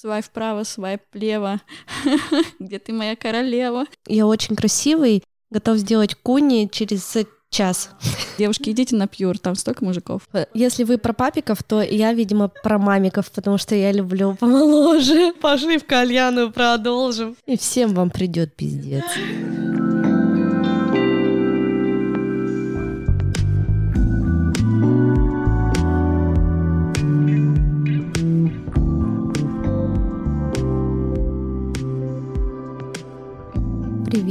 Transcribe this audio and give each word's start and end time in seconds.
Свайп 0.00 0.24
вправо, 0.24 0.64
свайп 0.64 1.02
влево. 1.12 1.60
Где 2.58 2.78
ты 2.78 2.90
моя 2.90 3.16
королева? 3.16 3.84
Я 4.06 4.26
очень 4.26 4.56
красивый, 4.56 5.22
готов 5.50 5.76
сделать 5.76 6.14
куни 6.14 6.70
через 6.72 7.18
час. 7.50 7.90
Девушки, 8.38 8.70
идите 8.70 8.96
на 8.96 9.06
пьюр, 9.06 9.38
там 9.38 9.56
столько 9.56 9.84
мужиков. 9.84 10.22
Если 10.54 10.84
вы 10.84 10.96
про 10.96 11.12
папиков, 11.12 11.62
то 11.62 11.82
я, 11.82 12.14
видимо, 12.14 12.48
про 12.48 12.78
мамиков, 12.78 13.30
потому 13.30 13.58
что 13.58 13.74
я 13.74 13.92
люблю 13.92 14.38
помоложе. 14.40 15.34
Пошли 15.42 15.76
в 15.76 15.84
кальяну, 15.84 16.50
продолжим. 16.50 17.36
И 17.44 17.58
всем 17.58 17.92
вам 17.92 18.08
придет 18.08 18.56
пиздец. 18.56 19.04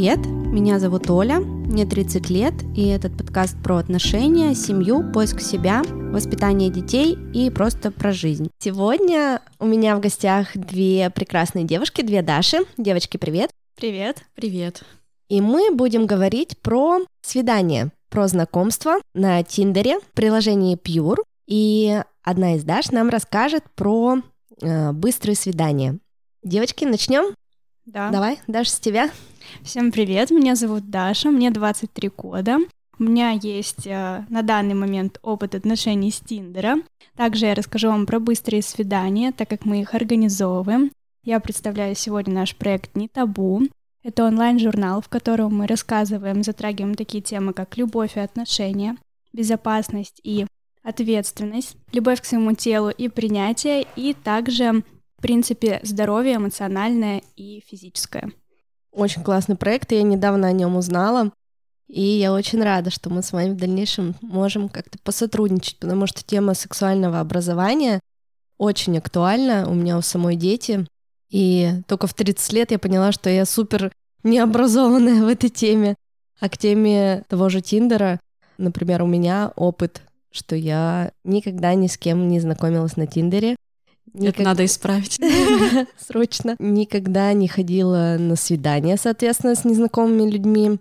Привет, 0.10 0.26
меня 0.26 0.80
зовут 0.80 1.08
Оля, 1.12 1.40
мне 1.40 1.86
30 1.86 2.32
лет, 2.32 2.56
и 2.76 2.88
этот 2.88 3.16
подкаст 3.16 3.56
про 3.62 3.78
отношения, 3.78 4.56
семью, 4.56 5.04
поиск 5.12 5.40
себя, 5.40 5.84
воспитание 5.88 6.72
детей 6.72 7.16
и 7.32 7.52
просто 7.52 7.92
про 7.92 8.12
жизнь. 8.12 8.50
Сегодня 8.58 9.40
у 9.60 9.68
меня 9.68 9.96
в 9.96 10.00
гостях 10.00 10.58
две 10.58 11.12
прекрасные 11.12 11.66
девушки, 11.66 12.02
две 12.02 12.24
Даши. 12.24 12.58
Девочки, 12.76 13.18
привет! 13.18 13.52
Привет! 13.76 14.24
Привет! 14.34 14.82
И 15.28 15.42
мы 15.42 15.70
будем 15.76 16.08
говорить 16.08 16.58
про 16.58 17.02
свидание, 17.22 17.92
про 18.10 18.28
знакомство 18.28 18.96
на 19.14 19.44
Тиндере, 19.44 20.00
в 20.00 20.06
приложении 20.16 20.76
Pure. 20.76 21.22
И 21.46 22.02
одна 22.24 22.56
из 22.56 22.64
Даш 22.64 22.90
нам 22.90 23.10
расскажет 23.10 23.64
про 23.76 24.24
э, 24.60 24.92
быстрые 24.92 25.36
свидания. 25.36 26.00
Девочки, 26.42 26.84
начнем? 26.86 27.36
Да. 27.92 28.12
Давай, 28.12 28.40
Даша, 28.46 28.70
с 28.70 28.80
тебя. 28.80 29.10
Всем 29.64 29.92
привет, 29.92 30.30
меня 30.30 30.56
зовут 30.56 30.92
Даша, 30.92 31.32
мне 31.32 31.50
23 31.50 32.10
года. 32.10 32.60
У 33.00 33.04
меня 33.04 33.32
есть 33.32 33.88
э, 33.88 34.26
на 34.30 34.44
данный 34.44 34.76
момент 34.76 35.18
опыт 35.24 35.56
отношений 35.56 36.12
с 36.12 36.20
Тиндера. 36.20 36.76
Также 37.16 37.48
я 37.48 37.56
расскажу 37.56 37.88
вам 37.88 38.06
про 38.06 38.20
быстрые 38.20 38.62
свидания, 38.62 39.32
так 39.32 39.50
как 39.50 39.66
мы 39.66 39.82
их 39.82 39.96
организовываем. 39.96 40.92
Я 41.24 41.40
представляю 41.40 41.96
сегодня 41.96 42.36
наш 42.36 42.56
проект 42.56 42.96
«Не 42.96 43.08
табу». 43.08 43.64
Это 44.04 44.24
онлайн-журнал, 44.24 45.02
в 45.02 45.10
котором 45.10 45.58
мы 45.58 45.66
рассказываем, 45.66 46.44
затрагиваем 46.44 46.94
такие 46.94 47.24
темы, 47.24 47.54
как 47.54 47.76
любовь 47.76 48.18
и 48.18 48.20
отношения, 48.20 48.98
безопасность 49.34 50.22
и 50.24 50.46
ответственность, 50.84 51.76
любовь 51.92 52.22
к 52.22 52.26
своему 52.26 52.54
телу 52.54 52.92
и 52.92 53.10
принятие, 53.10 53.88
и 53.96 54.14
также, 54.14 54.84
в 55.20 55.22
принципе, 55.22 55.82
здоровье 55.84 56.38
эмоциональное 56.38 57.22
и 57.36 57.62
физическое. 57.68 58.32
Очень 58.94 59.22
классный 59.22 59.58
проект, 59.58 59.92
я 59.92 60.02
недавно 60.02 60.48
о 60.48 60.54
нем 60.54 60.78
узнала. 60.78 61.34
И 61.90 62.02
я 62.02 62.32
очень 62.32 62.64
рада, 62.64 62.90
что 62.90 63.10
мы 63.10 63.22
с 63.22 63.34
вами 63.34 63.50
в 63.50 63.58
дальнейшем 63.58 64.16
можем 64.22 64.70
как-то 64.70 64.98
посотрудничать, 65.04 65.78
потому 65.78 66.08
что 66.08 66.24
тема 66.24 66.54
сексуального 66.54 67.20
образования 67.20 68.00
очень 68.58 68.98
актуальна. 68.98 69.70
У 69.70 69.74
меня 69.74 69.98
у 69.98 70.02
самой 70.02 70.38
дети. 70.38 70.88
И 71.30 71.70
только 71.88 72.08
в 72.08 72.14
30 72.14 72.54
лет 72.54 72.72
я 72.72 72.80
поняла, 72.80 73.12
что 73.12 73.30
я 73.30 73.44
супер 73.44 73.92
необразованная 74.24 75.22
в 75.26 75.28
этой 75.28 75.50
теме. 75.50 75.96
А 76.40 76.48
к 76.48 76.58
теме 76.58 77.26
того 77.28 77.50
же 77.50 77.60
Тиндера, 77.60 78.22
например, 78.58 79.04
у 79.04 79.06
меня 79.06 79.52
опыт, 79.58 80.02
что 80.32 80.56
я 80.56 81.12
никогда 81.26 81.74
ни 81.74 81.88
с 81.88 81.98
кем 81.98 82.30
не 82.30 82.40
знакомилась 82.40 82.96
на 82.96 83.06
Тиндере. 83.06 83.58
Никак... 84.14 84.36
Это 84.36 84.44
надо 84.44 84.66
исправить. 84.66 85.20
Срочно. 85.98 86.56
Никогда 86.60 87.34
не 87.34 87.48
ходила 87.48 88.18
на 88.20 88.36
свидания, 88.36 88.98
соответственно, 88.98 89.56
с 89.56 89.66
незнакомыми 89.66 90.30
людьми. 90.30 90.80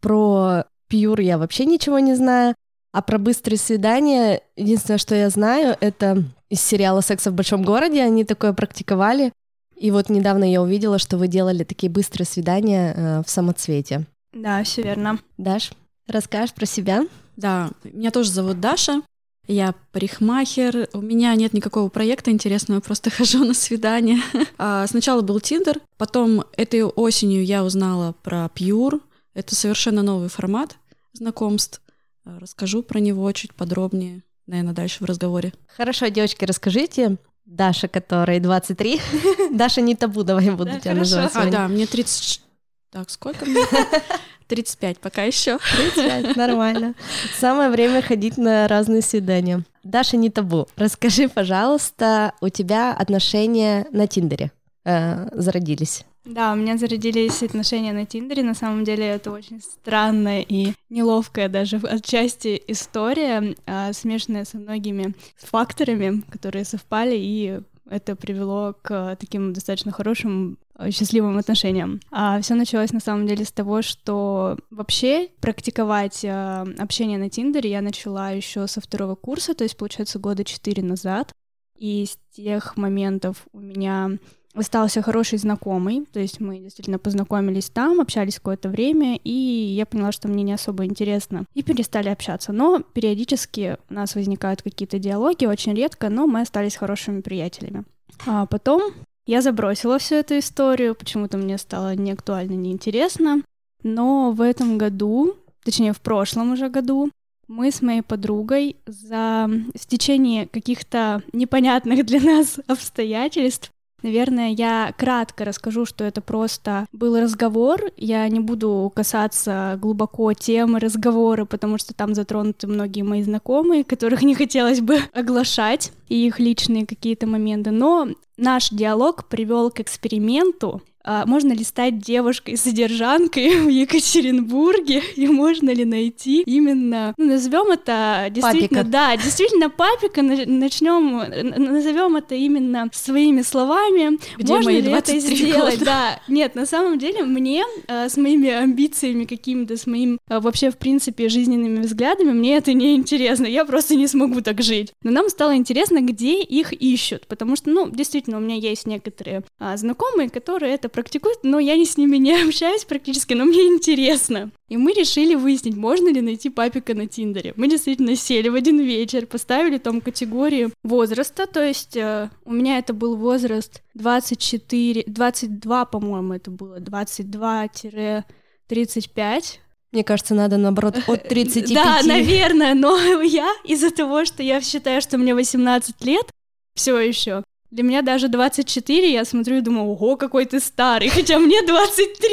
Про 0.00 0.64
пьюр 0.88 1.20
я 1.20 1.38
вообще 1.38 1.64
ничего 1.64 1.98
не 1.98 2.14
знаю. 2.14 2.54
А 2.92 3.00
про 3.00 3.18
быстрые 3.18 3.58
свидания, 3.58 4.42
единственное, 4.56 4.98
что 4.98 5.14
я 5.14 5.30
знаю, 5.30 5.76
это 5.80 6.24
из 6.50 6.60
сериала 6.60 7.00
«Секс 7.00 7.26
в 7.26 7.32
большом 7.32 7.62
городе», 7.62 8.02
они 8.02 8.24
такое 8.24 8.52
практиковали. 8.52 9.32
И 9.76 9.90
вот 9.90 10.10
недавно 10.10 10.44
я 10.44 10.60
увидела, 10.60 10.98
что 10.98 11.16
вы 11.16 11.26
делали 11.26 11.64
такие 11.64 11.90
быстрые 11.90 12.26
свидания 12.26 12.94
э, 12.94 13.22
в 13.26 13.30
самоцвете. 13.30 14.04
Да, 14.32 14.62
все 14.62 14.82
верно. 14.82 15.18
Даш, 15.38 15.72
расскажешь 16.06 16.54
про 16.54 16.66
себя? 16.66 17.06
Да, 17.36 17.70
меня 17.82 18.10
тоже 18.10 18.30
зовут 18.30 18.60
Даша. 18.60 19.02
Я 19.46 19.74
парикмахер, 19.90 20.88
у 20.92 21.00
меня 21.00 21.34
нет 21.34 21.52
никакого 21.52 21.88
проекта 21.88 22.30
интересного, 22.30 22.78
я 22.78 22.80
просто 22.80 23.10
хожу 23.16 23.44
на 23.44 23.54
свидание. 23.54 24.18
А, 24.58 24.86
сначала 24.86 25.20
был 25.20 25.40
Тиндер, 25.40 25.80
потом 25.98 26.44
этой 26.56 26.84
осенью 26.84 27.44
я 27.44 27.64
узнала 27.64 28.14
про 28.22 28.48
Pure. 28.54 29.00
Это 29.34 29.54
совершенно 29.54 30.02
новый 30.02 30.28
формат 30.28 30.76
знакомств. 31.12 31.80
А, 32.24 32.38
расскажу 32.38 32.82
про 32.82 33.00
него 33.00 33.30
чуть 33.32 33.54
подробнее, 33.54 34.22
наверное, 34.46 34.74
дальше 34.74 35.02
в 35.02 35.06
разговоре. 35.06 35.52
Хорошо, 35.76 36.08
девочки, 36.08 36.44
расскажите. 36.44 37.16
Даша, 37.44 37.88
которой 37.88 38.38
23. 38.38 39.00
Даша, 39.52 39.80
не 39.80 39.96
табу, 39.96 40.22
давай 40.22 40.44
я 40.44 40.52
буду 40.52 40.78
тебя 40.80 40.94
называть. 40.94 41.32
А, 41.34 41.50
да, 41.50 41.68
мне 41.68 41.86
30... 41.86 42.40
Так, 42.90 43.10
сколько 43.10 43.44
мне? 43.44 43.60
35 44.52 44.98
пока 44.98 45.22
еще. 45.22 45.58
35, 45.94 46.36
нормально. 46.36 46.94
Самое 47.38 47.70
время 47.70 48.02
ходить 48.02 48.36
на 48.36 48.68
разные 48.68 49.00
свидания. 49.00 49.64
Даша, 49.82 50.18
не 50.18 50.28
табу. 50.28 50.66
Расскажи, 50.76 51.28
пожалуйста, 51.28 52.34
у 52.42 52.50
тебя 52.50 52.92
отношения 52.92 53.86
на 53.92 54.06
Тиндере 54.06 54.52
э, 54.84 55.28
зародились? 55.32 56.04
Да, 56.26 56.52
у 56.52 56.56
меня 56.56 56.76
зародились 56.76 57.42
отношения 57.42 57.94
на 57.94 58.04
Тиндере. 58.04 58.42
На 58.42 58.54
самом 58.54 58.84
деле 58.84 59.06
это 59.06 59.30
очень 59.30 59.62
странная 59.62 60.44
и 60.46 60.74
неловкая 60.90 61.48
даже 61.48 61.78
отчасти 61.78 62.62
история, 62.68 63.56
э, 63.64 63.92
смешанная 63.94 64.44
со 64.44 64.58
многими 64.58 65.14
факторами, 65.38 66.22
которые 66.30 66.66
совпали 66.66 67.16
и 67.16 67.60
это 67.92 68.16
привело 68.16 68.74
к 68.80 69.16
таким 69.20 69.52
достаточно 69.52 69.92
хорошим, 69.92 70.58
э, 70.78 70.90
счастливым 70.90 71.36
отношениям. 71.38 72.00
А 72.10 72.40
все 72.40 72.54
началось 72.54 72.92
на 72.92 73.00
самом 73.00 73.26
деле 73.26 73.44
с 73.44 73.52
того, 73.52 73.82
что 73.82 74.56
вообще 74.70 75.28
практиковать 75.40 76.24
э, 76.24 76.64
общение 76.78 77.18
на 77.18 77.28
Тиндере 77.28 77.70
я 77.70 77.82
начала 77.82 78.30
еще 78.30 78.66
со 78.66 78.80
второго 78.80 79.14
курса, 79.14 79.54
то 79.54 79.64
есть, 79.64 79.76
получается, 79.76 80.18
года 80.18 80.44
четыре 80.44 80.82
назад. 80.82 81.32
И 81.76 82.06
с 82.06 82.18
тех 82.34 82.76
моментов 82.76 83.46
у 83.52 83.60
меня 83.60 84.12
остался 84.54 85.02
хороший 85.02 85.38
знакомый, 85.38 86.04
то 86.12 86.20
есть 86.20 86.40
мы 86.40 86.58
действительно 86.58 86.98
познакомились 86.98 87.70
там, 87.70 88.00
общались 88.00 88.36
какое-то 88.36 88.68
время, 88.68 89.16
и 89.24 89.30
я 89.30 89.86
поняла, 89.86 90.12
что 90.12 90.28
мне 90.28 90.42
не 90.42 90.52
особо 90.52 90.84
интересно, 90.84 91.44
и 91.54 91.62
перестали 91.62 92.08
общаться. 92.08 92.52
Но 92.52 92.80
периодически 92.80 93.78
у 93.88 93.94
нас 93.94 94.14
возникают 94.14 94.62
какие-то 94.62 94.98
диалоги, 94.98 95.46
очень 95.46 95.74
редко, 95.74 96.10
но 96.10 96.26
мы 96.26 96.42
остались 96.42 96.76
хорошими 96.76 97.20
приятелями. 97.20 97.84
А 98.26 98.46
потом 98.46 98.92
я 99.26 99.40
забросила 99.40 99.98
всю 99.98 100.16
эту 100.16 100.38
историю, 100.38 100.94
почему-то 100.94 101.38
мне 101.38 101.56
стало 101.56 101.94
неактуально, 101.94 102.52
неинтересно, 102.52 103.42
но 103.82 104.32
в 104.32 104.40
этом 104.40 104.78
году, 104.78 105.36
точнее 105.64 105.92
в 105.92 106.00
прошлом 106.00 106.52
уже 106.52 106.68
году, 106.68 107.10
мы 107.48 107.70
с 107.70 107.82
моей 107.82 108.02
подругой 108.02 108.76
за 108.86 109.48
в 109.74 109.86
течение 109.86 110.46
каких-то 110.46 111.22
непонятных 111.32 112.06
для 112.06 112.20
нас 112.20 112.58
обстоятельств 112.66 113.70
Наверное, 114.02 114.50
я 114.50 114.92
кратко 114.96 115.44
расскажу, 115.44 115.86
что 115.86 116.04
это 116.04 116.20
просто 116.20 116.86
был 116.92 117.18
разговор. 117.18 117.80
Я 117.96 118.28
не 118.28 118.40
буду 118.40 118.92
касаться 118.94 119.78
глубоко 119.80 120.32
темы 120.32 120.80
разговора, 120.80 121.44
потому 121.44 121.78
что 121.78 121.94
там 121.94 122.14
затронуты 122.14 122.66
многие 122.66 123.02
мои 123.02 123.22
знакомые, 123.22 123.84
которых 123.84 124.22
не 124.22 124.34
хотелось 124.34 124.80
бы 124.80 124.98
оглашать, 125.12 125.92
и 126.08 126.26
их 126.26 126.40
личные 126.40 126.86
какие-то 126.86 127.26
моменты. 127.26 127.70
Но 127.70 128.08
наш 128.36 128.70
диалог 128.70 129.28
привел 129.28 129.70
к 129.70 129.80
эксперименту, 129.80 130.82
можно 131.04 131.52
ли 131.52 131.64
стать 131.64 131.98
девушкой-содержанкой 131.98 133.60
в 133.64 133.68
Екатеринбурге, 133.68 135.02
и 135.16 135.26
можно 135.26 135.70
ли 135.70 135.84
найти 135.84 136.42
именно, 136.42 137.14
ну, 137.16 137.26
назовем 137.26 137.70
это 137.70 138.28
действительно, 138.30 138.82
папика. 138.82 138.84
да, 138.84 139.16
действительно 139.16 139.70
папика, 139.70 140.22
начнем, 140.22 141.18
назовем 141.56 142.16
это 142.16 142.34
именно 142.34 142.88
своими 142.92 143.42
словами. 143.42 144.18
Где 144.36 144.54
можно 144.54 144.70
мои 144.70 144.80
ли 144.80 144.90
это 144.90 145.18
сделать? 145.18 145.78
Года? 145.78 145.92
Да, 145.92 146.20
нет, 146.28 146.54
на 146.54 146.64
самом 146.64 146.98
деле 146.98 147.22
мне 147.24 147.64
э, 147.88 148.08
с 148.08 148.16
моими 148.16 148.48
амбициями 148.48 149.24
какими-то, 149.24 149.76
с 149.76 149.86
моим 149.86 150.18
а, 150.28 150.40
вообще, 150.40 150.70
в 150.70 150.78
принципе, 150.78 151.28
жизненными 151.28 151.80
взглядами, 151.80 152.30
мне 152.30 152.56
это 152.56 152.72
не 152.72 152.94
интересно, 152.94 153.46
я 153.46 153.64
просто 153.64 153.94
не 153.94 154.06
смогу 154.06 154.40
так 154.40 154.62
жить. 154.62 154.92
Но 155.02 155.10
нам 155.10 155.28
стало 155.28 155.56
интересно, 155.56 156.00
где 156.00 156.40
их 156.40 156.72
ищут, 156.72 157.26
потому 157.26 157.56
что, 157.56 157.70
ну, 157.70 157.90
действительно, 157.90 158.38
у 158.38 158.40
меня 158.40 158.56
есть 158.56 158.86
некоторые 158.86 159.42
а, 159.58 159.76
знакомые, 159.76 160.30
которые 160.30 160.74
это 160.74 160.88
практикуют, 160.92 161.40
но 161.42 161.58
я 161.58 161.76
не 161.76 161.84
с 161.84 161.96
ними 161.96 162.16
не 162.18 162.40
общаюсь 162.42 162.84
практически, 162.84 163.34
но 163.34 163.44
мне 163.44 163.66
интересно. 163.66 164.50
И 164.68 164.76
мы 164.76 164.92
решили 164.92 165.34
выяснить, 165.34 165.76
можно 165.76 166.08
ли 166.08 166.20
найти 166.20 166.50
папика 166.50 166.94
на 166.94 167.06
Тиндере. 167.06 167.52
Мы 167.56 167.68
действительно 167.68 168.14
сели 168.16 168.48
в 168.48 168.54
один 168.54 168.78
вечер, 168.78 169.26
поставили 169.26 169.78
там 169.78 170.00
категории 170.00 170.70
возраста, 170.82 171.46
то 171.46 171.62
есть 171.62 171.96
э, 171.96 172.30
у 172.44 172.52
меня 172.52 172.78
это 172.78 172.92
был 172.94 173.16
возраст 173.16 173.82
24, 173.94 175.04
22, 175.06 175.84
по-моему, 175.86 176.34
это 176.34 176.50
было, 176.50 176.78
22-35, 176.78 178.24
мне 179.92 180.04
кажется, 180.04 180.34
надо, 180.34 180.56
наоборот, 180.56 180.96
от 181.06 181.28
35. 181.28 181.74
Да, 181.74 182.00
наверное, 182.02 182.74
но 182.74 182.96
я 183.22 183.52
из-за 183.64 183.90
того, 183.90 184.24
что 184.24 184.42
я 184.42 184.62
считаю, 184.62 185.02
что 185.02 185.18
мне 185.18 185.34
18 185.34 186.02
лет, 186.04 186.30
все 186.74 186.98
еще, 186.98 187.44
для 187.72 187.82
меня 187.82 188.02
даже 188.02 188.28
24, 188.28 189.12
я 189.12 189.24
смотрю 189.24 189.56
и 189.56 189.60
думаю, 189.62 189.88
ого, 189.88 190.16
какой 190.16 190.44
ты 190.44 190.60
старый, 190.60 191.08
хотя 191.08 191.38
мне 191.38 191.62
23. 191.62 192.28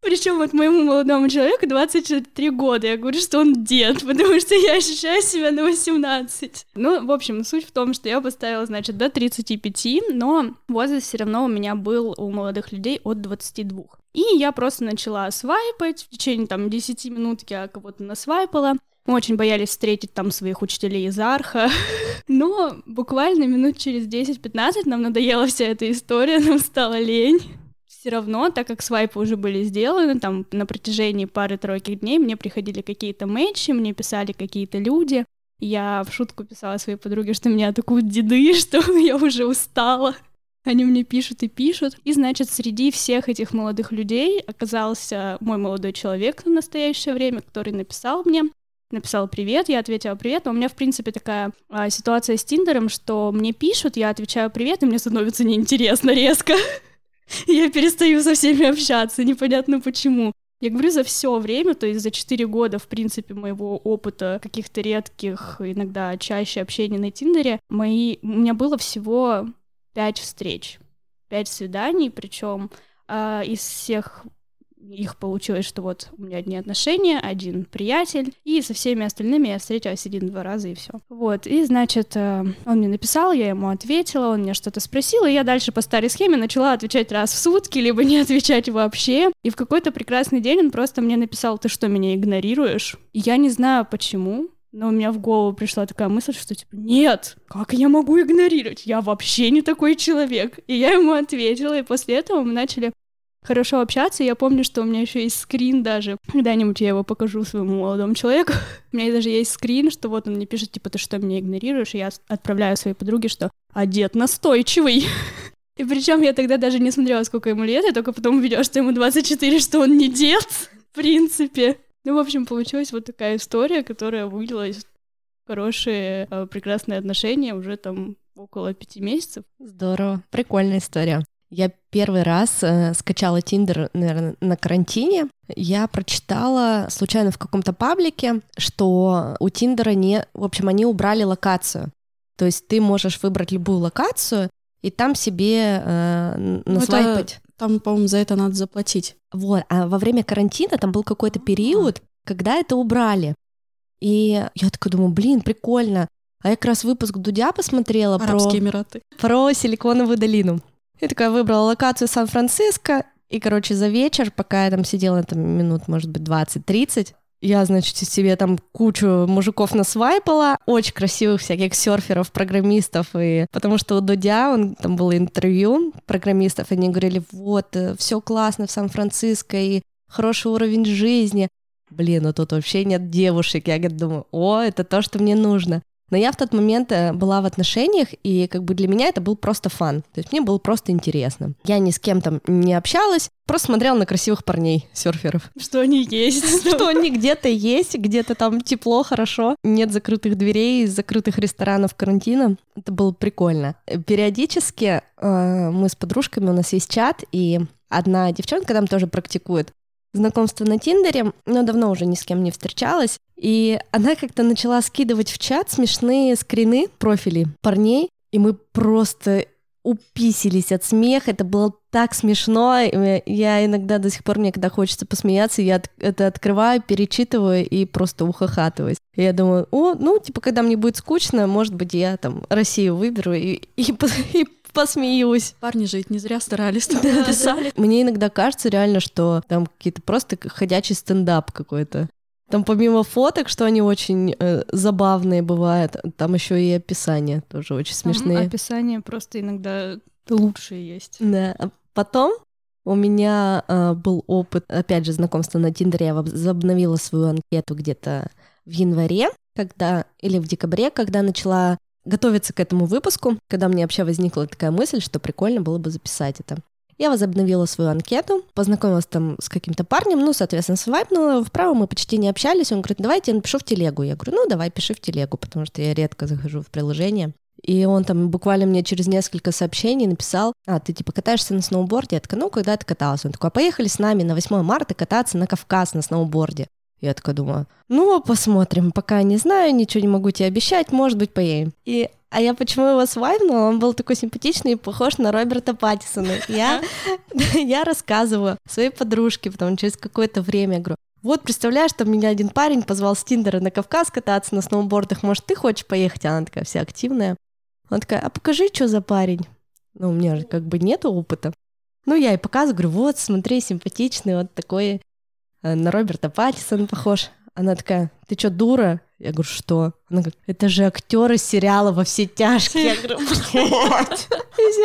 Причем 0.00 0.38
вот 0.38 0.52
моему 0.52 0.84
молодому 0.84 1.28
человеку 1.28 1.66
23 1.66 2.50
года. 2.50 2.86
Я 2.86 2.96
говорю, 2.96 3.20
что 3.20 3.40
он 3.40 3.64
дед, 3.64 4.00
потому 4.06 4.40
что 4.40 4.54
я 4.54 4.76
ощущаю 4.76 5.22
себя 5.22 5.50
на 5.50 5.64
18. 5.64 6.66
Ну, 6.74 7.06
в 7.06 7.10
общем, 7.10 7.44
суть 7.44 7.66
в 7.66 7.72
том, 7.72 7.94
что 7.94 8.08
я 8.08 8.20
поставила, 8.20 8.64
значит, 8.64 8.96
до 8.96 9.10
35, 9.10 10.14
но 10.14 10.54
возраст 10.68 11.06
все 11.06 11.18
равно 11.18 11.44
у 11.44 11.48
меня 11.48 11.74
был 11.74 12.14
у 12.16 12.30
молодых 12.30 12.72
людей 12.72 13.00
от 13.04 13.20
22. 13.20 13.84
И 14.14 14.36
я 14.36 14.52
просто 14.52 14.84
начала 14.84 15.30
свайпать, 15.30 16.04
в 16.04 16.08
течение 16.08 16.46
там 16.46 16.70
10 16.70 17.04
минут 17.06 17.40
я 17.48 17.68
кого-то 17.68 18.02
насвайпала. 18.02 18.74
Мы 19.08 19.14
очень 19.14 19.36
боялись 19.36 19.70
встретить 19.70 20.12
там 20.12 20.30
своих 20.30 20.60
учителей 20.60 21.06
из 21.06 21.18
арха. 21.18 21.70
Но 22.28 22.76
буквально 22.84 23.44
минут 23.44 23.78
через 23.78 24.06
10-15 24.06 24.82
нам 24.84 25.00
надоела 25.00 25.46
вся 25.46 25.64
эта 25.64 25.90
история, 25.90 26.38
нам 26.46 26.58
стало 26.58 27.00
лень. 27.00 27.40
Все 27.86 28.10
равно, 28.10 28.50
так 28.50 28.66
как 28.66 28.82
свайпы 28.82 29.18
уже 29.18 29.38
были 29.38 29.64
сделаны, 29.64 30.20
там 30.20 30.44
на 30.52 30.66
протяжении 30.66 31.24
пары-тройки 31.24 31.94
дней 31.94 32.18
мне 32.18 32.36
приходили 32.36 32.82
какие-то 32.82 33.26
мэчи, 33.26 33.70
мне 33.70 33.94
писали 33.94 34.32
какие-то 34.32 34.76
люди. 34.76 35.24
Я 35.58 36.04
в 36.06 36.12
шутку 36.12 36.44
писала 36.44 36.76
своей 36.76 36.98
подруге, 36.98 37.32
что 37.32 37.48
меня 37.48 37.70
атакуют 37.70 38.08
деды, 38.08 38.52
что 38.60 38.78
я 38.98 39.16
уже 39.16 39.46
устала. 39.46 40.16
Они 40.64 40.84
мне 40.84 41.02
пишут 41.02 41.42
и 41.42 41.48
пишут. 41.48 41.96
И, 42.04 42.12
значит, 42.12 42.50
среди 42.50 42.90
всех 42.90 43.30
этих 43.30 43.54
молодых 43.54 43.90
людей 43.90 44.38
оказался 44.40 45.38
мой 45.40 45.56
молодой 45.56 45.94
человек 45.94 46.42
в 46.44 46.50
настоящее 46.50 47.14
время, 47.14 47.40
который 47.40 47.72
написал 47.72 48.22
мне, 48.26 48.42
написал 48.90 49.28
привет, 49.28 49.68
я 49.68 49.80
ответила 49.80 50.14
привет, 50.14 50.44
но 50.44 50.52
у 50.52 50.54
меня, 50.54 50.68
в 50.68 50.74
принципе, 50.74 51.12
такая 51.12 51.52
а, 51.68 51.90
ситуация 51.90 52.36
с 52.36 52.44
Тиндером, 52.44 52.88
что 52.88 53.30
мне 53.32 53.52
пишут, 53.52 53.96
я 53.96 54.10
отвечаю 54.10 54.50
привет, 54.50 54.82
и 54.82 54.86
мне 54.86 54.98
становится 54.98 55.44
неинтересно 55.44 56.10
резко. 56.10 56.54
Я 57.46 57.70
перестаю 57.70 58.22
со 58.22 58.32
всеми 58.32 58.64
общаться, 58.64 59.22
непонятно 59.22 59.80
почему. 59.82 60.32
Я 60.60 60.70
говорю 60.70 60.90
за 60.90 61.04
все 61.04 61.38
время, 61.38 61.74
то 61.74 61.86
есть 61.86 62.00
за 62.00 62.10
4 62.10 62.46
года, 62.46 62.78
в 62.78 62.88
принципе, 62.88 63.34
моего 63.34 63.76
опыта 63.76 64.40
каких-то 64.42 64.80
редких, 64.80 65.56
иногда 65.60 66.16
чаще 66.16 66.62
общения 66.62 66.98
на 66.98 67.10
Тиндере, 67.10 67.60
мои... 67.68 68.16
у 68.22 68.28
меня 68.28 68.54
было 68.54 68.76
всего 68.78 69.46
пять 69.92 70.18
встреч, 70.18 70.78
пять 71.28 71.48
свиданий, 71.48 72.10
причем 72.10 72.70
э, 73.06 73.42
из 73.44 73.60
всех 73.60 74.24
их 74.80 75.16
получилось, 75.16 75.66
что 75.66 75.82
вот 75.82 76.08
у 76.16 76.22
меня 76.22 76.38
одни 76.38 76.56
отношения, 76.56 77.18
один 77.18 77.64
приятель, 77.64 78.32
и 78.44 78.62
со 78.62 78.74
всеми 78.74 79.04
остальными 79.04 79.48
я 79.48 79.58
встретилась 79.58 80.06
один-два 80.06 80.42
раза, 80.42 80.68
и 80.68 80.74
все. 80.74 80.92
Вот, 81.08 81.46
и, 81.46 81.64
значит, 81.64 82.16
э, 82.16 82.44
он 82.64 82.78
мне 82.78 82.88
написал, 82.88 83.32
я 83.32 83.48
ему 83.48 83.68
ответила, 83.68 84.28
он 84.28 84.42
мне 84.42 84.54
что-то 84.54 84.80
спросил, 84.80 85.24
и 85.24 85.32
я 85.32 85.44
дальше 85.44 85.72
по 85.72 85.80
старой 85.80 86.10
схеме 86.10 86.36
начала 86.36 86.72
отвечать 86.72 87.12
раз 87.12 87.32
в 87.32 87.38
сутки, 87.38 87.78
либо 87.78 88.04
не 88.04 88.18
отвечать 88.20 88.68
вообще. 88.68 89.30
И 89.42 89.50
в 89.50 89.56
какой-то 89.56 89.92
прекрасный 89.92 90.40
день 90.40 90.60
он 90.60 90.70
просто 90.70 91.00
мне 91.00 91.16
написал, 91.16 91.58
ты 91.58 91.68
что, 91.68 91.88
меня 91.88 92.14
игнорируешь? 92.14 92.96
И 93.12 93.20
я 93.20 93.36
не 93.36 93.50
знаю 93.50 93.86
почему, 93.90 94.48
но 94.72 94.88
у 94.88 94.90
меня 94.90 95.12
в 95.12 95.18
голову 95.18 95.54
пришла 95.54 95.86
такая 95.86 96.08
мысль, 96.08 96.34
что 96.34 96.54
типа, 96.54 96.76
нет, 96.76 97.36
как 97.48 97.72
я 97.72 97.88
могу 97.88 98.20
игнорировать? 98.20 98.84
Я 98.84 99.00
вообще 99.00 99.50
не 99.50 99.62
такой 99.62 99.96
человек. 99.96 100.60
И 100.66 100.74
я 100.74 100.92
ему 100.92 101.12
ответила, 101.12 101.78
и 101.78 101.82
после 101.82 102.16
этого 102.16 102.42
мы 102.42 102.52
начали 102.52 102.92
хорошо 103.42 103.80
общаться. 103.80 104.24
Я 104.24 104.34
помню, 104.34 104.64
что 104.64 104.82
у 104.82 104.84
меня 104.84 105.00
еще 105.00 105.22
есть 105.22 105.40
скрин 105.40 105.82
даже. 105.82 106.16
Когда-нибудь 106.30 106.80
я 106.80 106.88
его 106.88 107.04
покажу 107.04 107.44
своему 107.44 107.80
молодому 107.80 108.14
человеку. 108.14 108.52
у 108.92 108.96
меня 108.96 109.12
даже 109.12 109.28
есть 109.28 109.52
скрин, 109.52 109.90
что 109.90 110.08
вот 110.08 110.28
он 110.28 110.34
мне 110.34 110.46
пишет, 110.46 110.72
типа, 110.72 110.90
ты 110.90 110.98
что, 110.98 111.18
меня 111.18 111.38
игнорируешь? 111.38 111.94
И 111.94 111.98
я 111.98 112.10
отправляю 112.28 112.76
своей 112.76 112.94
подруге, 112.94 113.28
что 113.28 113.50
«А 113.72 113.86
дед 113.86 114.14
настойчивый». 114.14 115.06
И 115.76 115.84
причем 115.84 116.22
я 116.22 116.32
тогда 116.32 116.56
даже 116.56 116.80
не 116.80 116.90
смотрела, 116.90 117.22
сколько 117.22 117.50
ему 117.50 117.62
лет, 117.62 117.84
я 117.84 117.92
только 117.92 118.12
потом 118.12 118.38
увидела, 118.38 118.64
что 118.64 118.80
ему 118.80 118.90
24, 118.90 119.60
что 119.60 119.78
он 119.78 119.96
не 119.96 120.08
дед, 120.08 120.42
в 120.42 120.94
принципе. 120.94 121.78
Ну, 122.04 122.16
в 122.16 122.18
общем, 122.18 122.46
получилась 122.46 122.90
вот 122.90 123.04
такая 123.04 123.36
история, 123.36 123.84
которая 123.84 124.26
вылилась 124.26 124.84
хорошие, 125.46 126.26
э, 126.30 126.46
прекрасные 126.46 126.98
отношения 126.98 127.54
уже 127.54 127.76
там 127.76 128.16
около 128.36 128.74
пяти 128.74 129.00
месяцев. 129.00 129.44
Здорово, 129.58 130.22
прикольная 130.30 130.78
история. 130.78 131.24
Я 131.50 131.70
первый 131.90 132.22
раз 132.22 132.62
э, 132.62 132.92
скачала 132.94 133.40
Тиндер, 133.40 133.90
наверное, 133.94 134.36
на 134.40 134.56
карантине. 134.56 135.28
Я 135.56 135.86
прочитала 135.86 136.88
случайно 136.90 137.30
в 137.30 137.38
каком-то 137.38 137.72
паблике, 137.72 138.40
что 138.58 139.36
у 139.40 139.48
Тиндера 139.48 139.90
не... 139.90 140.26
В 140.34 140.44
общем, 140.44 140.68
они 140.68 140.84
убрали 140.84 141.22
локацию. 141.22 141.90
То 142.36 142.44
есть 142.44 142.68
ты 142.68 142.80
можешь 142.80 143.22
выбрать 143.22 143.50
любую 143.50 143.78
локацию, 143.78 144.50
и 144.82 144.90
там 144.90 145.14
себе 145.14 145.82
э, 145.84 146.60
насвайпать. 146.66 147.40
Там, 147.56 147.80
по-моему, 147.80 148.06
за 148.06 148.18
это 148.18 148.36
надо 148.36 148.54
заплатить. 148.54 149.16
Вот, 149.32 149.64
а 149.68 149.88
во 149.88 149.98
время 149.98 150.22
карантина 150.22 150.78
там 150.78 150.92
был 150.92 151.02
какой-то 151.02 151.40
период, 151.40 152.00
когда 152.24 152.56
это 152.56 152.76
убрали. 152.76 153.34
И 154.00 154.44
я 154.54 154.70
такая 154.70 154.92
думаю, 154.92 155.10
блин, 155.10 155.40
прикольно. 155.40 156.06
А 156.42 156.50
я 156.50 156.56
как 156.56 156.66
раз 156.66 156.84
выпуск 156.84 157.16
Дудя 157.16 157.50
посмотрела 157.50 158.14
Арабские 158.14 158.60
про, 158.60 158.68
Эмираты. 158.68 159.02
про 159.18 159.52
Силиконовую 159.52 160.16
долину. 160.16 160.60
Я 161.00 161.08
такая 161.08 161.30
выбрала 161.30 161.66
локацию 161.66 162.08
Сан-Франциско, 162.08 163.04
и, 163.28 163.40
короче, 163.40 163.74
за 163.74 163.88
вечер, 163.88 164.30
пока 164.30 164.64
я 164.64 164.70
там 164.70 164.84
сидела, 164.84 165.22
там 165.22 165.40
минут, 165.40 165.86
может 165.86 166.10
быть, 166.10 166.22
20-30, 166.22 167.14
я, 167.40 167.64
значит, 167.64 167.96
себе 167.96 168.34
там 168.34 168.58
кучу 168.72 169.06
мужиков 169.28 169.74
насвайпала, 169.74 170.58
очень 170.66 170.92
красивых 170.92 171.40
всяких 171.40 171.74
серферов, 171.74 172.32
программистов, 172.32 173.08
и 173.14 173.46
потому 173.52 173.78
что 173.78 173.96
у 173.96 174.00
Дудя, 174.00 174.52
он, 174.52 174.74
там 174.74 174.96
было 174.96 175.16
интервью 175.16 175.92
программистов, 176.06 176.72
они 176.72 176.88
говорили, 176.88 177.22
вот, 177.30 177.76
э, 177.76 177.94
все 177.96 178.20
классно 178.20 178.66
в 178.66 178.70
Сан-Франциско, 178.70 179.56
и 179.56 179.82
хороший 180.08 180.50
уровень 180.50 180.84
жизни. 180.84 181.48
Блин, 181.90 182.24
ну 182.24 182.32
тут 182.32 182.52
вообще 182.52 182.84
нет 182.84 183.08
девушек. 183.10 183.68
Я 183.68 183.78
думаю, 183.78 184.26
о, 184.30 184.60
это 184.60 184.84
то, 184.84 185.00
что 185.00 185.18
мне 185.18 185.34
нужно. 185.34 185.82
Но 186.10 186.16
я 186.16 186.32
в 186.32 186.36
тот 186.36 186.52
момент 186.52 186.92
э, 186.92 187.12
была 187.12 187.40
в 187.40 187.46
отношениях, 187.46 188.08
и 188.22 188.46
как 188.48 188.64
бы 188.64 188.74
для 188.74 188.88
меня 188.88 189.08
это 189.08 189.20
был 189.20 189.36
просто 189.36 189.68
фан. 189.68 190.02
То 190.14 190.20
есть 190.20 190.32
мне 190.32 190.40
было 190.40 190.58
просто 190.58 190.92
интересно. 190.92 191.52
Я 191.64 191.78
ни 191.78 191.90
с 191.90 191.98
кем 191.98 192.20
там 192.20 192.40
не 192.46 192.74
общалась, 192.74 193.30
просто 193.46 193.66
смотрела 193.66 193.96
на 193.96 194.06
красивых 194.06 194.44
парней, 194.44 194.86
серферов. 194.92 195.50
Что 195.58 195.80
они 195.80 196.06
есть. 196.08 196.60
Что 196.74 196.88
они 196.88 197.10
где-то 197.10 197.48
есть, 197.48 197.96
где-то 197.96 198.34
там 198.34 198.60
тепло, 198.60 199.02
хорошо. 199.02 199.56
Нет 199.62 199.92
закрытых 199.92 200.36
дверей, 200.36 200.86
закрытых 200.86 201.38
ресторанов 201.38 201.94
карантина. 201.94 202.56
Это 202.76 202.92
было 202.92 203.12
прикольно. 203.12 203.74
Периодически 204.06 205.02
э, 205.20 205.70
мы 205.70 205.88
с 205.88 205.94
подружками, 205.94 206.50
у 206.50 206.52
нас 206.52 206.72
есть 206.72 206.90
чат, 206.90 207.24
и 207.32 207.60
одна 207.88 208.30
девчонка 208.32 208.74
там 208.74 208.86
тоже 208.86 209.06
практикует 209.06 209.72
знакомство 210.12 210.64
на 210.64 210.78
Тиндере, 210.78 211.32
но 211.46 211.62
давно 211.62 211.90
уже 211.90 212.06
ни 212.06 212.14
с 212.14 212.22
кем 212.22 212.42
не 212.42 212.50
встречалась. 212.50 213.18
И 213.36 213.78
она 213.92 214.16
как-то 214.16 214.42
начала 214.42 214.80
скидывать 214.82 215.30
в 215.30 215.38
чат 215.38 215.70
смешные 215.70 216.34
скрины 216.36 216.88
профилей 216.98 217.46
парней, 217.60 218.10
и 218.32 218.38
мы 218.38 218.54
просто 218.54 219.46
уписились 219.88 220.72
от 220.72 220.84
смеха, 220.84 221.30
это 221.30 221.44
было 221.44 221.72
так 221.90 222.12
смешно, 222.14 222.78
я 222.78 223.64
иногда 223.64 223.96
до 223.98 224.10
сих 224.10 224.22
пор, 224.22 224.38
мне 224.38 224.52
когда 224.52 224.68
хочется 224.68 225.06
посмеяться, 225.06 225.62
я 225.62 225.80
это 225.98 226.26
открываю, 226.26 226.82
перечитываю 226.82 227.66
и 227.66 227.86
просто 227.86 228.26
ухахатываюсь. 228.26 228.98
И 229.14 229.22
я 229.22 229.32
думаю, 229.32 229.66
о, 229.70 229.94
ну, 229.94 230.18
типа, 230.18 230.42
когда 230.42 230.62
мне 230.62 230.76
будет 230.76 230.96
скучно, 230.96 231.46
может 231.46 231.74
быть, 231.74 231.94
я 231.94 232.18
там 232.18 232.44
Россию 232.50 232.96
выберу 232.96 233.32
и, 233.32 233.62
и, 233.76 233.94
и 234.34 234.44
посмеюсь. 234.72 235.54
Парни 235.60 235.86
ведь 235.92 236.10
не 236.10 236.18
зря 236.18 236.40
старались, 236.40 236.88
да, 236.88 237.24
писали. 237.24 237.72
Мне 237.76 238.02
иногда 238.02 238.28
кажется 238.30 238.68
реально, 238.68 239.00
что 239.00 239.42
там 239.48 239.66
какие-то 239.66 240.02
просто 240.02 240.36
ходячий 240.48 240.94
стендап 240.94 241.52
какой-то. 241.52 242.08
Там 242.50 242.64
помимо 242.64 243.02
фоток, 243.02 243.48
что 243.50 243.66
они 243.66 243.82
очень 243.82 244.34
э, 244.38 244.62
забавные 244.72 245.42
бывают, 245.42 245.96
там 246.16 246.32
еще 246.32 246.62
и 246.62 246.72
описания 246.72 247.42
тоже 247.48 247.74
очень 247.74 247.94
смешные. 247.94 248.38
Там 248.38 248.46
описания 248.46 249.00
просто 249.00 249.40
иногда 249.40 249.96
лучшие 250.30 250.94
есть. 250.94 251.16
Да. 251.20 251.54
А 251.58 251.68
потом 251.92 252.32
У 252.88 252.94
меня 252.94 253.64
э, 253.68 253.92
был 253.92 254.24
опыт, 254.26 254.64
опять 254.68 255.04
же, 255.04 255.12
знакомства 255.12 255.58
на 255.58 255.74
Тиндере. 255.74 256.06
Я 256.06 256.14
возобновила 256.14 256.96
свою 256.96 257.26
анкету 257.26 257.74
где-то 257.74 258.30
в 258.64 258.70
январе, 258.70 259.28
когда 259.54 260.06
или 260.20 260.38
в 260.38 260.48
декабре, 260.48 260.90
когда 260.90 261.20
начала 261.20 261.76
готовиться 262.08 262.52
к 262.52 262.60
этому 262.60 262.86
выпуску, 262.86 263.38
когда 263.48 263.68
мне 263.68 263.84
вообще 263.84 264.04
возникла 264.04 264.46
такая 264.46 264.70
мысль, 264.70 265.00
что 265.00 265.20
прикольно 265.20 265.60
было 265.60 265.78
бы 265.78 265.90
записать 265.90 266.40
это. 266.40 266.58
Я 266.98 267.10
возобновила 267.10 267.64
свою 267.66 267.90
анкету, 267.90 268.42
познакомилась 268.54 269.06
там 269.06 269.36
с 269.40 269.48
каким-то 269.48 269.84
парнем, 269.84 270.18
ну, 270.18 270.32
соответственно, 270.32 270.76
свайпнула. 270.76 271.44
Вправо 271.44 271.72
мы 271.72 271.86
почти 271.86 272.18
не 272.18 272.28
общались. 272.28 272.72
Он 272.72 272.80
говорит, 272.80 272.98
давайте 272.98 273.30
я 273.30 273.36
напишу 273.36 273.58
в 273.60 273.64
телегу. 273.64 274.02
Я 274.02 274.16
говорю, 274.16 274.32
ну, 274.32 274.48
давай, 274.48 274.68
пиши 274.68 274.94
в 274.94 275.00
телегу, 275.00 275.36
потому 275.36 275.64
что 275.64 275.80
я 275.80 275.94
редко 275.94 276.26
захожу 276.26 276.60
в 276.60 276.66
приложение. 276.66 277.34
И 277.62 277.84
он 277.84 278.04
там 278.04 278.30
буквально 278.30 278.66
мне 278.66 278.82
через 278.82 279.06
несколько 279.06 279.52
сообщений 279.52 280.06
написал, 280.06 280.52
а, 280.66 280.80
ты 280.80 280.92
типа 280.92 281.12
катаешься 281.12 281.54
на 281.54 281.62
сноуборде? 281.62 282.16
Я 282.16 282.20
такая, 282.20 282.40
ну, 282.40 282.50
когда 282.50 282.76
ты 282.76 282.84
каталась? 282.84 283.24
Он 283.24 283.32
такой, 283.32 283.48
а 283.48 283.50
поехали 283.50 283.86
с 283.86 283.98
нами 283.98 284.24
на 284.24 284.34
8 284.34 284.62
марта 284.62 284.94
кататься 284.94 285.38
на 285.38 285.46
Кавказ 285.46 285.94
на 285.94 286.02
сноуборде. 286.02 286.68
Я 287.00 287.14
такая 287.14 287.34
думаю, 287.34 287.66
ну, 287.88 288.20
посмотрим, 288.20 288.90
пока 288.90 289.22
не 289.22 289.36
знаю, 289.36 289.74
ничего 289.74 290.00
не 290.00 290.08
могу 290.08 290.30
тебе 290.30 290.48
обещать, 290.48 290.90
может 290.90 291.16
быть, 291.16 291.32
поедем. 291.32 291.72
И 291.84 292.10
а 292.30 292.40
я 292.40 292.52
почему 292.52 292.86
его 292.86 293.06
свайпнула? 293.06 293.68
Он 293.68 293.78
был 293.78 293.94
такой 293.94 294.14
симпатичный 294.14 294.72
и 294.72 294.76
похож 294.76 295.16
на 295.16 295.32
Роберта 295.32 295.74
Паттисона. 295.74 296.34
Я, 296.48 296.82
я 297.54 297.84
рассказываю 297.84 298.58
своей 298.68 298.90
подружке, 298.90 299.50
потом 299.50 299.76
через 299.76 299.96
какое-то 299.96 300.42
время 300.42 300.80
говорю, 300.80 300.96
вот, 301.22 301.42
представляешь, 301.42 301.90
что 301.90 302.04
меня 302.04 302.28
один 302.28 302.48
парень 302.48 302.82
позвал 302.82 303.16
с 303.16 303.24
Тиндера 303.24 303.60
на 303.60 303.70
Кавказ 303.70 304.10
кататься 304.10 304.54
на 304.54 304.62
сноубордах, 304.62 305.22
может, 305.22 305.46
ты 305.46 305.54
хочешь 305.54 305.86
поехать? 305.86 306.26
Она 306.26 306.44
такая 306.44 306.64
вся 306.64 306.80
активная. 306.80 307.36
Она 307.88 308.00
такая, 308.00 308.20
а 308.20 308.28
покажи, 308.30 308.68
что 308.72 308.86
за 308.86 309.00
парень. 309.00 309.46
Ну, 309.94 310.10
у 310.10 310.12
меня 310.12 310.36
же 310.36 310.44
как 310.44 310.62
бы 310.62 310.78
нет 310.78 311.06
опыта. 311.06 311.52
Ну, 312.06 312.14
я 312.14 312.34
и 312.34 312.38
показываю, 312.38 312.74
говорю, 312.74 312.90
вот, 312.90 313.18
смотри, 313.18 313.60
симпатичный, 313.60 314.36
вот 314.36 314.54
такой 314.54 315.00
на 315.62 315.90
Роберта 315.90 316.30
Паттисона 316.30 316.86
похож. 316.86 317.30
Она 317.54 317.74
такая, 317.74 318.12
ты 318.28 318.36
что, 318.38 318.50
дура? 318.50 319.00
Я 319.18 319.32
говорю, 319.32 319.48
что? 319.48 319.92
Она 320.08 320.20
говорит, 320.20 320.38
это 320.46 320.68
же 320.68 320.84
актеры 320.84 321.38
сериала 321.38 321.90
«Во 321.90 322.04
все 322.04 322.26
тяжкие». 322.26 322.84
Я 322.84 322.96
говорю, 322.96 323.18
блядь. 323.18 324.28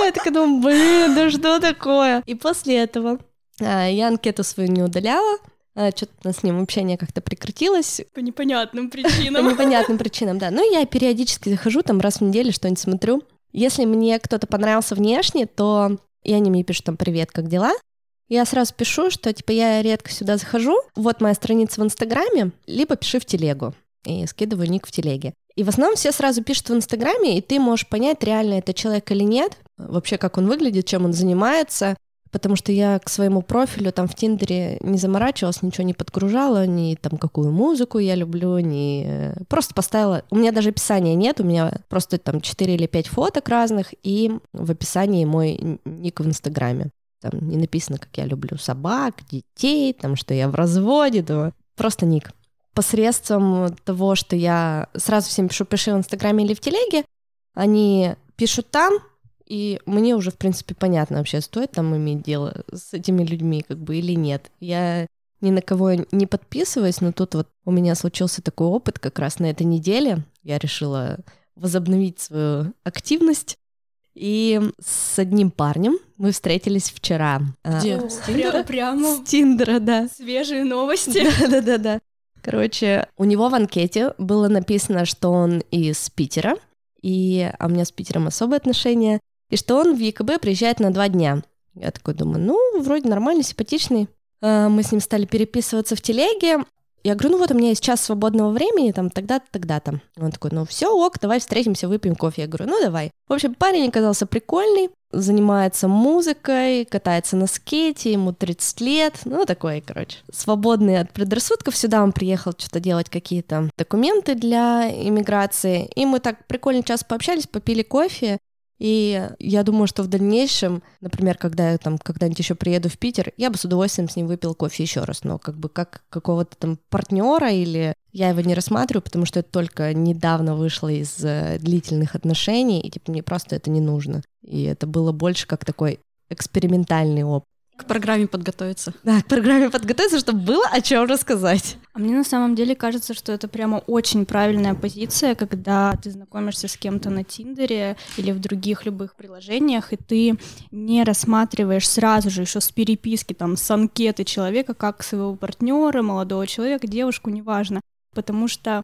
Я 0.06 0.12
такая 0.12 0.34
думаю, 0.34 0.62
блин, 0.62 1.14
да 1.14 1.30
что 1.30 1.60
такое? 1.60 2.24
И 2.26 2.34
после 2.34 2.78
этого 2.78 3.20
а, 3.62 3.88
я 3.88 4.08
анкету 4.08 4.44
свою 4.44 4.72
не 4.72 4.82
удаляла, 4.82 5.38
а, 5.76 5.92
что-то 5.92 6.34
с 6.34 6.42
ним 6.42 6.64
общение 6.64 6.98
как-то 6.98 7.22
прекратилось. 7.22 8.02
По 8.16 8.20
непонятным 8.22 8.90
причинам. 8.90 9.46
По 9.46 9.52
непонятным 9.52 10.00
причинам, 10.00 10.40
да. 10.40 10.50
Ну, 10.50 10.68
я 10.72 10.84
периодически 10.88 11.50
захожу, 11.50 11.84
там 11.84 12.00
раз 12.00 12.16
в 12.16 12.22
неделю 12.22 12.52
что-нибудь 12.52 12.80
смотрю. 12.80 13.22
Если 13.52 13.86
мне 13.86 14.18
кто-то 14.18 14.48
понравился 14.48 14.96
внешне, 14.96 15.46
то 15.46 16.00
и 16.24 16.34
они 16.34 16.50
мне 16.50 16.64
пишут 16.64 16.86
там 16.86 16.98
«Привет, 16.98 17.32
как 17.32 17.50
дела?», 17.50 17.74
я 18.34 18.46
сразу 18.46 18.74
пишу, 18.74 19.12
что 19.12 19.32
типа 19.32 19.52
я 19.52 19.82
редко 19.82 20.12
сюда 20.12 20.38
захожу, 20.38 20.76
вот 20.96 21.22
моя 21.22 21.36
страница 21.36 21.80
в 21.80 21.84
Инстаграме, 21.84 22.52
либо 22.66 22.96
пиши 22.96 23.20
в 23.20 23.26
телегу 23.26 23.74
и 24.06 24.26
скидываю 24.26 24.70
ник 24.70 24.88
в 24.88 24.92
телеге. 24.92 25.34
И 25.56 25.64
в 25.64 25.70
основном 25.70 25.96
все 25.96 26.12
сразу 26.12 26.44
пишут 26.44 26.70
в 26.70 26.74
Инстаграме, 26.74 27.38
и 27.38 27.42
ты 27.42 27.60
можешь 27.60 27.88
понять, 27.88 28.24
реально 28.24 28.56
это 28.56 28.74
человек 28.74 29.10
или 29.12 29.24
нет, 29.24 29.58
вообще 29.78 30.18
как 30.18 30.38
он 30.38 30.48
выглядит, 30.48 30.88
чем 30.88 31.06
он 31.06 31.14
занимается, 31.14 31.96
потому 32.32 32.56
что 32.56 32.72
я 32.72 32.98
к 32.98 33.10
своему 33.10 33.44
профилю 33.44 33.92
там 33.92 34.08
в 34.08 34.16
Тиндере 34.16 34.78
не 34.82 34.98
заморачивалась, 34.98 35.62
ничего 35.62 35.86
не 35.86 35.94
подгружала, 35.94 36.66
ни 36.66 36.96
там 36.96 37.20
какую 37.20 37.52
музыку 37.52 38.00
я 38.00 38.16
люблю, 38.16 38.58
ни... 38.58 39.06
Э, 39.06 39.36
просто 39.48 39.76
поставила... 39.76 40.24
У 40.32 40.38
меня 40.38 40.52
даже 40.52 40.70
описания 40.70 41.14
нет, 41.14 41.40
у 41.40 41.44
меня 41.44 41.72
просто 41.88 42.18
там 42.18 42.42
4 42.42 42.74
или 42.74 42.88
5 42.88 43.08
фоток 43.08 43.48
разных, 43.48 43.94
и 44.02 44.32
в 44.52 44.72
описании 44.72 45.26
мой 45.26 45.80
ник 45.86 46.20
в 46.20 46.26
Инстаграме. 46.26 46.90
Там 47.24 47.48
не 47.48 47.56
написано, 47.56 47.98
как 47.98 48.10
я 48.18 48.26
люблю 48.26 48.58
собак, 48.58 49.16
детей, 49.32 49.94
там, 49.94 50.18
что 50.18 50.34
я 50.34 50.50
в 50.50 50.56
разводе, 50.56 51.22
думаю, 51.22 51.54
просто 51.76 52.06
ник 52.06 52.32
посредством 52.74 53.76
того, 53.86 54.16
что 54.16 54.36
я 54.36 54.90
сразу 54.96 55.30
всем 55.30 55.48
пишу, 55.48 55.64
пиши 55.64 55.94
в 55.94 55.98
Инстаграме 55.98 56.44
или 56.44 56.54
в 56.54 56.60
Телеге, 56.60 57.06
они 57.54 58.16
пишут 58.36 58.72
там, 58.72 58.94
и 59.46 59.80
мне 59.86 60.16
уже, 60.16 60.32
в 60.32 60.38
принципе, 60.38 60.76
понятно 60.76 61.20
вообще, 61.20 61.40
стоит 61.40 61.72
там 61.72 61.96
иметь 61.96 62.24
дело 62.24 62.64
с 62.74 62.94
этими 62.94 63.24
людьми, 63.24 63.64
как 63.66 63.78
бы, 63.78 63.98
или 63.98 64.14
нет. 64.14 64.52
Я 64.60 65.08
ни 65.42 65.52
на 65.52 65.62
кого 65.62 65.94
не 66.12 66.26
подписываюсь, 66.26 67.02
но 67.02 67.12
тут 67.12 67.36
вот 67.36 67.48
у 67.64 67.72
меня 67.72 67.96
случился 67.96 68.42
такой 68.42 68.68
опыт 68.68 69.00
как 69.00 69.20
раз 69.20 69.40
на 69.40 69.46
этой 69.46 69.64
неделе. 69.64 70.24
Я 70.42 70.58
решила 70.58 71.20
возобновить 71.56 72.20
свою 72.20 72.74
активность. 72.84 73.58
И 74.16 74.62
с 74.80 75.18
одним 75.18 75.50
парнем 75.50 75.98
мы 76.18 76.32
встретились 76.32 76.92
вчера. 76.92 77.42
А, 77.64 77.80
Где? 77.80 77.98
О, 77.98 78.10
с 78.10 78.20
Тиндера? 78.20 78.64
Прямо. 78.64 79.16
С 79.16 79.22
Тиндера, 79.22 79.80
да. 79.80 80.08
Свежие 80.08 80.64
новости. 80.64 81.26
Да-да-да. 81.50 82.00
Короче, 82.42 83.08
у 83.18 83.24
него 83.24 83.50
в 83.50 83.56
анкете 83.56 84.14
было 84.18 84.50
написано, 84.50 85.06
что 85.06 85.30
он 85.32 85.60
из 85.72 86.10
Питера, 86.10 86.58
и, 87.02 87.50
а 87.58 87.66
у 87.66 87.70
меня 87.70 87.86
с 87.86 87.92
Питером 87.92 88.28
особые 88.28 88.58
отношения, 88.58 89.20
и 89.50 89.58
что 89.58 89.78
он 89.78 89.96
в 89.96 90.00
ЕКБ 90.00 90.42
приезжает 90.42 90.80
на 90.80 90.92
два 90.92 91.08
дня. 91.10 91.42
Я 91.74 91.92
такой 91.92 92.14
думаю, 92.14 92.44
ну, 92.44 92.82
вроде 92.82 93.10
нормальный, 93.10 93.44
симпатичный. 93.44 94.10
А, 94.42 94.70
мы 94.70 94.84
с 94.84 94.92
ним 94.92 95.02
стали 95.02 95.26
переписываться 95.26 95.96
в 95.96 96.02
телеге, 96.02 96.60
я 97.04 97.16
говорю, 97.16 97.32
ну 97.32 97.38
вот 97.38 97.52
у 97.52 97.54
меня 97.54 97.70
есть 97.70 97.84
час 97.84 98.02
свободного 98.02 98.52
времени, 98.52 98.92
там, 98.92 99.10
тогда-то, 99.10 99.46
тогда-то. 99.52 100.02
Он 100.18 100.32
такой, 100.32 100.52
ну 100.54 100.66
все, 100.66 100.90
ок, 100.90 101.20
давай 101.20 101.40
встретимся, 101.40 101.88
выпьем 101.88 102.16
кофе. 102.16 102.44
Я 102.44 102.48
говорю, 102.48 102.72
ну 102.72 102.82
давай. 102.82 103.12
В 103.28 103.34
общем, 103.34 103.56
парень 103.56 103.90
оказался 103.90 104.26
прикольный, 104.26 104.90
занимается 105.12 105.88
музыкой, 105.88 106.86
катается 106.86 107.36
на 107.36 107.48
скейте, 107.48 108.14
ему 108.14 108.32
30 108.32 108.82
лет, 108.82 109.20
ну 109.26 109.46
такой, 109.46 109.82
короче, 109.82 110.20
свободный 110.32 111.00
от 111.00 111.12
предрассудков. 111.12 111.76
Сюда 111.76 112.04
он 112.04 112.14
приехал 112.14 112.54
что-то 112.58 112.80
делать 112.80 113.10
какие-то 113.10 113.70
документы 113.78 114.36
для 114.36 114.90
иммиграции. 114.90 115.90
И 115.96 116.06
мы 116.06 116.20
так 116.20 116.48
прикольный 116.48 116.84
час 116.84 117.04
пообщались, 117.04 117.48
попили 117.48 117.84
кофе, 117.84 118.40
и 118.84 119.30
я 119.40 119.64
думаю, 119.64 119.88
что 119.88 120.04
в 120.04 120.08
дальнейшем, 120.08 120.84
например, 121.00 121.38
когда 121.38 121.72
я 121.72 121.78
там 121.78 121.98
когда-нибудь 121.98 122.40
еще 122.40 122.54
приеду 122.54 122.90
в 122.90 122.98
Питер, 122.98 123.32
я 123.38 123.50
бы 123.50 123.58
с 123.58 123.64
удовольствием 123.64 124.10
с 124.10 124.18
ним 124.18 124.28
выпил 124.28 124.54
кофе 124.56 124.84
еще 124.84 125.06
раз, 125.06 125.24
но 125.24 125.40
как 125.40 125.56
бы 125.56 125.70
как 125.70 126.04
какого-то 126.10 126.58
там 126.58 126.78
партнера 126.90 127.50
или 127.50 127.94
я 128.12 128.28
его 128.28 128.42
не 128.42 128.54
рассматриваю, 128.54 129.02
потому 129.02 129.26
что 129.26 129.40
это 129.40 129.50
только 129.50 129.94
недавно 129.94 130.58
вышло 130.58 130.90
из 130.90 131.18
э, 131.24 131.60
длительных 131.62 132.16
отношений, 132.16 132.82
и 132.82 132.92
типа 132.92 133.10
мне 133.14 133.24
просто 133.24 133.56
это 133.56 133.70
не 133.70 133.80
нужно. 133.80 134.22
И 134.42 134.64
это 134.64 134.86
было 134.86 135.14
больше 135.14 135.48
как 135.48 135.64
такой 135.64 136.02
экспериментальный 136.30 137.24
опыт. 137.24 137.48
К 137.76 137.86
программе 137.86 138.28
подготовиться. 138.28 138.94
Да, 139.04 139.22
к 139.22 139.26
программе 139.26 139.70
подготовиться, 139.70 140.20
чтобы 140.20 140.40
было 140.40 140.66
о 140.72 140.80
чем 140.82 141.06
рассказать. 141.06 141.78
А 141.94 142.00
мне 142.00 142.16
на 142.16 142.24
самом 142.24 142.54
деле 142.56 142.76
кажется, 142.76 143.16
что 143.16 143.32
это 143.32 143.48
прямо 143.48 143.78
очень 143.88 144.26
правильная 144.26 144.76
позиция, 144.76 145.34
когда 145.34 145.96
ты 146.02 146.12
знакомишься 146.12 146.68
с 146.68 146.78
кем-то 146.78 147.10
на 147.10 147.24
Тиндере 147.24 147.98
или 148.18 148.32
в 148.32 148.40
других 148.40 148.86
любых 148.86 149.16
приложениях, 149.16 149.92
и 149.92 149.98
ты 149.98 150.38
не 150.72 151.04
рассматриваешь 151.04 151.90
сразу 151.90 152.30
же 152.30 152.42
еще 152.42 152.62
с 152.62 152.72
переписки, 152.72 153.34
там, 153.34 153.58
с 153.58 153.72
анкеты 153.72 154.24
человека, 154.24 154.76
как 154.76 155.02
своего 155.04 155.36
партнера, 155.36 156.04
молодого 156.04 156.46
человека, 156.46 156.86
девушку, 156.88 157.32
неважно. 157.32 157.82
Потому 158.14 158.48
что 158.48 158.84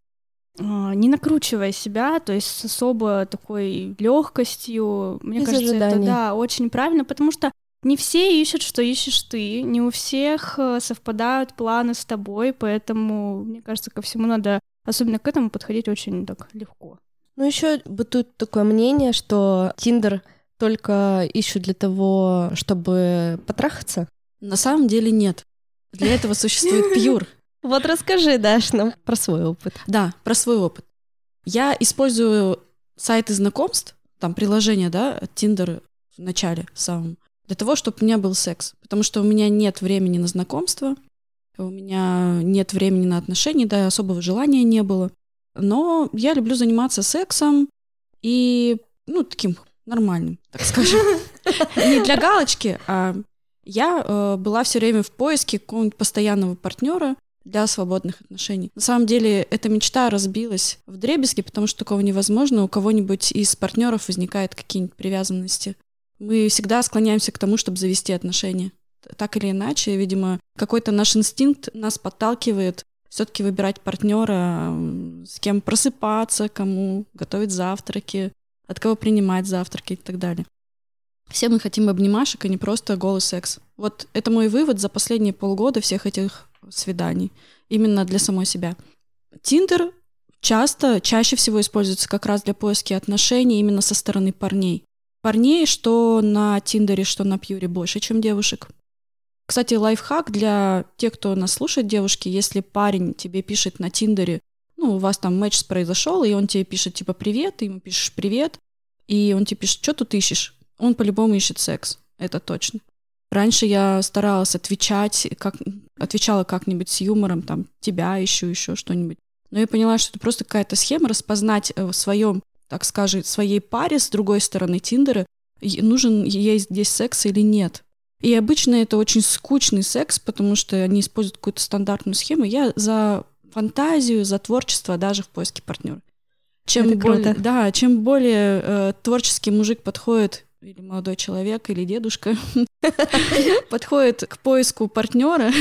а, 0.60 0.93
не 0.93 1.10
накручивая 1.10 1.72
себя, 1.72 2.19
то 2.19 2.34
есть 2.34 2.48
с 2.48 2.65
особо 2.65 3.27
такой 3.27 3.96
легкостью, 4.00 5.19
мне 5.22 5.39
Без 5.39 5.46
кажется, 5.46 5.69
ожиданий. 5.69 5.96
это 5.96 6.05
да, 6.05 6.34
очень 6.34 6.69
правильно, 6.69 7.05
потому 7.05 7.31
что 7.31 7.51
не 7.84 7.96
все 7.96 8.42
ищут, 8.42 8.62
что 8.62 8.82
ищешь 8.82 9.22
ты, 9.24 9.62
не 9.62 9.82
у 9.82 9.90
всех 9.90 10.60
э, 10.60 10.80
совпадают 10.82 11.54
планы 11.54 11.94
с 11.94 12.04
тобой, 12.06 12.54
поэтому, 12.54 13.44
мне 13.44 13.62
кажется, 13.62 13.92
ко 13.92 14.02
всему 14.02 14.28
надо, 14.28 14.60
особенно 14.86 15.20
к 15.20 15.28
этому, 15.28 15.50
подходить 15.50 15.88
очень 15.88 16.26
так 16.26 16.50
легко. 16.54 17.00
Ну, 17.36 17.46
еще 17.46 17.82
бытует 17.86 18.36
такое 18.36 18.66
мнение, 18.66 19.14
что 19.14 19.74
Тиндер 19.78 20.22
только 20.58 21.28
ищут 21.34 21.64
для 21.64 21.74
того, 21.74 22.52
чтобы 22.54 23.40
потрахаться. 23.48 24.10
На 24.42 24.58
самом 24.58 24.88
деле 24.88 25.10
нет. 25.10 25.46
Для 25.94 26.14
этого 26.14 26.34
существует 26.34 26.94
Пьюр. 26.94 27.26
Вот 27.64 27.86
расскажи, 27.86 28.38
Даш, 28.38 28.74
нам 28.74 28.94
про 29.06 29.16
свой 29.16 29.46
опыт. 29.46 29.74
Да, 29.88 30.14
про 30.24 30.34
свой 30.34 30.58
опыт. 30.58 30.86
Я 31.46 31.76
использую 31.80 32.60
сайты 32.98 33.34
знакомств, 33.34 33.96
там 34.20 34.34
приложение, 34.34 34.90
да, 34.90 35.22
Тиндер 35.34 35.82
в 36.18 36.22
начале 36.22 36.66
самом, 36.74 37.18
для 37.50 37.56
того, 37.56 37.75
чтобы 37.75 37.98
у 38.00 38.06
меня 38.06 38.20
был 38.20 38.36
секс. 38.36 38.75
Потому 38.79 39.01
что 39.01 39.22
у 39.22 39.24
меня 39.24 39.50
нет 39.50 39.82
времени 39.82 40.20
на 40.20 40.27
знакомство, 40.27 40.96
у 41.58 41.63
меня 41.63 42.39
нет 42.44 42.74
времени 42.74 43.08
на 43.08 43.18
отношения, 43.18 43.65
да, 43.65 43.88
особого 43.88 44.22
желания 44.22 44.63
не 44.63 44.84
было. 44.84 45.12
Но 45.56 46.10
я 46.13 46.36
люблю 46.36 46.53
заниматься 46.53 47.01
сексом 47.01 47.68
и, 48.22 48.77
ну, 49.08 49.24
таким 49.24 49.58
нормальным, 49.88 50.38
так 50.51 50.62
скажем. 50.62 51.00
Не 51.75 52.03
для 52.03 52.18
галочки, 52.18 52.79
а 52.86 53.15
я 53.65 54.06
э, 54.06 54.36
была 54.38 54.63
все 54.63 54.77
время 54.77 55.01
в 55.01 55.10
поиске 55.10 55.58
какого-нибудь 55.58 55.98
постоянного 55.98 56.53
партнера 56.53 57.15
для 57.46 57.65
свободных 57.65 58.22
отношений. 58.22 58.70
На 58.75 58.82
самом 58.82 59.08
деле, 59.08 59.41
эта 59.41 59.70
мечта 59.70 60.12
разбилась 60.12 60.77
в 60.86 60.98
дребезги, 60.98 61.41
потому 61.41 61.65
что 61.65 61.79
такого 61.79 62.01
невозможно. 62.01 62.63
У 62.63 62.68
кого-нибудь 62.68 63.32
из 63.32 63.56
партнеров 63.56 64.08
возникают 64.08 64.53
какие-нибудь 64.53 64.96
привязанности 64.96 65.75
мы 66.20 66.50
всегда 66.50 66.84
склоняемся 66.84 67.32
к 67.32 67.40
тому, 67.40 67.58
чтобы 67.58 67.78
завести 67.78 68.14
отношения. 68.14 68.72
так 69.16 69.38
или 69.38 69.52
иначе, 69.52 69.96
видимо, 69.96 70.40
какой-то 70.58 70.92
наш 70.92 71.16
инстинкт 71.16 71.70
нас 71.74 71.98
подталкивает 71.98 72.84
все-таки 73.10 73.44
выбирать 73.44 73.82
партнера, 73.82 74.72
с 75.26 75.40
кем 75.40 75.62
просыпаться, 75.62 76.48
кому 76.50 77.06
готовить 77.14 77.52
завтраки, 77.52 78.32
от 78.68 78.80
кого 78.80 78.96
принимать 78.96 79.48
завтраки 79.48 79.94
и 79.94 79.96
так 79.96 80.20
далее. 80.20 80.46
Все 81.30 81.50
мы 81.50 81.60
хотим 81.60 81.90
обнимашек, 81.90 82.46
а 82.46 82.48
не 82.48 82.58
просто 82.58 82.98
голый 82.98 83.22
секс. 83.22 83.60
Вот 83.78 84.08
это 84.14 84.32
мой 84.32 84.48
вывод 84.48 84.80
за 84.80 84.90
последние 84.90 85.34
полгода 85.34 85.80
всех 85.80 86.06
этих 86.06 86.50
свиданий. 86.70 87.32
Именно 87.70 88.06
для 88.06 88.20
самой 88.20 88.46
себя. 88.46 88.76
Тиндер 89.42 89.92
часто, 90.42 91.00
чаще 91.02 91.36
всего 91.36 91.62
используется 91.62 92.10
как 92.10 92.26
раз 92.26 92.44
для 92.44 92.54
поиска 92.54 92.98
отношений 92.98 93.60
именно 93.60 93.82
со 93.82 93.94
стороны 93.96 94.34
парней. 94.34 94.84
Парней, 95.22 95.66
что 95.66 96.22
на 96.22 96.60
Тиндере, 96.62 97.04
что 97.04 97.24
на 97.24 97.38
Пьюре 97.38 97.68
больше, 97.68 98.00
чем 98.00 98.22
девушек. 98.22 98.70
Кстати, 99.46 99.74
лайфхак 99.74 100.32
для 100.32 100.86
тех, 100.98 101.14
кто 101.14 101.36
нас 101.36 101.54
слушает, 101.54 101.88
девушки, 101.88 102.30
если 102.30 102.62
парень 102.62 103.14
тебе 103.14 103.42
пишет 103.42 103.80
на 103.80 103.90
Тиндере, 103.90 104.42
ну, 104.78 104.96
у 104.96 104.98
вас 104.98 105.18
там 105.18 105.38
матч 105.38 105.66
произошел, 105.66 106.24
и 106.24 106.34
он 106.34 106.48
тебе 106.48 106.64
пишет, 106.64 106.94
типа, 106.94 107.14
привет, 107.14 107.58
ты 107.58 107.66
ему 107.66 107.80
пишешь 107.80 108.14
привет, 108.14 108.60
и 109.08 109.34
он 109.36 109.46
тебе 109.46 109.58
пишет, 109.58 109.84
что 109.84 109.94
тут 109.94 110.14
ищешь? 110.14 110.56
Он 110.78 110.96
по-любому 110.96 111.34
ищет 111.34 111.60
секс, 111.60 112.00
это 112.18 112.40
точно. 112.40 112.80
Раньше 113.32 113.66
я 113.66 114.02
старалась 114.02 114.56
отвечать, 114.56 115.28
как, 115.38 115.56
отвечала 116.00 116.44
как-нибудь 116.44 116.90
с 116.90 117.02
юмором, 117.02 117.42
там, 117.42 117.66
тебя 117.80 118.24
ищу, 118.24 118.48
еще 118.48 118.76
что-нибудь. 118.76 119.18
Но 119.52 119.60
я 119.60 119.68
поняла, 119.68 119.98
что 119.98 120.12
это 120.12 120.20
просто 120.20 120.46
какая-то 120.46 120.76
схема 120.76 121.10
распознать 121.10 121.74
э, 121.76 121.86
в 121.86 121.94
своем 121.94 122.42
так 122.70 122.86
скажем, 122.86 123.24
своей 123.24 123.60
паре 123.60 124.00
с 124.00 124.10
другой 124.10 124.40
стороны 124.40 124.80
Тиндера, 124.80 125.26
нужен 125.62 126.24
ей 126.24 126.60
здесь 126.60 126.90
секс 126.90 127.26
или 127.26 127.42
нет. 127.42 127.84
И 128.22 128.34
обычно 128.34 128.76
это 128.76 128.98
очень 128.98 129.22
скучный 129.22 129.84
секс, 129.84 130.20
потому 130.20 130.56
что 130.56 130.76
они 130.78 131.00
используют 131.00 131.38
какую-то 131.38 131.62
стандартную 131.62 132.16
схему. 132.16 132.44
Я 132.44 132.74
за 132.76 133.24
фантазию, 133.52 134.26
за 134.26 134.40
творчество 134.40 134.98
даже 134.98 135.24
в 135.24 135.30
поиске 135.30 135.62
партнера. 135.62 136.02
Чем 136.66 137.00
более, 137.00 137.34
да, 137.34 137.72
чем 137.72 138.04
более 138.04 138.62
э, 138.64 138.94
творческий 139.02 139.50
мужик 139.50 139.82
подходит 139.82 140.46
или 140.62 140.82
молодой 140.82 141.16
человек, 141.16 141.70
или 141.70 141.86
дедушка 141.86 142.36
подходит 143.70 144.25
к 144.28 144.39
поиску 144.39 144.89
партнера. 144.89 145.51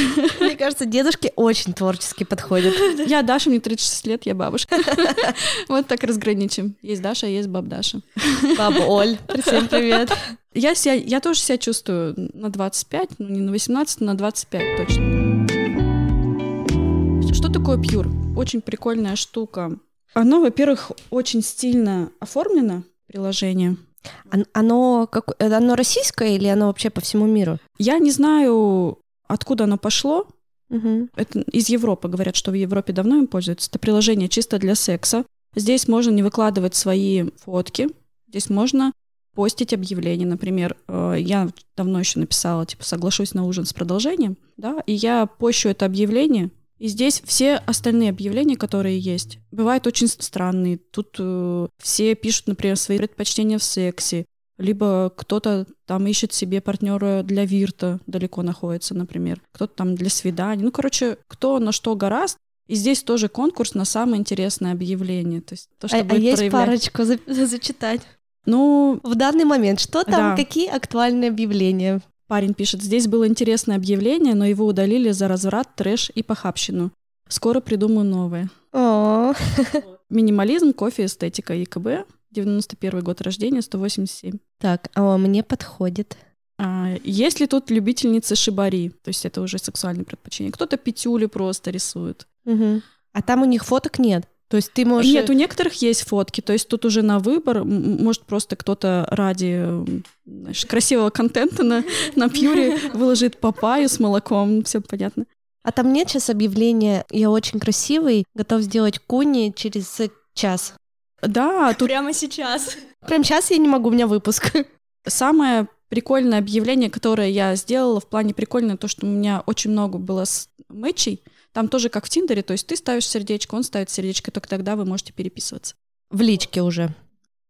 Мне 0.41 0.57
кажется, 0.57 0.87
дедушки 0.87 1.33
очень 1.37 1.73
творчески 1.73 2.25
подходят. 2.25 2.75
Я 3.07 3.23
Даша, 3.23 3.49
мне 3.49 3.61
36 3.61 4.07
лет, 4.07 4.27
я 4.27 4.35
бабушка. 4.35 4.77
Вот 5.69 5.87
так 5.87 6.03
разграничим. 6.03 6.75
Есть 6.83 7.03
Даша, 7.03 7.27
а 7.27 7.29
есть 7.29 7.49
баб 7.49 7.67
Даша. 7.67 8.01
Баба 8.57 8.81
Оль, 8.83 9.19
всем 9.41 9.69
привет. 9.69 10.11
Я, 10.53 10.75
себя, 10.75 10.95
я 10.95 11.21
тоже 11.21 11.41
себя 11.41 11.59
чувствую 11.59 12.15
на 12.35 12.51
25, 12.51 13.11
ну 13.19 13.29
не 13.29 13.41
на 13.41 13.53
18, 13.53 14.01
но 14.01 14.07
на 14.09 14.15
25 14.17 14.77
точно. 14.77 15.47
Что 17.35 17.53
такое 17.53 17.77
Pure? 17.77 18.37
Очень 18.37 18.63
прикольная 18.63 19.15
штука. 19.15 19.79
Оно, 20.15 20.41
во-первых, 20.41 20.91
очень 21.11 21.43
стильно 21.43 22.11
оформлено, 22.19 22.83
приложение. 23.07 23.77
Оно, 24.53 25.07
как, 25.11 25.41
оно 25.41 25.75
российское 25.75 26.37
или 26.37 26.47
оно 26.47 26.67
вообще 26.67 26.91
по 26.91 27.01
всему 27.01 27.27
миру? 27.27 27.59
Я 27.79 27.99
не 27.99 28.11
знаю, 28.11 28.99
откуда 29.27 29.65
оно 29.65 29.79
пошло. 29.79 30.27
Угу. 30.71 31.09
Это 31.17 31.41
из 31.41 31.69
Европы. 31.69 32.09
Говорят, 32.09 32.37
что 32.37 32.51
в 32.51 32.55
Европе 32.55 32.93
давно 32.93 33.17
им 33.17 33.27
пользуются. 33.27 33.71
Это 33.71 33.79
приложение 33.79 34.29
чисто 34.29 34.59
для 34.59 34.75
секса. 34.75 35.25
Здесь 35.55 35.89
можно 35.89 36.11
не 36.11 36.23
выкладывать 36.23 36.75
свои 36.75 37.31
фотки. 37.45 37.89
Здесь 38.29 38.51
можно 38.51 38.93
постить 39.35 39.73
объявления. 39.73 40.27
Например, 40.27 40.77
э, 40.89 41.17
я 41.19 41.49
давно 41.77 42.01
еще 42.01 42.19
написала, 42.19 42.67
типа, 42.67 42.85
соглашусь 42.85 43.35
на 43.35 43.45
ужин 43.45 43.67
с 43.67 43.73
продолжением, 43.73 44.37
да, 44.57 44.83
и 44.85 44.93
я 44.93 45.27
пощу 45.27 45.69
это 45.69 45.87
объявление, 45.87 46.51
и 46.79 46.89
здесь 46.89 47.21
все 47.25 47.57
остальные 47.57 48.11
объявления, 48.11 48.57
которые 48.57 48.99
есть, 48.99 49.39
бывают 49.51 49.87
очень 49.87 50.07
странные. 50.07 50.79
Тут 50.79 51.17
э, 51.19 51.67
все 51.83 52.15
пишут, 52.15 52.47
например, 52.47 52.77
свои 52.77 52.99
предпочтения 52.99 53.59
в 53.59 53.65
сексе, 53.65 54.27
либо 54.59 55.13
кто-то 55.17 55.67
там 55.87 56.07
ищет 56.07 56.33
себе 56.33 56.61
партнера 56.61 57.23
для 57.23 57.45
вирта, 57.45 58.01
далеко 58.07 58.43
находится, 58.43 58.95
например, 58.95 59.41
кто-то 59.53 59.75
там 59.75 59.95
для 59.95 60.11
свиданий. 60.11 60.65
Ну, 60.65 60.73
короче, 60.73 61.19
кто 61.27 61.59
на 61.59 61.73
что 61.73 61.95
гораст. 61.97 62.37
И 62.67 62.75
здесь 62.75 63.03
тоже 63.03 63.29
конкурс 63.29 63.75
на 63.75 63.87
самое 63.87 64.21
интересное 64.21 64.73
объявление. 64.73 65.41
То 65.41 65.55
есть 65.55 65.71
то, 65.79 65.89
что 65.89 65.99
а, 65.99 66.05
будет 66.05 66.13
а 66.13 66.17
есть 66.19 66.37
проявлять. 66.37 66.67
парочку 66.93 67.05
за 67.05 67.47
зачитать? 67.47 68.03
Ну, 68.45 69.01
в 69.03 69.15
данный 69.15 69.45
момент 69.45 69.81
что 69.81 70.05
там, 70.05 70.31
да. 70.31 70.37
какие 70.37 70.69
актуальные 70.69 71.31
объявления? 71.31 72.03
Парень 72.29 72.53
пишет, 72.53 72.83
здесь 72.83 73.09
было 73.09 73.27
интересное 73.27 73.77
объявление, 73.77 74.35
но 74.35 74.45
его 74.45 74.67
удалили 74.67 75.11
за 75.11 75.29
разврат, 75.29 75.75
трэш 75.75 76.13
и 76.15 76.23
похабщину. 76.23 76.93
Скоро 77.27 77.61
придумаю 77.61 78.05
новое. 78.05 78.51
О. 78.73 79.33
Минимализм, 80.11 80.75
кофе, 80.75 81.07
эстетика, 81.07 81.55
ЕКБ, 81.55 82.07
91 82.31 83.01
год 83.01 83.23
рождения, 83.23 83.63
187. 83.63 84.39
Так, 84.59 84.91
а 84.95 85.17
мне 85.17 85.43
подходит. 85.43 86.19
А, 86.59 86.95
есть 87.03 87.41
ли 87.41 87.47
тут 87.47 87.71
любительницы 87.71 88.35
шибари? 88.35 88.91
То 88.91 89.09
есть 89.09 89.25
это 89.25 89.41
уже 89.41 89.59
сексуальное 89.59 90.05
предпочтение. 90.05 90.53
Кто-то 90.53 90.77
пятюли 90.77 91.27
просто 91.27 91.71
рисует. 91.71 92.27
Угу. 92.45 92.83
А 93.13 93.23
там 93.23 93.43
у 93.43 93.47
них 93.47 93.65
фоток 93.65 93.99
нет? 93.99 94.29
То 94.49 94.57
есть 94.57 94.73
ты 94.73 94.87
можешь... 94.87 95.13
Нет, 95.13 95.29
у 95.29 95.35
некоторых 95.35 95.75
есть 95.75 96.09
фотки, 96.09 96.41
то 96.41 96.55
есть 96.55 96.69
тут 96.69 96.85
уже 96.87 97.03
на 97.03 97.19
выбор, 97.19 97.65
может 97.65 98.23
просто 98.23 98.57
кто-то 98.57 99.07
ради 99.11 99.69
знаешь, 100.25 100.65
красивого 100.65 101.11
контента 101.11 101.63
на, 101.63 101.85
на 102.17 102.31
пьюре 102.31 102.79
выложит 102.95 103.39
папаю 103.39 103.89
с 103.89 104.01
молоком, 104.01 104.63
все 104.65 104.81
понятно. 104.81 105.27
А 105.63 105.73
там 105.73 105.93
нет 105.93 106.09
сейчас 106.09 106.31
объявления 106.31 107.05
«Я 107.11 107.31
очень 107.31 107.61
красивый, 107.61 108.25
готов 108.35 108.63
сделать 108.63 108.99
куни 109.01 109.53
через 109.55 110.01
час». 110.33 110.75
Да, 111.21 111.75
тут... 111.75 111.89
Прямо 111.89 112.15
сейчас. 112.15 112.77
Прямо 113.07 113.25
сейчас 113.25 113.51
я 113.51 113.59
не 113.59 113.69
могу, 113.69 113.89
у 113.89 113.93
меня 113.93 114.07
выпуск. 114.07 114.55
Самое 115.07 115.69
прикольное 115.89 116.39
объявление, 116.39 116.91
которое 116.91 117.29
я 117.29 117.55
сделала 117.57 118.01
в 118.01 118.07
плане 118.07 118.33
прикольное, 118.33 118.77
то, 118.77 118.89
что 118.89 119.07
у 119.07 119.11
меня 119.11 119.43
очень 119.45 119.71
много 119.71 119.99
было 119.99 120.25
с 120.25 120.49
мэтчей, 120.69 121.23
там 121.59 121.67
тоже 121.67 121.89
как 121.89 122.07
в 122.07 122.09
Тиндере, 122.09 122.43
то 122.43 122.53
есть 122.53 122.69
ты 122.69 122.77
ставишь 122.77 123.09
сердечко, 123.09 123.57
он 123.57 123.65
ставит 123.65 123.91
сердечко, 123.91 124.31
только 124.31 124.49
тогда 124.49 124.77
вы 124.77 124.85
можете 124.85 125.13
переписываться. 125.13 125.75
В 126.09 126.21
личке 126.21 126.63
уже? 126.63 126.95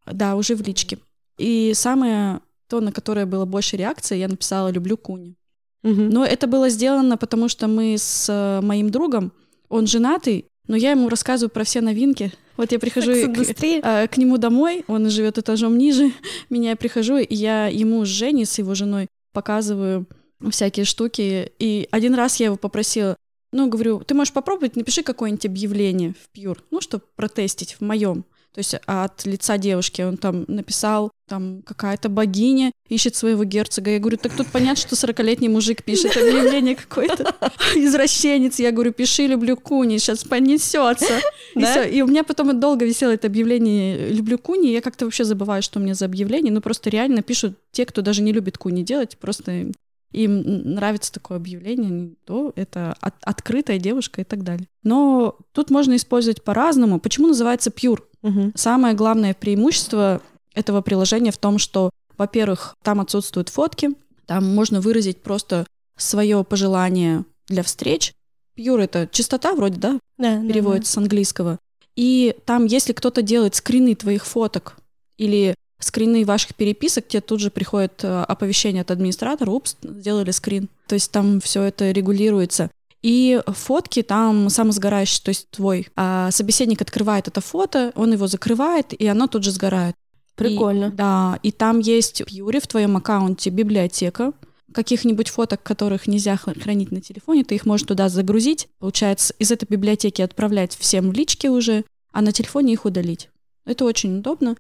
Да, 0.07 0.35
уже 0.35 0.57
в 0.57 0.67
личке. 0.67 0.99
И 1.37 1.73
самое 1.75 2.41
то, 2.69 2.81
на 2.81 2.91
которое 2.91 3.27
было 3.27 3.45
больше 3.45 3.77
реакции, 3.77 4.17
я 4.17 4.29
написала 4.29 4.69
«люблю 4.71 4.97
Куни». 4.97 5.37
Угу. 5.85 5.93
Но 5.93 6.25
это 6.25 6.47
было 6.47 6.71
сделано, 6.71 7.19
потому 7.19 7.51
что 7.51 7.69
мы 7.69 7.97
с 7.99 8.31
э, 8.31 8.65
моим 8.65 8.89
другом, 8.89 9.31
он 9.69 9.87
женатый, 9.87 10.47
но 10.69 10.75
я 10.75 10.93
ему 10.93 11.11
рассказываю 11.11 11.51
про 11.51 11.65
все 11.65 11.83
новинки. 11.83 12.33
Вот 12.57 12.73
я 12.73 12.79
прихожу 12.79 13.13
к, 13.13 13.63
э, 13.63 14.09
к 14.09 14.17
нему 14.17 14.39
домой, 14.39 14.87
он 14.89 15.11
живет 15.11 15.37
этажом 15.37 15.77
ниже 15.77 16.13
меня, 16.49 16.71
я 16.71 16.77
прихожу, 16.77 17.19
и 17.19 17.35
я 17.35 17.67
ему 17.67 18.07
с 18.07 18.09
Женей, 18.09 18.47
с 18.47 18.57
его 18.57 18.75
женой, 18.75 19.09
показываю 19.35 20.07
всякие 20.51 20.87
штуки. 20.87 21.53
И 21.59 21.87
один 21.91 22.15
раз 22.15 22.37
я 22.37 22.47
его 22.47 22.57
попросила, 22.57 23.15
ну, 23.53 23.69
говорю, 23.69 24.01
ты 24.01 24.15
можешь 24.15 24.33
попробовать, 24.33 24.77
напиши 24.77 25.03
какое-нибудь 25.03 25.47
объявление 25.47 26.15
в 26.15 26.37
Pure, 26.37 26.59
ну, 26.71 26.81
чтобы 26.81 27.05
протестить 27.17 27.75
в 27.75 27.81
моем. 27.81 28.25
То 28.55 28.61
есть 28.61 28.75
от 28.87 29.25
лица 29.27 29.57
девушки 29.57 30.03
он 30.03 30.17
там 30.17 30.45
написал, 30.49 31.13
там 31.29 31.63
какая-то 31.63 32.09
богиня 32.09 32.73
ищет 32.89 33.15
своего 33.15 33.45
герцога. 33.45 33.93
Я 33.93 33.99
говорю, 34.01 34.17
так 34.17 34.33
тут 34.35 34.49
понятно, 34.49 34.77
что 34.83 34.97
40-летний 34.97 35.49
мужик 35.49 35.85
пишет 35.85 36.17
объявление 36.17 36.75
какое-то. 36.75 37.35
Извращенец. 37.77 38.59
Я 38.59 38.73
говорю, 38.73 38.93
пиши, 38.93 39.27
люблю 39.27 39.57
куни, 39.57 39.99
сейчас 39.99 40.25
понесется. 40.25 41.21
И, 41.55 41.61
да? 41.61 41.85
и 41.85 42.01
у 42.01 42.07
меня 42.07 42.25
потом 42.25 42.59
долго 42.59 42.85
висело 42.85 43.11
это 43.11 43.29
объявление 43.29 44.11
«люблю 44.11 44.39
куни», 44.39 44.73
я 44.73 44.81
как-то 44.81 45.05
вообще 45.05 45.25
забываю, 45.25 45.63
что 45.63 45.79
у 45.79 45.83
меня 45.83 45.95
за 45.95 46.07
объявление. 46.07 46.53
Ну, 46.53 46.61
просто 46.61 46.91
реально 46.91 47.23
пишут 47.23 47.57
те, 47.71 47.85
кто 47.87 48.01
даже 48.03 48.23
не 48.23 48.33
любит 48.33 48.59
куни 48.59 48.83
делать, 48.83 49.19
просто 49.19 49.71
им 50.13 50.75
нравится 50.75 51.13
такое 51.13 51.37
объявление, 51.37 52.15
то 52.25 52.53
это 52.57 52.97
от, 53.01 53.15
открытая 53.23 53.79
девушка 53.79 54.23
и 54.23 54.25
так 54.25 54.43
далее. 54.43 54.67
Но 54.83 55.37
тут 55.53 55.71
можно 55.71 55.97
использовать 55.97 56.43
по-разному. 56.43 56.99
Почему 56.99 57.29
называется 57.29 57.71
Pure? 57.71 58.03
Угу. 58.23 58.53
Самое 58.55 58.95
главное 58.95 59.35
преимущество 59.35 60.23
этого 60.55 60.81
приложения 60.81 61.31
в 61.31 61.39
том, 61.39 61.59
что, 61.59 61.91
во-первых, 62.17 62.75
там 62.83 63.01
отсутствуют 63.01 63.49
фотки, 63.49 63.91
там 64.27 64.55
можно 64.55 64.81
выразить 64.81 65.23
просто 65.23 65.67
свое 65.97 66.43
пожелание 66.45 67.25
для 67.47 67.63
встреч. 67.63 68.13
Pure 68.57 68.85
это 68.85 69.09
чистота 69.11 69.55
вроде, 69.55 69.79
да? 69.79 70.01
Да. 70.17 70.41
Переводится 70.41 70.95
да, 70.95 71.01
да. 71.01 71.03
с 71.03 71.05
английского. 71.05 71.59
И 71.97 72.35
там, 72.47 72.65
если 72.65 72.93
кто-то 72.93 73.23
делает 73.23 73.55
скрины 73.57 73.95
твоих 73.95 74.25
фоток 74.25 74.77
или 75.17 75.55
скрины 75.79 76.25
ваших 76.25 76.55
переписок, 76.55 77.09
тебе 77.09 77.21
тут 77.21 77.41
же 77.41 77.51
приходит 77.51 78.03
э, 78.03 78.23
оповещение 78.23 78.83
от 78.83 78.91
администратора, 78.91 79.51
упс, 79.51 79.77
сделали 79.83 80.31
скрин. 80.31 80.69
То 80.87 80.95
есть 80.95 81.11
там 81.11 81.41
все 81.41 81.63
это 81.63 81.91
регулируется. 81.91 82.71
И 83.03 83.41
фотки 83.47 84.03
там 84.03 84.51
самосгорающие, 84.51 85.23
то 85.23 85.29
есть 85.29 85.49
твой. 85.51 85.89
А 85.95 86.31
собеседник 86.33 86.83
открывает 86.83 87.29
это 87.29 87.41
фото, 87.41 87.93
он 87.95 88.13
его 88.13 88.27
закрывает, 88.27 88.93
и 88.93 89.07
оно 89.07 89.29
тут 89.29 89.45
же 89.45 89.53
сгорает. 89.53 89.95
Прикольно. 90.35 90.87
И, 90.87 90.91
да, 90.91 91.39
и 91.43 91.53
там 91.53 91.79
есть 91.79 92.23
в 92.23 92.29
Юре 92.29 92.61
в 92.61 92.67
твоем 92.67 92.97
аккаунте 92.97 93.51
библиотека, 93.51 94.33
каких-нибудь 94.73 95.29
фоток, 95.29 95.63
которых 95.63 96.07
нельзя 96.07 96.37
хранить 96.37 96.93
на 96.93 97.01
телефоне, 97.01 97.45
ты 97.45 97.55
их 97.55 97.67
можешь 97.67 97.87
туда 97.87 98.09
загрузить, 98.09 98.69
получается, 98.79 99.35
из 99.39 99.51
этой 99.51 99.67
библиотеки 99.69 100.23
отправлять 100.23 100.77
всем 100.77 101.11
в 101.11 101.13
личке 101.13 101.51
уже, 101.51 101.85
а 102.13 102.21
на 102.21 102.33
телефоне 102.33 102.75
их 102.75 102.85
удалить. 102.85 103.31
Это 103.65 103.85
очень 103.85 104.19
удобно. 104.19 104.57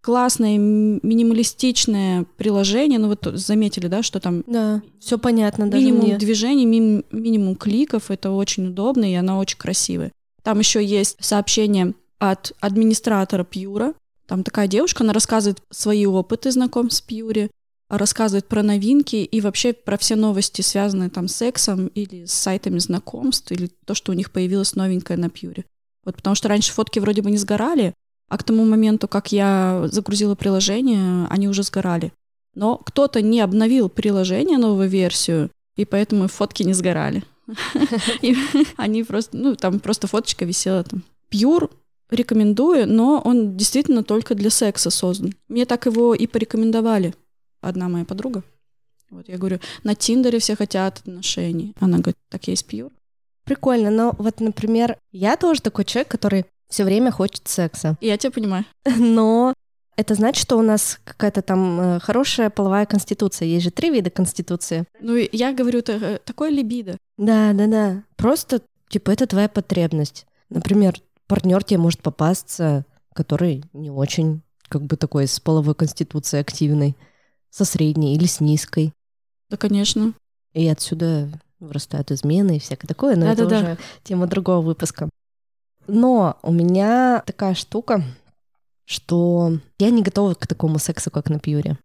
Классное, 0.00 0.56
минималистичное 0.58 2.24
приложение. 2.36 2.98
Ну 2.98 3.08
вот 3.08 3.26
заметили, 3.34 3.88
да, 3.88 4.02
что 4.02 4.20
там... 4.20 4.44
Да, 4.46 4.80
все 5.00 5.18
понятно 5.18 5.68
даже 5.70 5.84
Минимум 5.84 6.06
мне. 6.08 6.18
движений, 6.18 6.66
ми- 6.66 7.04
минимум 7.10 7.56
кликов. 7.56 8.10
Это 8.10 8.30
очень 8.30 8.68
удобно, 8.68 9.10
и 9.10 9.14
она 9.14 9.38
очень 9.38 9.58
красивая. 9.58 10.12
Там 10.42 10.60
еще 10.60 10.84
есть 10.84 11.16
сообщение 11.20 11.94
от 12.18 12.52
администратора 12.60 13.44
Пьюра. 13.44 13.94
Там 14.26 14.44
такая 14.44 14.68
девушка, 14.68 15.04
она 15.04 15.12
рассказывает 15.12 15.62
свои 15.70 16.06
опыты 16.06 16.50
знакомств 16.52 16.98
с 16.98 17.00
Пьюри, 17.00 17.50
рассказывает 17.88 18.46
про 18.46 18.62
новинки 18.62 19.16
и 19.16 19.40
вообще 19.40 19.72
про 19.72 19.96
все 19.96 20.16
новости, 20.16 20.60
связанные 20.60 21.10
там 21.10 21.28
с 21.28 21.36
сексом 21.36 21.86
или 21.88 22.26
с 22.26 22.32
сайтами 22.32 22.78
знакомств, 22.78 23.50
или 23.50 23.70
то, 23.86 23.94
что 23.94 24.12
у 24.12 24.14
них 24.14 24.30
появилось 24.30 24.74
новенькое 24.74 25.18
на 25.18 25.30
Пьюре. 25.30 25.64
Вот 26.04 26.16
потому 26.16 26.36
что 26.36 26.48
раньше 26.48 26.72
фотки 26.72 26.98
вроде 26.98 27.22
бы 27.22 27.30
не 27.30 27.38
сгорали, 27.38 27.94
а 28.28 28.38
к 28.38 28.42
тому 28.42 28.64
моменту, 28.64 29.08
как 29.08 29.32
я 29.32 29.88
загрузила 29.90 30.34
приложение, 30.34 31.26
они 31.28 31.48
уже 31.48 31.62
сгорали. 31.62 32.12
Но 32.54 32.76
кто-то 32.76 33.22
не 33.22 33.40
обновил 33.40 33.88
приложение, 33.88 34.58
новую 34.58 34.88
версию, 34.88 35.50
и 35.76 35.84
поэтому 35.84 36.28
фотки 36.28 36.62
не 36.62 36.74
сгорали. 36.74 37.22
Они 38.76 39.04
просто, 39.04 39.36
ну, 39.36 39.56
там 39.56 39.80
просто 39.80 40.06
фоточка 40.06 40.44
висела 40.44 40.84
там. 40.84 41.02
Пьюр 41.28 41.70
рекомендую, 42.10 42.86
но 42.88 43.20
он 43.24 43.56
действительно 43.56 44.02
только 44.02 44.34
для 44.34 44.50
секса 44.50 44.90
создан. 44.90 45.34
Мне 45.48 45.66
так 45.66 45.86
его 45.86 46.14
и 46.14 46.26
порекомендовали. 46.26 47.14
Одна 47.60 47.88
моя 47.88 48.04
подруга. 48.04 48.42
Вот 49.10 49.28
я 49.28 49.38
говорю, 49.38 49.60
на 49.84 49.94
Тиндере 49.94 50.38
все 50.38 50.56
хотят 50.56 50.98
отношений. 50.98 51.74
Она 51.80 51.98
говорит, 51.98 52.16
так 52.28 52.46
есть 52.48 52.66
Пьюр. 52.66 52.90
Прикольно, 53.44 53.90
но 53.90 54.14
вот, 54.18 54.40
например, 54.40 54.98
я 55.10 55.36
тоже 55.36 55.62
такой 55.62 55.84
человек, 55.84 56.08
который 56.08 56.44
все 56.68 56.84
время 56.84 57.10
хочет 57.10 57.48
секса. 57.48 57.96
Я 58.00 58.16
тебя 58.18 58.30
понимаю. 58.30 58.64
Но 58.98 59.54
это 59.96 60.14
значит, 60.14 60.42
что 60.42 60.56
у 60.56 60.62
нас 60.62 61.00
какая-то 61.04 61.42
там 61.42 61.80
э, 61.80 62.00
хорошая 62.00 62.50
половая 62.50 62.86
конституция. 62.86 63.46
Есть 63.46 63.64
же 63.64 63.70
три 63.70 63.90
вида 63.90 64.10
конституции. 64.10 64.84
Ну, 65.00 65.16
я 65.32 65.52
говорю, 65.52 65.80
это 65.80 66.20
такое 66.24 66.50
либидо. 66.50 66.96
Да, 67.16 67.52
да, 67.52 67.66
да. 67.66 68.02
Просто, 68.16 68.62
типа, 68.88 69.10
это 69.10 69.26
твоя 69.26 69.48
потребность. 69.48 70.26
Например, 70.50 70.94
партнер 71.26 71.64
тебе 71.64 71.78
может 71.78 72.00
попасться, 72.00 72.84
который 73.12 73.64
не 73.72 73.90
очень, 73.90 74.42
как 74.68 74.82
бы 74.82 74.96
такой, 74.96 75.26
с 75.26 75.40
половой 75.40 75.74
конституцией 75.74 76.42
активной, 76.42 76.96
со 77.50 77.64
средней 77.64 78.14
или 78.14 78.26
с 78.26 78.40
низкой. 78.40 78.92
Да, 79.50 79.56
конечно. 79.56 80.12
И 80.52 80.68
отсюда 80.68 81.28
вырастают 81.58 82.12
измены 82.12 82.56
и 82.56 82.60
всякое 82.60 82.86
такое, 82.86 83.16
но 83.16 83.26
это 83.26 83.44
Да-да-да. 83.44 83.72
уже 83.72 83.78
тема 84.04 84.26
другого 84.26 84.60
выпуска. 84.60 85.08
Но 85.88 86.38
у 86.42 86.52
меня 86.52 87.22
такая 87.26 87.54
штука, 87.54 88.04
что 88.84 89.58
я 89.78 89.90
не 89.90 90.02
готова 90.02 90.34
к 90.34 90.46
такому 90.46 90.78
сексу, 90.78 91.10
как 91.10 91.30
на 91.30 91.40
пьюре. 91.40 91.78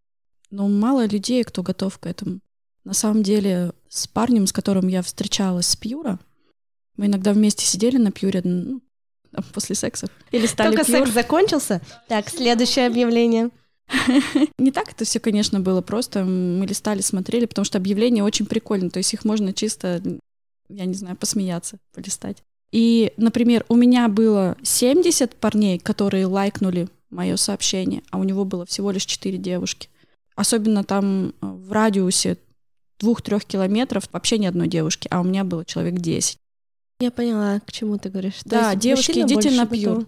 Но 0.51 0.67
мало 0.67 1.05
людей, 1.07 1.43
кто 1.43 1.63
готов 1.63 1.97
к 1.97 2.05
этому. 2.05 2.39
На 2.83 2.93
самом 2.93 3.23
деле, 3.23 3.71
с 3.87 4.07
парнем, 4.07 4.45
с 4.45 4.51
которым 4.51 4.87
я 4.87 5.01
встречалась 5.01 5.67
с 5.67 5.75
Пьюра, 5.75 6.19
мы 6.97 7.05
иногда 7.05 7.31
вместе 7.31 7.65
сидели 7.65 7.97
на 7.97 8.11
Пьюре 8.11 8.41
ну, 8.43 8.81
после 9.53 9.75
секса. 9.75 10.09
Или 10.31 10.45
стали 10.45 10.75
Только 10.75 10.85
Пьюр. 10.85 10.99
секс 10.99 11.11
закончился? 11.11 11.81
Так, 12.07 12.29
следующее 12.29 12.87
объявление. 12.87 13.49
Не 14.57 14.71
так 14.71 14.91
это 14.91 15.05
все, 15.05 15.19
конечно, 15.19 15.59
было 15.59 15.81
просто. 15.81 16.25
Мы 16.25 16.65
листали, 16.65 17.01
смотрели, 17.01 17.45
потому 17.45 17.65
что 17.65 17.77
объявления 17.77 18.23
очень 18.23 18.45
прикольные. 18.45 18.91
То 18.91 18.97
есть 18.97 19.13
их 19.13 19.23
можно 19.23 19.53
чисто, 19.53 20.01
я 20.67 20.85
не 20.85 20.93
знаю, 20.93 21.15
посмеяться, 21.15 21.77
полистать. 21.93 22.43
И, 22.73 23.13
например, 23.17 23.63
у 23.69 23.75
меня 23.75 24.07
было 24.07 24.57
70 24.63 25.35
парней, 25.35 25.77
которые 25.77 26.25
лайкнули 26.25 26.89
мое 27.11 27.35
сообщение, 27.35 28.01
а 28.09 28.17
у 28.17 28.23
него 28.23 28.45
было 28.45 28.65
всего 28.65 28.89
лишь 28.89 29.05
4 29.05 29.37
девушки. 29.37 29.89
Особенно 30.35 30.83
там 30.83 31.27
э, 31.29 31.31
в 31.41 31.71
радиусе 31.71 32.39
двух-трех 32.99 33.45
километров 33.45 34.09
вообще 34.11 34.39
ни 34.39 34.47
одной 34.47 34.67
девушки, 34.67 35.07
а 35.11 35.21
у 35.21 35.23
меня 35.23 35.43
было 35.43 35.63
человек 35.63 35.99
10. 35.99 36.39
Я 36.99 37.11
поняла, 37.11 37.59
к 37.59 37.71
чему 37.71 37.99
ты 37.99 38.09
говоришь. 38.09 38.41
То 38.41 38.49
Да, 38.49 38.75
девушки, 38.75 39.19
идите 39.19 39.51
на 39.51 39.67
пьюр. 39.67 40.07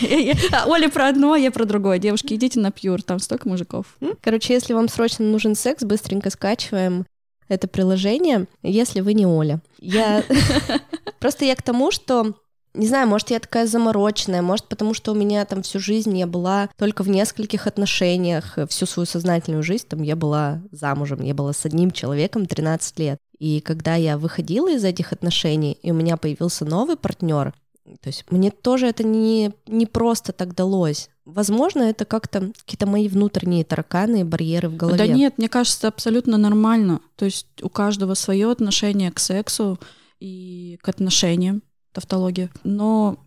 Оля 0.66 0.90
про 0.90 1.08
одно, 1.08 1.32
а 1.32 1.38
я 1.38 1.50
про 1.50 1.64
другое. 1.64 1.98
Девушки, 1.98 2.34
идите 2.34 2.60
на 2.60 2.70
пьюр, 2.72 3.02
там 3.02 3.20
столько 3.20 3.48
мужиков. 3.48 3.96
Короче, 4.20 4.52
если 4.52 4.74
вам 4.74 4.88
срочно 4.88 5.24
нужен 5.24 5.54
секс, 5.54 5.82
быстренько 5.82 6.28
скачиваем 6.28 7.06
это 7.52 7.68
приложение, 7.68 8.46
если 8.62 9.00
вы 9.00 9.14
не 9.14 9.26
Оля. 9.26 9.60
Я... 9.78 10.24
Просто 11.20 11.44
я 11.44 11.54
к 11.54 11.62
тому, 11.62 11.90
что 11.90 12.34
не 12.74 12.86
знаю, 12.86 13.06
может, 13.06 13.30
я 13.30 13.38
такая 13.38 13.66
замороченная, 13.66 14.40
может, 14.40 14.66
потому 14.66 14.94
что 14.94 15.12
у 15.12 15.14
меня 15.14 15.44
там 15.44 15.62
всю 15.62 15.78
жизнь 15.78 16.16
я 16.16 16.26
была 16.26 16.70
только 16.78 17.02
в 17.02 17.08
нескольких 17.08 17.66
отношениях, 17.66 18.58
всю 18.68 18.86
свою 18.86 19.06
сознательную 19.06 19.62
жизнь 19.62 19.86
там 19.86 20.02
я 20.02 20.16
была 20.16 20.62
замужем, 20.70 21.22
я 21.22 21.34
была 21.34 21.52
с 21.52 21.66
одним 21.66 21.90
человеком 21.90 22.46
13 22.46 22.98
лет. 22.98 23.18
И 23.38 23.60
когда 23.60 23.96
я 23.96 24.16
выходила 24.16 24.70
из 24.70 24.84
этих 24.84 25.12
отношений, 25.12 25.72
и 25.82 25.90
у 25.90 25.94
меня 25.94 26.16
появился 26.16 26.64
новый 26.64 26.96
партнер, 26.96 27.52
то 27.84 28.08
есть 28.08 28.24
мне 28.30 28.50
тоже 28.50 28.86
это 28.86 29.04
не, 29.04 29.52
не 29.66 29.86
просто 29.86 30.32
так 30.32 30.54
далось. 30.54 31.10
Возможно, 31.24 31.82
это 31.82 32.04
как-то 32.04 32.52
какие-то 32.58 32.86
мои 32.86 33.08
внутренние 33.08 33.64
тараканы 33.64 34.20
и 34.20 34.24
барьеры 34.24 34.68
в 34.68 34.76
голове. 34.76 34.98
Да 34.98 35.06
нет, 35.06 35.38
мне 35.38 35.48
кажется, 35.48 35.88
абсолютно 35.88 36.36
нормально. 36.36 37.00
То 37.16 37.24
есть 37.24 37.46
у 37.62 37.68
каждого 37.68 38.14
свое 38.14 38.50
отношение 38.50 39.12
к 39.12 39.20
сексу 39.20 39.78
и 40.18 40.78
к 40.82 40.88
отношениям, 40.88 41.62
тавтология. 41.92 42.50
Но 42.64 43.18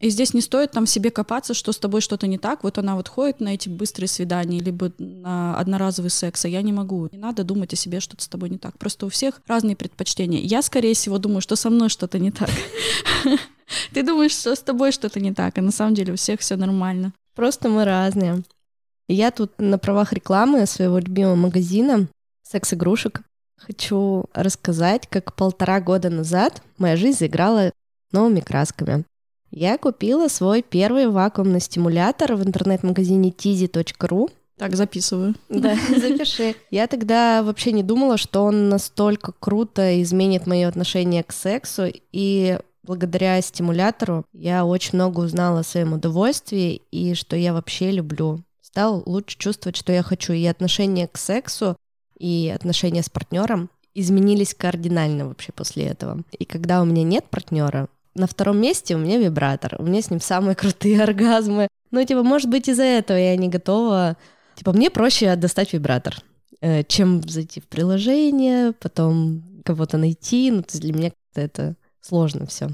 и 0.00 0.10
здесь 0.10 0.34
не 0.34 0.42
стоит 0.42 0.72
там 0.72 0.86
себе 0.86 1.10
копаться, 1.10 1.54
что 1.54 1.72
с 1.72 1.78
тобой 1.78 2.02
что-то 2.02 2.26
не 2.26 2.36
так. 2.36 2.64
Вот 2.64 2.76
она 2.76 2.96
вот 2.96 3.08
ходит 3.08 3.40
на 3.40 3.54
эти 3.54 3.68
быстрые 3.68 4.08
свидания, 4.08 4.60
либо 4.60 4.92
на 4.98 5.58
одноразовый 5.58 6.10
секс, 6.10 6.44
а 6.44 6.48
я 6.48 6.60
не 6.62 6.72
могу. 6.72 7.08
Не 7.12 7.18
надо 7.18 7.44
думать 7.44 7.72
о 7.72 7.76
себе, 7.76 8.00
что-то 8.00 8.22
с 8.22 8.28
тобой 8.28 8.50
не 8.50 8.58
так. 8.58 8.78
Просто 8.78 9.06
у 9.06 9.08
всех 9.08 9.40
разные 9.46 9.74
предпочтения. 9.74 10.40
Я, 10.40 10.60
скорее 10.60 10.94
всего, 10.94 11.18
думаю, 11.18 11.40
что 11.40 11.56
со 11.56 11.70
мной 11.70 11.88
что-то 11.88 12.18
не 12.18 12.30
так. 12.30 12.50
Ты 13.94 14.02
думаешь, 14.02 14.32
что 14.32 14.54
с 14.54 14.60
тобой 14.60 14.92
что-то 14.92 15.18
не 15.18 15.32
так, 15.32 15.56
а 15.56 15.62
на 15.62 15.72
самом 15.72 15.94
деле 15.94 16.12
у 16.12 16.16
всех 16.16 16.40
все 16.40 16.56
нормально. 16.56 17.14
Просто 17.36 17.68
мы 17.68 17.84
разные. 17.84 18.42
И 19.08 19.14
Я 19.14 19.30
тут 19.30 19.52
на 19.58 19.78
правах 19.78 20.12
рекламы 20.12 20.66
своего 20.66 20.98
любимого 20.98 21.36
магазина 21.36 22.08
секс-игрушек 22.42 23.22
хочу 23.56 24.24
рассказать, 24.32 25.06
как 25.08 25.34
полтора 25.34 25.80
года 25.80 26.10
назад 26.10 26.62
моя 26.78 26.96
жизнь 26.96 27.18
заиграла 27.18 27.72
новыми 28.10 28.40
красками. 28.40 29.04
Я 29.50 29.78
купила 29.78 30.28
свой 30.28 30.62
первый 30.62 31.08
вакуумный 31.08 31.60
стимулятор 31.60 32.34
в 32.34 32.42
интернет-магазине 32.44 33.30
tizi.ru. 33.30 34.30
Так, 34.58 34.74
записываю. 34.74 35.34
Да, 35.48 35.76
запиши. 35.96 36.56
Я 36.70 36.86
тогда 36.86 37.42
вообще 37.42 37.72
не 37.72 37.82
думала, 37.82 38.16
что 38.16 38.44
он 38.44 38.68
настолько 38.68 39.32
круто 39.38 40.02
изменит 40.02 40.46
мое 40.46 40.68
отношение 40.68 41.22
к 41.22 41.32
сексу, 41.32 41.84
и 42.12 42.58
благодаря 42.86 43.40
стимулятору 43.40 44.24
я 44.32 44.64
очень 44.64 44.94
много 44.94 45.20
узнала 45.20 45.60
о 45.60 45.64
своем 45.64 45.92
удовольствии 45.92 46.82
и 46.90 47.14
что 47.14 47.36
я 47.36 47.52
вообще 47.52 47.90
люблю. 47.90 48.42
Стал 48.60 49.02
лучше 49.06 49.38
чувствовать, 49.38 49.76
что 49.76 49.92
я 49.92 50.02
хочу. 50.02 50.32
И 50.32 50.44
отношение 50.46 51.08
к 51.08 51.18
сексу, 51.18 51.76
и 52.18 52.52
отношения 52.54 53.02
с 53.02 53.10
партнером 53.10 53.70
изменились 53.94 54.54
кардинально 54.54 55.26
вообще 55.26 55.52
после 55.52 55.86
этого. 55.86 56.22
И 56.38 56.44
когда 56.44 56.82
у 56.82 56.84
меня 56.84 57.02
нет 57.02 57.24
партнера, 57.30 57.88
на 58.14 58.26
втором 58.26 58.58
месте 58.58 58.94
у 58.94 58.98
меня 58.98 59.18
вибратор. 59.18 59.76
У 59.78 59.84
меня 59.84 60.02
с 60.02 60.10
ним 60.10 60.20
самые 60.20 60.54
крутые 60.56 61.02
оргазмы. 61.02 61.68
Ну, 61.90 62.04
типа, 62.04 62.22
может 62.22 62.50
быть, 62.50 62.68
из-за 62.68 62.82
этого 62.82 63.16
я 63.16 63.36
не 63.36 63.48
готова. 63.48 64.16
Типа, 64.54 64.72
мне 64.72 64.90
проще 64.90 65.34
достать 65.36 65.72
вибратор, 65.72 66.16
э, 66.60 66.82
чем 66.84 67.22
зайти 67.28 67.60
в 67.60 67.68
приложение, 67.68 68.72
потом 68.72 69.42
кого-то 69.64 69.98
найти. 69.98 70.50
Ну, 70.50 70.62
то 70.62 70.70
есть 70.72 70.80
для 70.80 70.92
меня 70.92 71.12
это 71.34 71.76
сложно 72.06 72.46
все. 72.46 72.70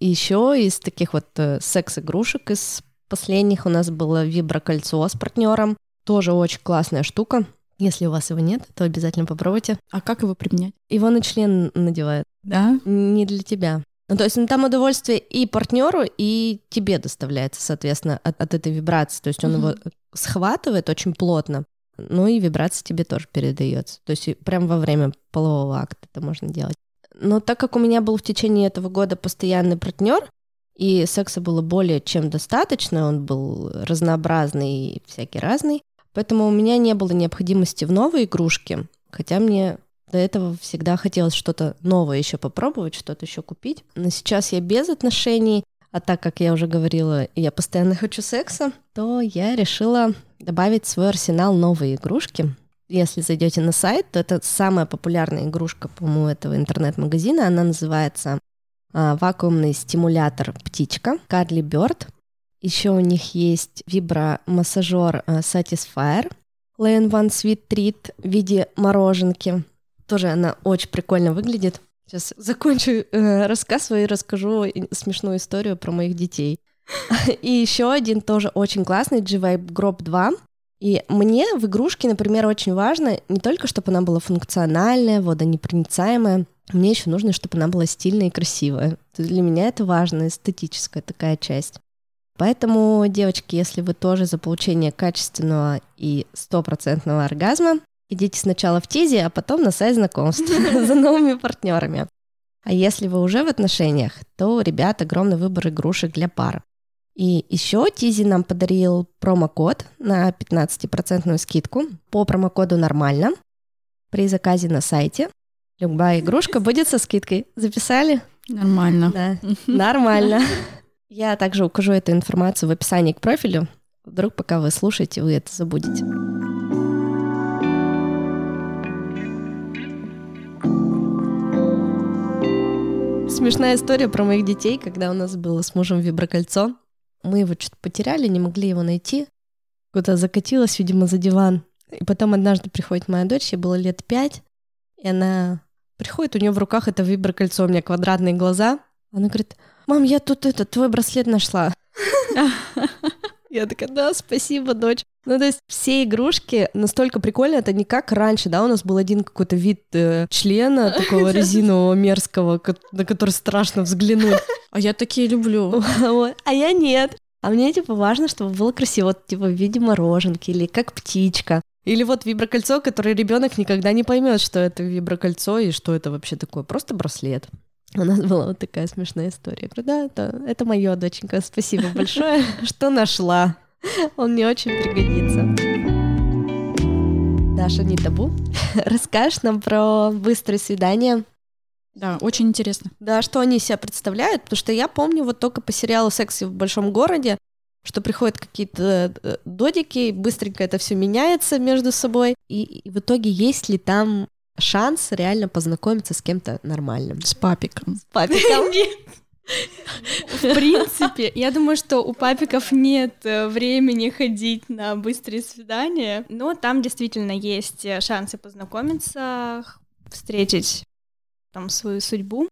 И 0.00 0.08
еще 0.08 0.54
из 0.58 0.78
таких 0.78 1.12
вот 1.12 1.26
э, 1.36 1.58
секс-игрушек 1.60 2.50
из 2.50 2.82
последних 3.08 3.66
у 3.66 3.68
нас 3.68 3.90
было 3.90 4.24
виброкольцо 4.24 5.06
с 5.06 5.12
партнером. 5.12 5.76
Тоже 6.04 6.32
очень 6.32 6.60
классная 6.62 7.02
штука. 7.02 7.46
Если 7.78 8.06
у 8.06 8.10
вас 8.10 8.30
его 8.30 8.40
нет, 8.40 8.62
то 8.74 8.84
обязательно 8.84 9.26
попробуйте. 9.26 9.78
А 9.90 10.00
как 10.00 10.22
его 10.22 10.34
применять? 10.34 10.72
Его 10.88 11.10
на 11.10 11.20
член 11.20 11.70
надевают. 11.74 12.24
Да? 12.42 12.78
Не 12.84 13.24
для 13.26 13.42
тебя. 13.42 13.82
Ну, 14.08 14.16
то 14.16 14.24
есть 14.24 14.36
ну, 14.36 14.46
там 14.46 14.64
удовольствие 14.64 15.18
и 15.18 15.46
партнеру, 15.46 16.02
и 16.18 16.60
тебе 16.68 16.98
доставляется, 16.98 17.62
соответственно, 17.62 18.20
от, 18.22 18.40
от 18.40 18.52
этой 18.54 18.72
вибрации. 18.72 19.22
То 19.22 19.28
есть 19.28 19.42
он 19.42 19.52
Мгм. 19.52 19.60
его 19.60 19.74
схватывает 20.12 20.88
очень 20.90 21.14
плотно, 21.14 21.64
ну 21.96 22.26
и 22.26 22.38
вибрация 22.38 22.84
тебе 22.84 23.04
тоже 23.04 23.26
передается. 23.32 24.00
То 24.04 24.10
есть 24.10 24.38
прям 24.40 24.66
во 24.66 24.78
время 24.78 25.12
полового 25.30 25.78
акта 25.78 26.06
это 26.12 26.24
можно 26.24 26.48
делать. 26.48 26.76
Но 27.20 27.40
так 27.40 27.58
как 27.60 27.76
у 27.76 27.78
меня 27.78 28.00
был 28.00 28.16
в 28.16 28.22
течение 28.22 28.66
этого 28.66 28.88
года 28.88 29.16
постоянный 29.16 29.76
партнер, 29.76 30.28
и 30.76 31.06
секса 31.06 31.40
было 31.40 31.62
более 31.62 32.00
чем 32.00 32.30
достаточно, 32.30 33.06
он 33.06 33.24
был 33.24 33.70
разнообразный 33.72 34.88
и 34.88 35.02
всякий 35.06 35.38
разный, 35.38 35.82
поэтому 36.12 36.48
у 36.48 36.50
меня 36.50 36.76
не 36.78 36.94
было 36.94 37.12
необходимости 37.12 37.84
в 37.84 37.92
новой 37.92 38.24
игрушке, 38.24 38.86
хотя 39.10 39.38
мне 39.38 39.78
До 40.10 40.18
этого 40.18 40.56
всегда 40.60 40.96
хотелось 40.96 41.34
что-то 41.34 41.76
новое 41.80 42.18
еще 42.18 42.36
попробовать, 42.36 42.94
что-то 42.94 43.24
еще 43.24 43.42
купить. 43.42 43.84
Но 43.96 44.10
сейчас 44.10 44.52
я 44.52 44.60
без 44.60 44.88
отношений, 44.88 45.64
а 45.90 46.00
так 46.00 46.20
как 46.20 46.40
я 46.40 46.52
уже 46.52 46.66
говорила, 46.66 47.26
я 47.34 47.50
постоянно 47.50 47.94
хочу 47.94 48.22
секса, 48.22 48.72
то 48.94 49.20
я 49.20 49.56
решила 49.56 50.12
добавить 50.38 50.84
в 50.84 50.88
свой 50.88 51.08
арсенал 51.08 51.54
новые 51.54 51.96
игрушки. 51.96 52.54
Если 52.88 53.22
зайдете 53.22 53.60
на 53.60 53.72
сайт, 53.72 54.06
то 54.12 54.18
это 54.18 54.40
самая 54.42 54.86
популярная 54.86 55.48
игрушка, 55.48 55.88
по-моему, 55.88 56.28
этого 56.28 56.56
интернет-магазина. 56.56 57.46
Она 57.46 57.64
называется 57.64 58.38
а, 58.92 59.16
вакуумный 59.16 59.72
стимулятор 59.72 60.52
птичка 60.52 61.18
Carly 61.28 61.62
Bird. 61.62 62.06
Еще 62.60 62.90
у 62.90 63.00
них 63.00 63.34
есть 63.34 63.82
вибромассажер 63.86 65.22
а, 65.26 65.38
Satisfyer 65.40 66.30
Lane 66.78 67.10
One 67.10 67.28
Sweet 67.28 67.60
Treat 67.68 68.12
в 68.18 68.28
виде 68.28 68.68
мороженки. 68.76 69.64
Тоже 70.06 70.28
она 70.28 70.56
очень 70.64 70.90
прикольно 70.90 71.32
выглядит. 71.32 71.80
Сейчас 72.06 72.34
закончу 72.36 72.90
э, 72.90 73.46
рассказ 73.46 73.84
свой 73.84 74.02
и 74.02 74.06
расскажу 74.06 74.66
смешную 74.90 75.38
историю 75.38 75.76
про 75.76 75.90
моих 75.90 76.14
детей. 76.14 76.60
И 77.40 77.50
еще 77.50 77.90
один 77.90 78.20
тоже 78.20 78.48
очень 78.48 78.84
классный 78.84 79.22
G-Vibe 79.22 79.72
Grop 79.72 80.02
2. 80.02 80.32
И 80.84 81.02
мне 81.08 81.46
в 81.56 81.64
игрушке, 81.64 82.08
например, 82.08 82.44
очень 82.46 82.74
важно 82.74 83.18
не 83.30 83.40
только, 83.40 83.66
чтобы 83.66 83.90
она 83.90 84.02
была 84.02 84.18
функциональная, 84.18 85.22
водонепроницаемая, 85.22 86.44
мне 86.74 86.90
еще 86.90 87.08
нужно, 87.08 87.32
чтобы 87.32 87.56
она 87.56 87.68
была 87.68 87.86
стильная 87.86 88.26
и 88.26 88.30
красивая. 88.30 88.98
Для 89.16 89.40
меня 89.40 89.68
это 89.68 89.86
важно, 89.86 90.28
эстетическая 90.28 91.02
такая 91.02 91.38
часть. 91.38 91.80
Поэтому, 92.36 93.02
девочки, 93.08 93.56
если 93.56 93.80
вы 93.80 93.94
тоже 93.94 94.26
за 94.26 94.36
получение 94.36 94.92
качественного 94.92 95.80
и 95.96 96.26
стопроцентного 96.34 97.24
оргазма, 97.24 97.80
идите 98.10 98.38
сначала 98.38 98.78
в 98.82 98.86
Тизи, 98.86 99.16
а 99.16 99.30
потом 99.30 99.62
на 99.62 99.70
сайт 99.70 99.94
знакомств 99.94 100.46
за 100.86 100.94
новыми 100.94 101.38
партнерами. 101.38 102.08
А 102.62 102.74
если 102.74 103.08
вы 103.08 103.22
уже 103.22 103.42
в 103.42 103.48
отношениях, 103.48 104.12
то, 104.36 104.60
ребят, 104.60 105.00
огромный 105.00 105.38
выбор 105.38 105.68
игрушек 105.68 106.12
для 106.12 106.28
пар. 106.28 106.62
И 107.14 107.46
еще 107.48 107.86
Тизи 107.94 108.24
нам 108.24 108.42
подарил 108.42 109.08
промокод 109.20 109.86
на 109.98 110.30
15% 110.30 111.38
скидку. 111.38 111.84
По 112.10 112.24
промокоду 112.24 112.76
нормально. 112.76 113.32
При 114.10 114.26
заказе 114.28 114.68
на 114.68 114.80
сайте 114.80 115.28
любая 115.78 116.20
игрушка 116.20 116.60
будет 116.60 116.88
со 116.88 116.98
скидкой. 116.98 117.46
Записали? 117.56 118.20
Нормально. 118.48 119.12
Да, 119.12 119.38
нормально. 119.66 120.40
Я 121.08 121.36
также 121.36 121.64
укажу 121.64 121.92
эту 121.92 122.12
информацию 122.12 122.68
в 122.68 122.72
описании 122.72 123.12
к 123.12 123.20
профилю. 123.20 123.68
Вдруг, 124.04 124.34
пока 124.34 124.60
вы 124.60 124.70
слушаете, 124.70 125.22
вы 125.22 125.34
это 125.34 125.54
забудете. 125.54 126.04
Смешная 133.30 133.76
история 133.76 134.08
про 134.08 134.24
моих 134.24 134.44
детей, 134.44 134.78
когда 134.78 135.10
у 135.10 135.14
нас 135.14 135.36
было 135.36 135.62
с 135.62 135.74
мужем 135.74 136.00
виброкольцо. 136.00 136.74
Мы 137.24 137.40
его 137.40 137.54
что-то 137.54 137.76
потеряли, 137.80 138.28
не 138.28 138.38
могли 138.38 138.68
его 138.68 138.82
найти. 138.82 139.26
Куда 139.92 140.16
закатилась, 140.16 140.78
видимо, 140.78 141.06
за 141.06 141.18
диван. 141.18 141.64
И 141.90 142.04
потом 142.04 142.34
однажды 142.34 142.70
приходит 142.70 143.08
моя 143.08 143.24
дочь, 143.24 143.52
ей 143.52 143.58
было 143.58 143.74
лет 143.74 144.04
пять, 144.04 144.42
и 145.00 145.08
она 145.08 145.60
приходит, 145.96 146.36
у 146.36 146.38
нее 146.38 146.50
в 146.50 146.58
руках 146.58 146.88
это 146.88 147.02
виброкольцо, 147.02 147.64
у 147.64 147.68
меня 147.68 147.82
квадратные 147.82 148.34
глаза. 148.34 148.80
Она 149.12 149.28
говорит, 149.28 149.56
мам, 149.86 150.02
я 150.02 150.18
тут 150.18 150.46
этот 150.46 150.70
твой 150.70 150.88
браслет 150.88 151.26
нашла. 151.26 151.72
Я 153.54 153.66
такая, 153.66 153.88
да, 153.88 154.12
спасибо, 154.14 154.74
дочь. 154.74 155.04
Ну, 155.26 155.38
то 155.38 155.44
есть 155.44 155.60
все 155.68 156.02
игрушки 156.02 156.68
настолько 156.74 157.20
прикольные, 157.20 157.60
это 157.60 157.72
не 157.72 157.84
как 157.84 158.10
раньше, 158.10 158.48
да, 158.48 158.64
у 158.64 158.66
нас 158.66 158.82
был 158.82 158.96
один 158.96 159.22
какой-то 159.22 159.54
вид 159.54 159.84
э, 159.92 160.26
члена, 160.28 160.90
такого 160.98 161.30
резинового, 161.30 161.94
мерзкого, 161.94 162.60
на 162.90 163.04
который 163.04 163.30
страшно 163.30 163.82
взглянуть. 163.82 164.40
А 164.72 164.80
я 164.80 164.92
такие 164.92 165.28
люблю. 165.28 165.84
А 166.44 166.52
я 166.52 166.72
нет. 166.72 167.16
А 167.42 167.50
мне, 167.50 167.72
типа, 167.72 167.94
важно, 167.94 168.26
чтобы 168.26 168.50
было 168.50 168.72
красиво, 168.72 169.06
вот, 169.06 169.24
типа, 169.28 169.44
в 169.44 169.52
виде 169.52 169.78
мороженки 169.78 170.50
или 170.50 170.66
как 170.66 170.92
птичка. 170.92 171.62
Или 171.84 172.02
вот 172.02 172.24
виброкольцо, 172.24 172.80
которое 172.80 173.14
ребенок 173.14 173.56
никогда 173.56 173.92
не 173.92 174.02
поймет, 174.02 174.40
что 174.40 174.58
это 174.58 174.82
виброкольцо 174.82 175.60
и 175.60 175.70
что 175.70 175.94
это 175.94 176.10
вообще 176.10 176.34
такое. 176.34 176.64
Просто 176.64 176.92
браслет. 176.92 177.46
У 177.96 178.02
нас 178.02 178.18
была 178.20 178.46
вот 178.46 178.58
такая 178.58 178.88
смешная 178.88 179.28
история. 179.28 179.62
Я 179.62 179.68
говорю, 179.68 179.86
да, 179.86 180.04
это, 180.06 180.42
это 180.48 180.64
мое, 180.64 180.96
доченька, 180.96 181.40
спасибо 181.40 181.84
большое, 181.94 182.42
что 182.64 182.90
нашла. 182.90 183.56
Он 184.16 184.32
мне 184.32 184.48
очень 184.48 184.72
пригодится. 184.82 185.44
Даша, 187.56 187.84
не 187.84 187.96
табу. 187.96 188.32
Расскажешь 188.74 189.42
нам 189.42 189.60
про 189.60 190.10
быстрые 190.10 190.58
свидания? 190.58 191.22
Да, 191.94 192.18
очень 192.20 192.48
интересно. 192.48 192.90
Да, 192.98 193.22
что 193.22 193.38
они 193.38 193.60
себя 193.60 193.76
представляют, 193.76 194.42
потому 194.42 194.56
что 194.56 194.72
я 194.72 194.88
помню 194.88 195.22
вот 195.22 195.38
только 195.38 195.60
по 195.60 195.70
сериалу 195.70 196.10
«Секси 196.10 196.44
в 196.44 196.52
большом 196.52 196.92
городе», 196.92 197.38
что 197.84 198.00
приходят 198.00 198.38
какие-то 198.38 199.14
э, 199.22 199.36
додики, 199.44 200.10
быстренько 200.10 200.64
это 200.64 200.78
все 200.78 200.96
меняется 200.96 201.60
между 201.60 201.92
собой, 201.92 202.34
и, 202.48 202.62
и 202.62 202.90
в 202.90 202.98
итоге 202.98 203.30
есть 203.30 203.68
ли 203.68 203.78
там 203.78 204.26
шанс 204.58 205.08
реально 205.10 205.48
познакомиться 205.48 206.14
с 206.14 206.22
кем-то 206.22 206.60
нормальным. 206.62 207.20
С 207.20 207.34
папиком. 207.34 207.96
С 207.96 208.04
папиком. 208.12 208.72
В 209.46 210.54
принципе, 210.54 211.30
я 211.34 211.50
думаю, 211.50 211.76
что 211.76 212.00
у 212.00 212.14
папиков 212.14 212.72
нет 212.72 213.14
э, 213.24 213.46
времени 213.48 214.08
ходить 214.08 214.70
на 214.70 214.96
быстрые 214.96 215.42
свидания, 215.42 216.24
но 216.30 216.54
там 216.54 216.80
действительно 216.80 217.32
есть 217.32 217.84
э, 217.84 218.00
шансы 218.00 218.38
познакомиться, 218.38 219.62
встретить 220.10 220.84
там 221.52 221.68
свою 221.68 222.00
судьбу. 222.00 222.48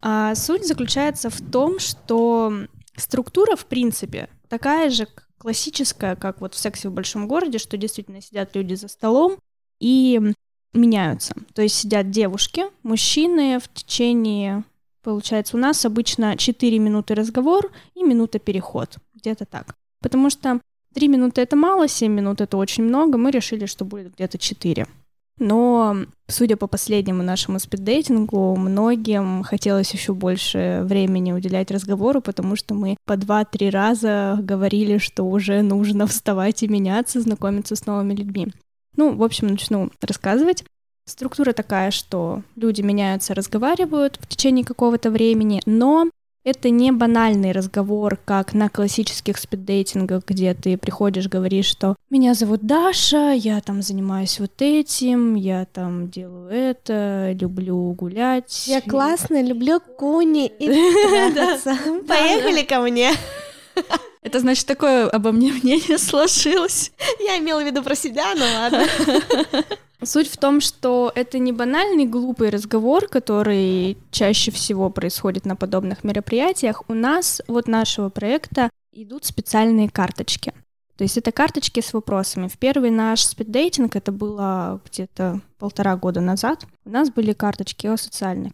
А 0.00 0.34
суть 0.34 0.66
заключается 0.66 1.30
в 1.30 1.40
том, 1.40 1.78
что 1.78 2.66
структура, 2.96 3.54
в 3.54 3.66
принципе, 3.66 4.28
такая 4.48 4.90
же 4.90 5.06
классическая, 5.38 6.16
как 6.16 6.40
вот 6.40 6.54
в 6.54 6.58
сексе 6.58 6.88
в 6.88 6.92
большом 6.92 7.28
городе, 7.28 7.58
что 7.58 7.76
действительно 7.76 8.20
сидят 8.20 8.56
люди 8.56 8.74
за 8.74 8.88
столом 8.88 9.38
и 9.78 10.34
меняются. 10.72 11.34
То 11.54 11.62
есть 11.62 11.76
сидят 11.76 12.10
девушки, 12.10 12.64
мужчины 12.82 13.58
в 13.58 13.72
течение, 13.72 14.64
получается, 15.02 15.56
у 15.56 15.60
нас 15.60 15.84
обычно 15.84 16.36
4 16.36 16.78
минуты 16.78 17.14
разговор 17.14 17.70
и 17.94 18.02
минута 18.02 18.38
переход, 18.38 18.96
где-то 19.14 19.44
так. 19.44 19.74
Потому 20.00 20.30
что 20.30 20.60
3 20.94 21.08
минуты 21.08 21.40
это 21.40 21.56
мало, 21.56 21.88
7 21.88 22.12
минут 22.12 22.40
это 22.40 22.56
очень 22.56 22.84
много, 22.84 23.18
мы 23.18 23.30
решили, 23.30 23.66
что 23.66 23.84
будет 23.84 24.14
где-то 24.14 24.38
4. 24.38 24.86
Но, 25.38 25.96
судя 26.28 26.56
по 26.56 26.66
последнему 26.66 27.22
нашему 27.22 27.58
спиддейтингу, 27.58 28.54
многим 28.56 29.42
хотелось 29.42 29.92
еще 29.92 30.12
больше 30.12 30.82
времени 30.84 31.32
уделять 31.32 31.70
разговору, 31.70 32.20
потому 32.20 32.54
что 32.54 32.74
мы 32.74 32.96
по 33.06 33.16
два-три 33.16 33.70
раза 33.70 34.38
говорили, 34.40 34.98
что 34.98 35.24
уже 35.24 35.62
нужно 35.62 36.06
вставать 36.06 36.62
и 36.62 36.68
меняться, 36.68 37.20
знакомиться 37.20 37.76
с 37.76 37.86
новыми 37.86 38.14
людьми. 38.14 38.48
Ну, 38.96 39.14
в 39.14 39.22
общем, 39.22 39.48
начну 39.48 39.90
рассказывать. 40.00 40.64
Структура 41.06 41.52
такая, 41.52 41.90
что 41.90 42.42
люди 42.54 42.80
меняются, 42.80 43.34
разговаривают 43.34 44.18
в 44.20 44.26
течение 44.28 44.64
какого-то 44.64 45.10
времени, 45.10 45.60
но 45.66 46.08
это 46.44 46.70
не 46.70 46.90
банальный 46.90 47.52
разговор, 47.52 48.18
как 48.24 48.52
на 48.52 48.68
классических 48.68 49.38
спиддейтингах, 49.38 50.24
где 50.26 50.54
ты 50.54 50.76
приходишь, 50.76 51.28
говоришь, 51.28 51.66
что 51.66 51.94
«Меня 52.10 52.34
зовут 52.34 52.62
Даша, 52.62 53.30
я 53.32 53.60
там 53.60 53.80
занимаюсь 53.80 54.40
вот 54.40 54.60
этим, 54.60 55.36
я 55.36 55.66
там 55.66 56.08
делаю 56.10 56.48
это, 56.48 57.30
люблю 57.40 57.92
гулять». 57.92 58.64
Я 58.66 58.80
классно, 58.80 59.40
люблю 59.40 59.80
куни 59.80 60.46
и 60.58 60.66
Поехали 62.08 62.62
ко 62.62 62.80
мне. 62.80 63.12
Это 64.22 64.40
значит, 64.40 64.66
такое 64.66 65.08
обо 65.08 65.32
мне 65.32 65.52
мнение 65.52 65.98
сложилось. 65.98 66.92
Я 67.20 67.38
имела 67.38 67.62
в 67.62 67.66
виду 67.66 67.82
про 67.82 67.94
себя, 67.94 68.34
но 68.34 68.44
ладно. 68.44 68.86
Суть 70.04 70.28
в 70.28 70.36
том, 70.36 70.60
что 70.60 71.12
это 71.14 71.38
не 71.38 71.52
банальный 71.52 72.06
глупый 72.06 72.50
разговор, 72.50 73.06
который 73.06 73.96
чаще 74.10 74.50
всего 74.50 74.90
происходит 74.90 75.46
на 75.46 75.54
подобных 75.54 76.02
мероприятиях. 76.02 76.82
У 76.88 76.94
нас, 76.94 77.40
вот 77.46 77.68
нашего 77.68 78.08
проекта, 78.08 78.68
идут 78.92 79.24
специальные 79.24 79.88
карточки. 79.88 80.52
То 80.96 81.04
есть 81.04 81.16
это 81.18 81.32
карточки 81.32 81.80
с 81.80 81.92
вопросами. 81.92 82.48
В 82.48 82.58
первый 82.58 82.90
наш 82.90 83.24
спиддейтинг, 83.24 83.96
это 83.96 84.12
было 84.12 84.80
где-то 84.84 85.40
полтора 85.58 85.96
года 85.96 86.20
назад, 86.20 86.66
у 86.84 86.90
нас 86.90 87.10
были 87.10 87.32
карточки 87.32 87.86
о 87.86 87.96
социальных 87.96 88.52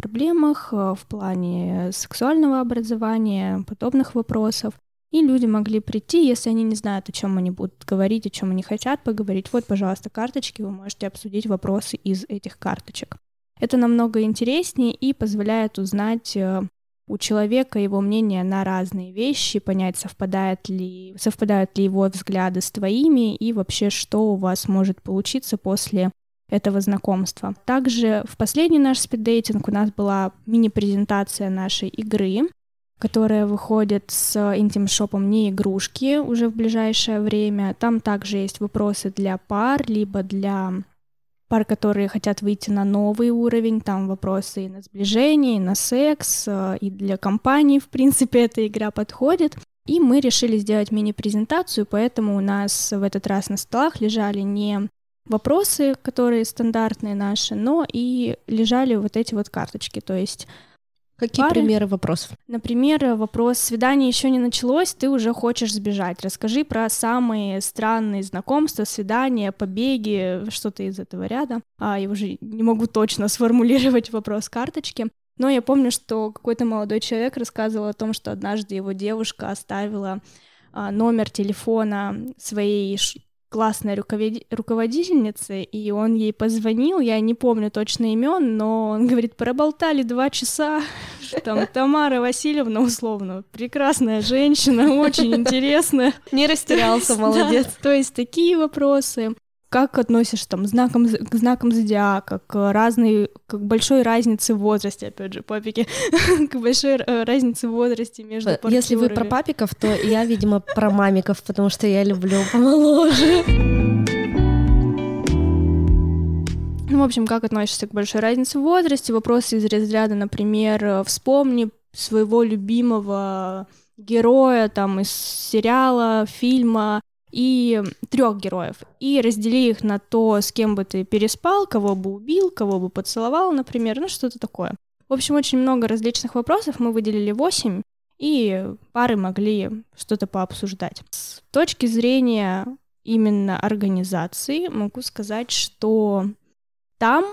проблемах 0.00 0.70
э, 0.72 0.94
в 0.98 1.06
плане 1.06 1.90
сексуального 1.92 2.60
образования, 2.60 3.64
подобных 3.66 4.14
вопросов. 4.14 4.74
И 5.12 5.22
люди 5.22 5.46
могли 5.46 5.80
прийти, 5.80 6.26
если 6.26 6.50
они 6.50 6.62
не 6.62 6.76
знают, 6.76 7.08
о 7.08 7.12
чем 7.12 7.36
они 7.36 7.50
будут 7.50 7.84
говорить, 7.84 8.26
о 8.26 8.30
чем 8.30 8.52
они 8.52 8.62
хотят 8.62 9.02
поговорить. 9.02 9.52
Вот, 9.52 9.66
пожалуйста, 9.66 10.08
карточки, 10.08 10.62
вы 10.62 10.70
можете 10.70 11.06
обсудить 11.08 11.46
вопросы 11.46 11.96
из 11.96 12.24
этих 12.28 12.58
карточек. 12.58 13.16
Это 13.60 13.76
намного 13.76 14.22
интереснее 14.22 14.92
и 14.92 15.12
позволяет 15.12 15.78
узнать 15.78 16.36
э, 16.36 16.62
у 17.06 17.18
человека 17.18 17.78
его 17.78 18.00
мнение 18.00 18.44
на 18.44 18.64
разные 18.64 19.12
вещи, 19.12 19.58
понять, 19.58 19.96
совпадает 19.98 20.68
ли, 20.68 21.14
совпадают 21.18 21.76
ли 21.76 21.84
его 21.84 22.08
взгляды 22.08 22.60
с 22.60 22.70
твоими 22.70 23.34
и 23.34 23.52
вообще, 23.52 23.90
что 23.90 24.32
у 24.32 24.36
вас 24.36 24.68
может 24.68 25.02
получиться 25.02 25.58
после 25.58 26.12
этого 26.50 26.80
знакомства. 26.80 27.54
Также 27.64 28.24
в 28.28 28.36
последний 28.36 28.78
наш 28.78 28.98
спиддейтинг 28.98 29.68
у 29.68 29.72
нас 29.72 29.90
была 29.90 30.32
мини-презентация 30.46 31.50
нашей 31.50 31.88
игры, 31.88 32.48
которая 32.98 33.46
выходит 33.46 34.04
с 34.08 34.36
интим-шопом 34.36 35.30
«Не 35.30 35.50
игрушки» 35.50 36.18
уже 36.18 36.48
в 36.48 36.54
ближайшее 36.54 37.20
время. 37.20 37.74
Там 37.74 38.00
также 38.00 38.36
есть 38.36 38.60
вопросы 38.60 39.10
для 39.10 39.38
пар, 39.38 39.82
либо 39.86 40.22
для 40.22 40.72
пар, 41.48 41.64
которые 41.64 42.08
хотят 42.08 42.42
выйти 42.42 42.70
на 42.70 42.84
новый 42.84 43.30
уровень, 43.30 43.80
там 43.80 44.06
вопросы 44.06 44.66
и 44.66 44.68
на 44.68 44.82
сближение, 44.82 45.56
и 45.56 45.60
на 45.60 45.74
секс, 45.74 46.44
э, 46.46 46.76
и 46.80 46.90
для 46.90 47.16
компаний, 47.16 47.80
в 47.80 47.88
принципе, 47.88 48.44
эта 48.44 48.66
игра 48.66 48.90
подходит. 48.90 49.56
И 49.86 49.98
мы 49.98 50.20
решили 50.20 50.58
сделать 50.58 50.92
мини-презентацию, 50.92 51.86
поэтому 51.86 52.36
у 52.36 52.40
нас 52.40 52.92
в 52.92 53.02
этот 53.02 53.26
раз 53.26 53.48
на 53.48 53.56
столах 53.56 54.00
лежали 54.00 54.40
не 54.40 54.88
вопросы, 55.26 55.94
которые 56.02 56.44
стандартные 56.44 57.14
наши, 57.14 57.54
но 57.54 57.86
и 57.90 58.36
лежали 58.46 58.94
вот 58.96 59.16
эти 59.16 59.34
вот 59.34 59.48
карточки, 59.48 60.00
то 60.00 60.14
есть 60.14 60.46
Какие 61.20 61.42
пары. 61.42 61.60
примеры 61.60 61.86
вопросов? 61.86 62.30
Например, 62.48 63.14
вопрос 63.14 63.58
«Свидание 63.58 64.08
еще 64.08 64.30
не 64.30 64.38
началось, 64.38 64.94
ты 64.94 65.10
уже 65.10 65.34
хочешь 65.34 65.74
сбежать». 65.74 66.22
Расскажи 66.22 66.64
про 66.64 66.88
самые 66.88 67.60
странные 67.60 68.22
знакомства, 68.22 68.84
свидания, 68.84 69.52
побеги, 69.52 70.42
что-то 70.48 70.82
из 70.82 70.98
этого 70.98 71.26
ряда. 71.26 71.60
А, 71.78 72.00
я 72.00 72.08
уже 72.08 72.38
не 72.40 72.62
могу 72.62 72.86
точно 72.86 73.28
сформулировать 73.28 74.10
вопрос 74.12 74.48
карточки. 74.48 75.08
Но 75.36 75.50
я 75.50 75.60
помню, 75.60 75.90
что 75.90 76.32
какой-то 76.32 76.64
молодой 76.64 77.00
человек 77.00 77.36
рассказывал 77.36 77.88
о 77.88 77.92
том, 77.92 78.14
что 78.14 78.32
однажды 78.32 78.74
его 78.74 78.92
девушка 78.92 79.50
оставила 79.50 80.20
а, 80.72 80.90
номер 80.90 81.28
телефона 81.28 82.16
своей 82.38 82.94
классной 83.50 83.96
руководительницы, 83.96 85.62
и 85.62 85.90
он 85.90 86.14
ей 86.14 86.32
позвонил, 86.32 87.00
я 87.00 87.18
не 87.20 87.34
помню 87.34 87.70
точно 87.70 88.12
имен, 88.12 88.56
но 88.56 88.90
он 88.90 89.08
говорит, 89.08 89.36
проболтали 89.36 90.02
два 90.02 90.30
часа, 90.30 90.82
там 91.44 91.66
Тамара 91.66 92.20
Васильевна 92.20 92.80
условно, 92.80 93.44
прекрасная 93.50 94.22
женщина, 94.22 94.94
очень 94.94 95.34
интересная. 95.34 96.14
Не 96.32 96.46
растерялся, 96.46 97.16
молодец. 97.18 97.66
То 97.82 97.92
есть 97.92 98.14
такие 98.14 98.56
вопросы 98.56 99.34
как 99.70 99.98
относишь 99.98 100.44
там 100.46 100.66
знаком, 100.66 101.06
к 101.06 101.34
знакам 101.34 101.70
зодиака, 101.70 102.40
к 102.46 102.72
разной, 102.72 103.30
к 103.46 103.56
большой 103.56 104.02
разнице 104.02 104.54
в 104.54 104.58
возрасте, 104.58 105.06
опять 105.06 105.32
же, 105.32 105.42
папики, 105.42 105.86
к 106.50 106.56
большой 106.56 106.96
э, 106.96 107.22
разнице 107.22 107.68
в 107.68 107.70
возрасте 107.70 108.24
между 108.24 108.50
партнерами. 108.50 108.74
Если 108.74 108.96
вы 108.96 109.08
про 109.08 109.24
папиков, 109.24 109.72
то 109.76 109.86
я, 110.04 110.24
видимо, 110.24 110.58
про 110.58 110.90
мамиков, 110.90 111.40
потому 111.44 111.70
что 111.70 111.86
я 111.86 112.02
люблю 112.02 112.38
помоложе. 112.52 113.44
Ну, 116.90 116.98
в 116.98 117.02
общем, 117.04 117.28
как 117.28 117.44
относишься 117.44 117.86
к 117.86 117.92
большой 117.92 118.20
разнице 118.22 118.58
в 118.58 118.62
возрасте? 118.62 119.12
Вопросы 119.12 119.58
из 119.58 119.64
разряда, 119.66 120.16
например, 120.16 120.84
э, 120.84 121.04
вспомни 121.04 121.70
своего 121.92 122.42
любимого 122.42 123.68
героя 123.96 124.68
там 124.68 124.98
из 124.98 125.12
сериала, 125.12 126.26
фильма, 126.26 127.02
и 127.32 127.82
трех 128.08 128.38
героев, 128.38 128.76
и 128.98 129.20
раздели 129.20 129.68
их 129.68 129.82
на 129.82 129.98
то, 129.98 130.40
с 130.40 130.52
кем 130.52 130.74
бы 130.74 130.84
ты 130.84 131.04
переспал, 131.04 131.66
кого 131.66 131.94
бы 131.94 132.12
убил, 132.12 132.50
кого 132.50 132.78
бы 132.78 132.88
поцеловал, 132.88 133.52
например, 133.52 134.00
ну 134.00 134.08
что-то 134.08 134.38
такое. 134.38 134.74
В 135.08 135.12
общем, 135.12 135.34
очень 135.34 135.58
много 135.58 135.88
различных 135.88 136.34
вопросов, 136.34 136.78
мы 136.78 136.92
выделили 136.92 137.32
восемь, 137.32 137.82
и 138.18 138.66
пары 138.92 139.16
могли 139.16 139.70
что-то 139.96 140.26
пообсуждать. 140.26 141.02
С 141.10 141.42
точки 141.50 141.86
зрения 141.86 142.66
именно 143.02 143.58
организации 143.58 144.68
могу 144.68 145.02
сказать, 145.02 145.50
что 145.50 146.26
там 146.98 147.24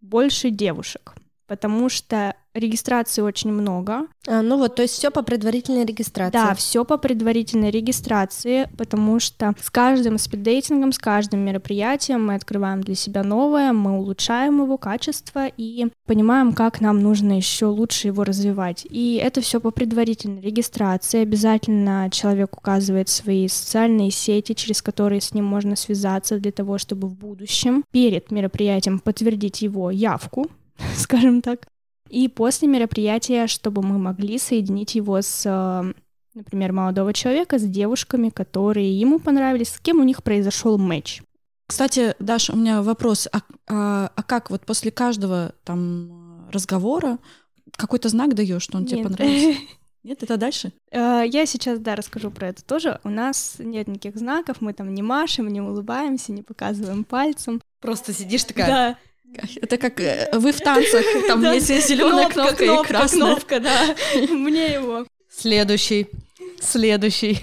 больше 0.00 0.50
девушек, 0.50 1.14
потому 1.46 1.88
что 1.88 2.36
регистрации 2.58 3.22
очень 3.22 3.52
много. 3.52 4.06
А, 4.26 4.42
ну 4.42 4.58
вот, 4.58 4.74
то 4.74 4.82
есть 4.82 4.94
все 4.94 5.10
по 5.10 5.22
предварительной 5.22 5.84
регистрации. 5.84 6.32
Да, 6.32 6.54
все 6.54 6.84
по 6.84 6.98
предварительной 6.98 7.70
регистрации, 7.70 8.68
потому 8.76 9.20
что 9.20 9.54
с 9.60 9.70
каждым 9.70 10.18
спиддейтингом, 10.18 10.92
с 10.92 10.98
каждым 10.98 11.40
мероприятием 11.40 12.26
мы 12.26 12.34
открываем 12.34 12.82
для 12.82 12.94
себя 12.94 13.22
новое, 13.22 13.72
мы 13.72 13.98
улучшаем 13.98 14.62
его 14.62 14.76
качество 14.76 15.46
и 15.56 15.86
понимаем, 16.06 16.52
как 16.52 16.80
нам 16.80 17.00
нужно 17.00 17.36
еще 17.36 17.66
лучше 17.66 18.08
его 18.08 18.24
развивать. 18.24 18.86
И 18.90 19.20
это 19.22 19.40
все 19.40 19.60
по 19.60 19.70
предварительной 19.70 20.40
регистрации. 20.40 21.20
Обязательно 21.20 22.08
человек 22.10 22.56
указывает 22.56 23.08
свои 23.08 23.48
социальные 23.48 24.10
сети, 24.10 24.52
через 24.54 24.82
которые 24.82 25.20
с 25.20 25.32
ним 25.34 25.44
можно 25.44 25.76
связаться 25.76 26.38
для 26.38 26.52
того, 26.52 26.78
чтобы 26.78 27.08
в 27.08 27.14
будущем 27.14 27.84
перед 27.90 28.30
мероприятием 28.30 28.98
подтвердить 28.98 29.62
его 29.62 29.90
явку, 29.90 30.48
скажем 30.96 31.42
так, 31.42 31.66
и 32.08 32.28
после 32.28 32.68
мероприятия, 32.68 33.46
чтобы 33.46 33.82
мы 33.82 33.98
могли 33.98 34.38
соединить 34.38 34.94
его 34.94 35.20
с, 35.20 35.42
э, 35.44 35.92
например, 36.34 36.72
молодого 36.72 37.12
человека 37.12 37.58
с 37.58 37.62
девушками, 37.62 38.30
которые 38.30 38.98
ему 38.98 39.18
понравились, 39.18 39.70
с 39.70 39.80
кем 39.80 40.00
у 40.00 40.04
них 40.04 40.22
произошел 40.22 40.78
матч. 40.78 41.22
Кстати, 41.66 42.14
Даша, 42.18 42.54
у 42.54 42.56
меня 42.56 42.82
вопрос, 42.82 43.28
а, 43.30 43.42
а, 43.68 44.10
а 44.14 44.22
как 44.22 44.50
вот 44.50 44.64
после 44.64 44.90
каждого 44.90 45.52
там 45.64 46.48
разговора 46.50 47.18
какой-то 47.76 48.08
знак 48.08 48.34
даешь, 48.34 48.62
что 48.62 48.78
он 48.78 48.84
Нет. 48.84 48.90
тебе 48.90 49.02
понравился? 49.04 49.60
Нет, 50.02 50.22
это 50.22 50.36
дальше? 50.38 50.72
Э, 50.90 51.24
я 51.26 51.44
сейчас, 51.44 51.80
да, 51.80 51.94
расскажу 51.94 52.30
про 52.30 52.48
это 52.48 52.64
тоже. 52.64 53.00
У 53.04 53.10
нас 53.10 53.56
нет 53.58 53.88
никаких 53.88 54.16
знаков, 54.16 54.60
мы 54.60 54.72
там 54.72 54.94
не 54.94 55.02
машем, 55.02 55.48
не 55.48 55.60
улыбаемся, 55.60 56.32
не 56.32 56.42
показываем 56.42 57.04
пальцем. 57.04 57.60
Просто 57.80 58.14
сидишь 58.14 58.44
такая. 58.44 58.66
Да, 58.66 58.98
это 59.60 59.78
как 59.78 60.00
э, 60.00 60.28
вы 60.32 60.52
в 60.52 60.60
танцах, 60.60 61.04
там 61.26 61.42
есть 61.42 61.66
зеленая 61.88 62.28
кнопка, 62.28 62.64
и 62.64 62.84
красная. 62.84 63.34
Кнопка, 63.34 63.60
да. 63.60 63.96
Мне 64.30 64.72
его. 64.72 65.06
Следующий. 65.30 66.08
Следующий. 66.60 67.40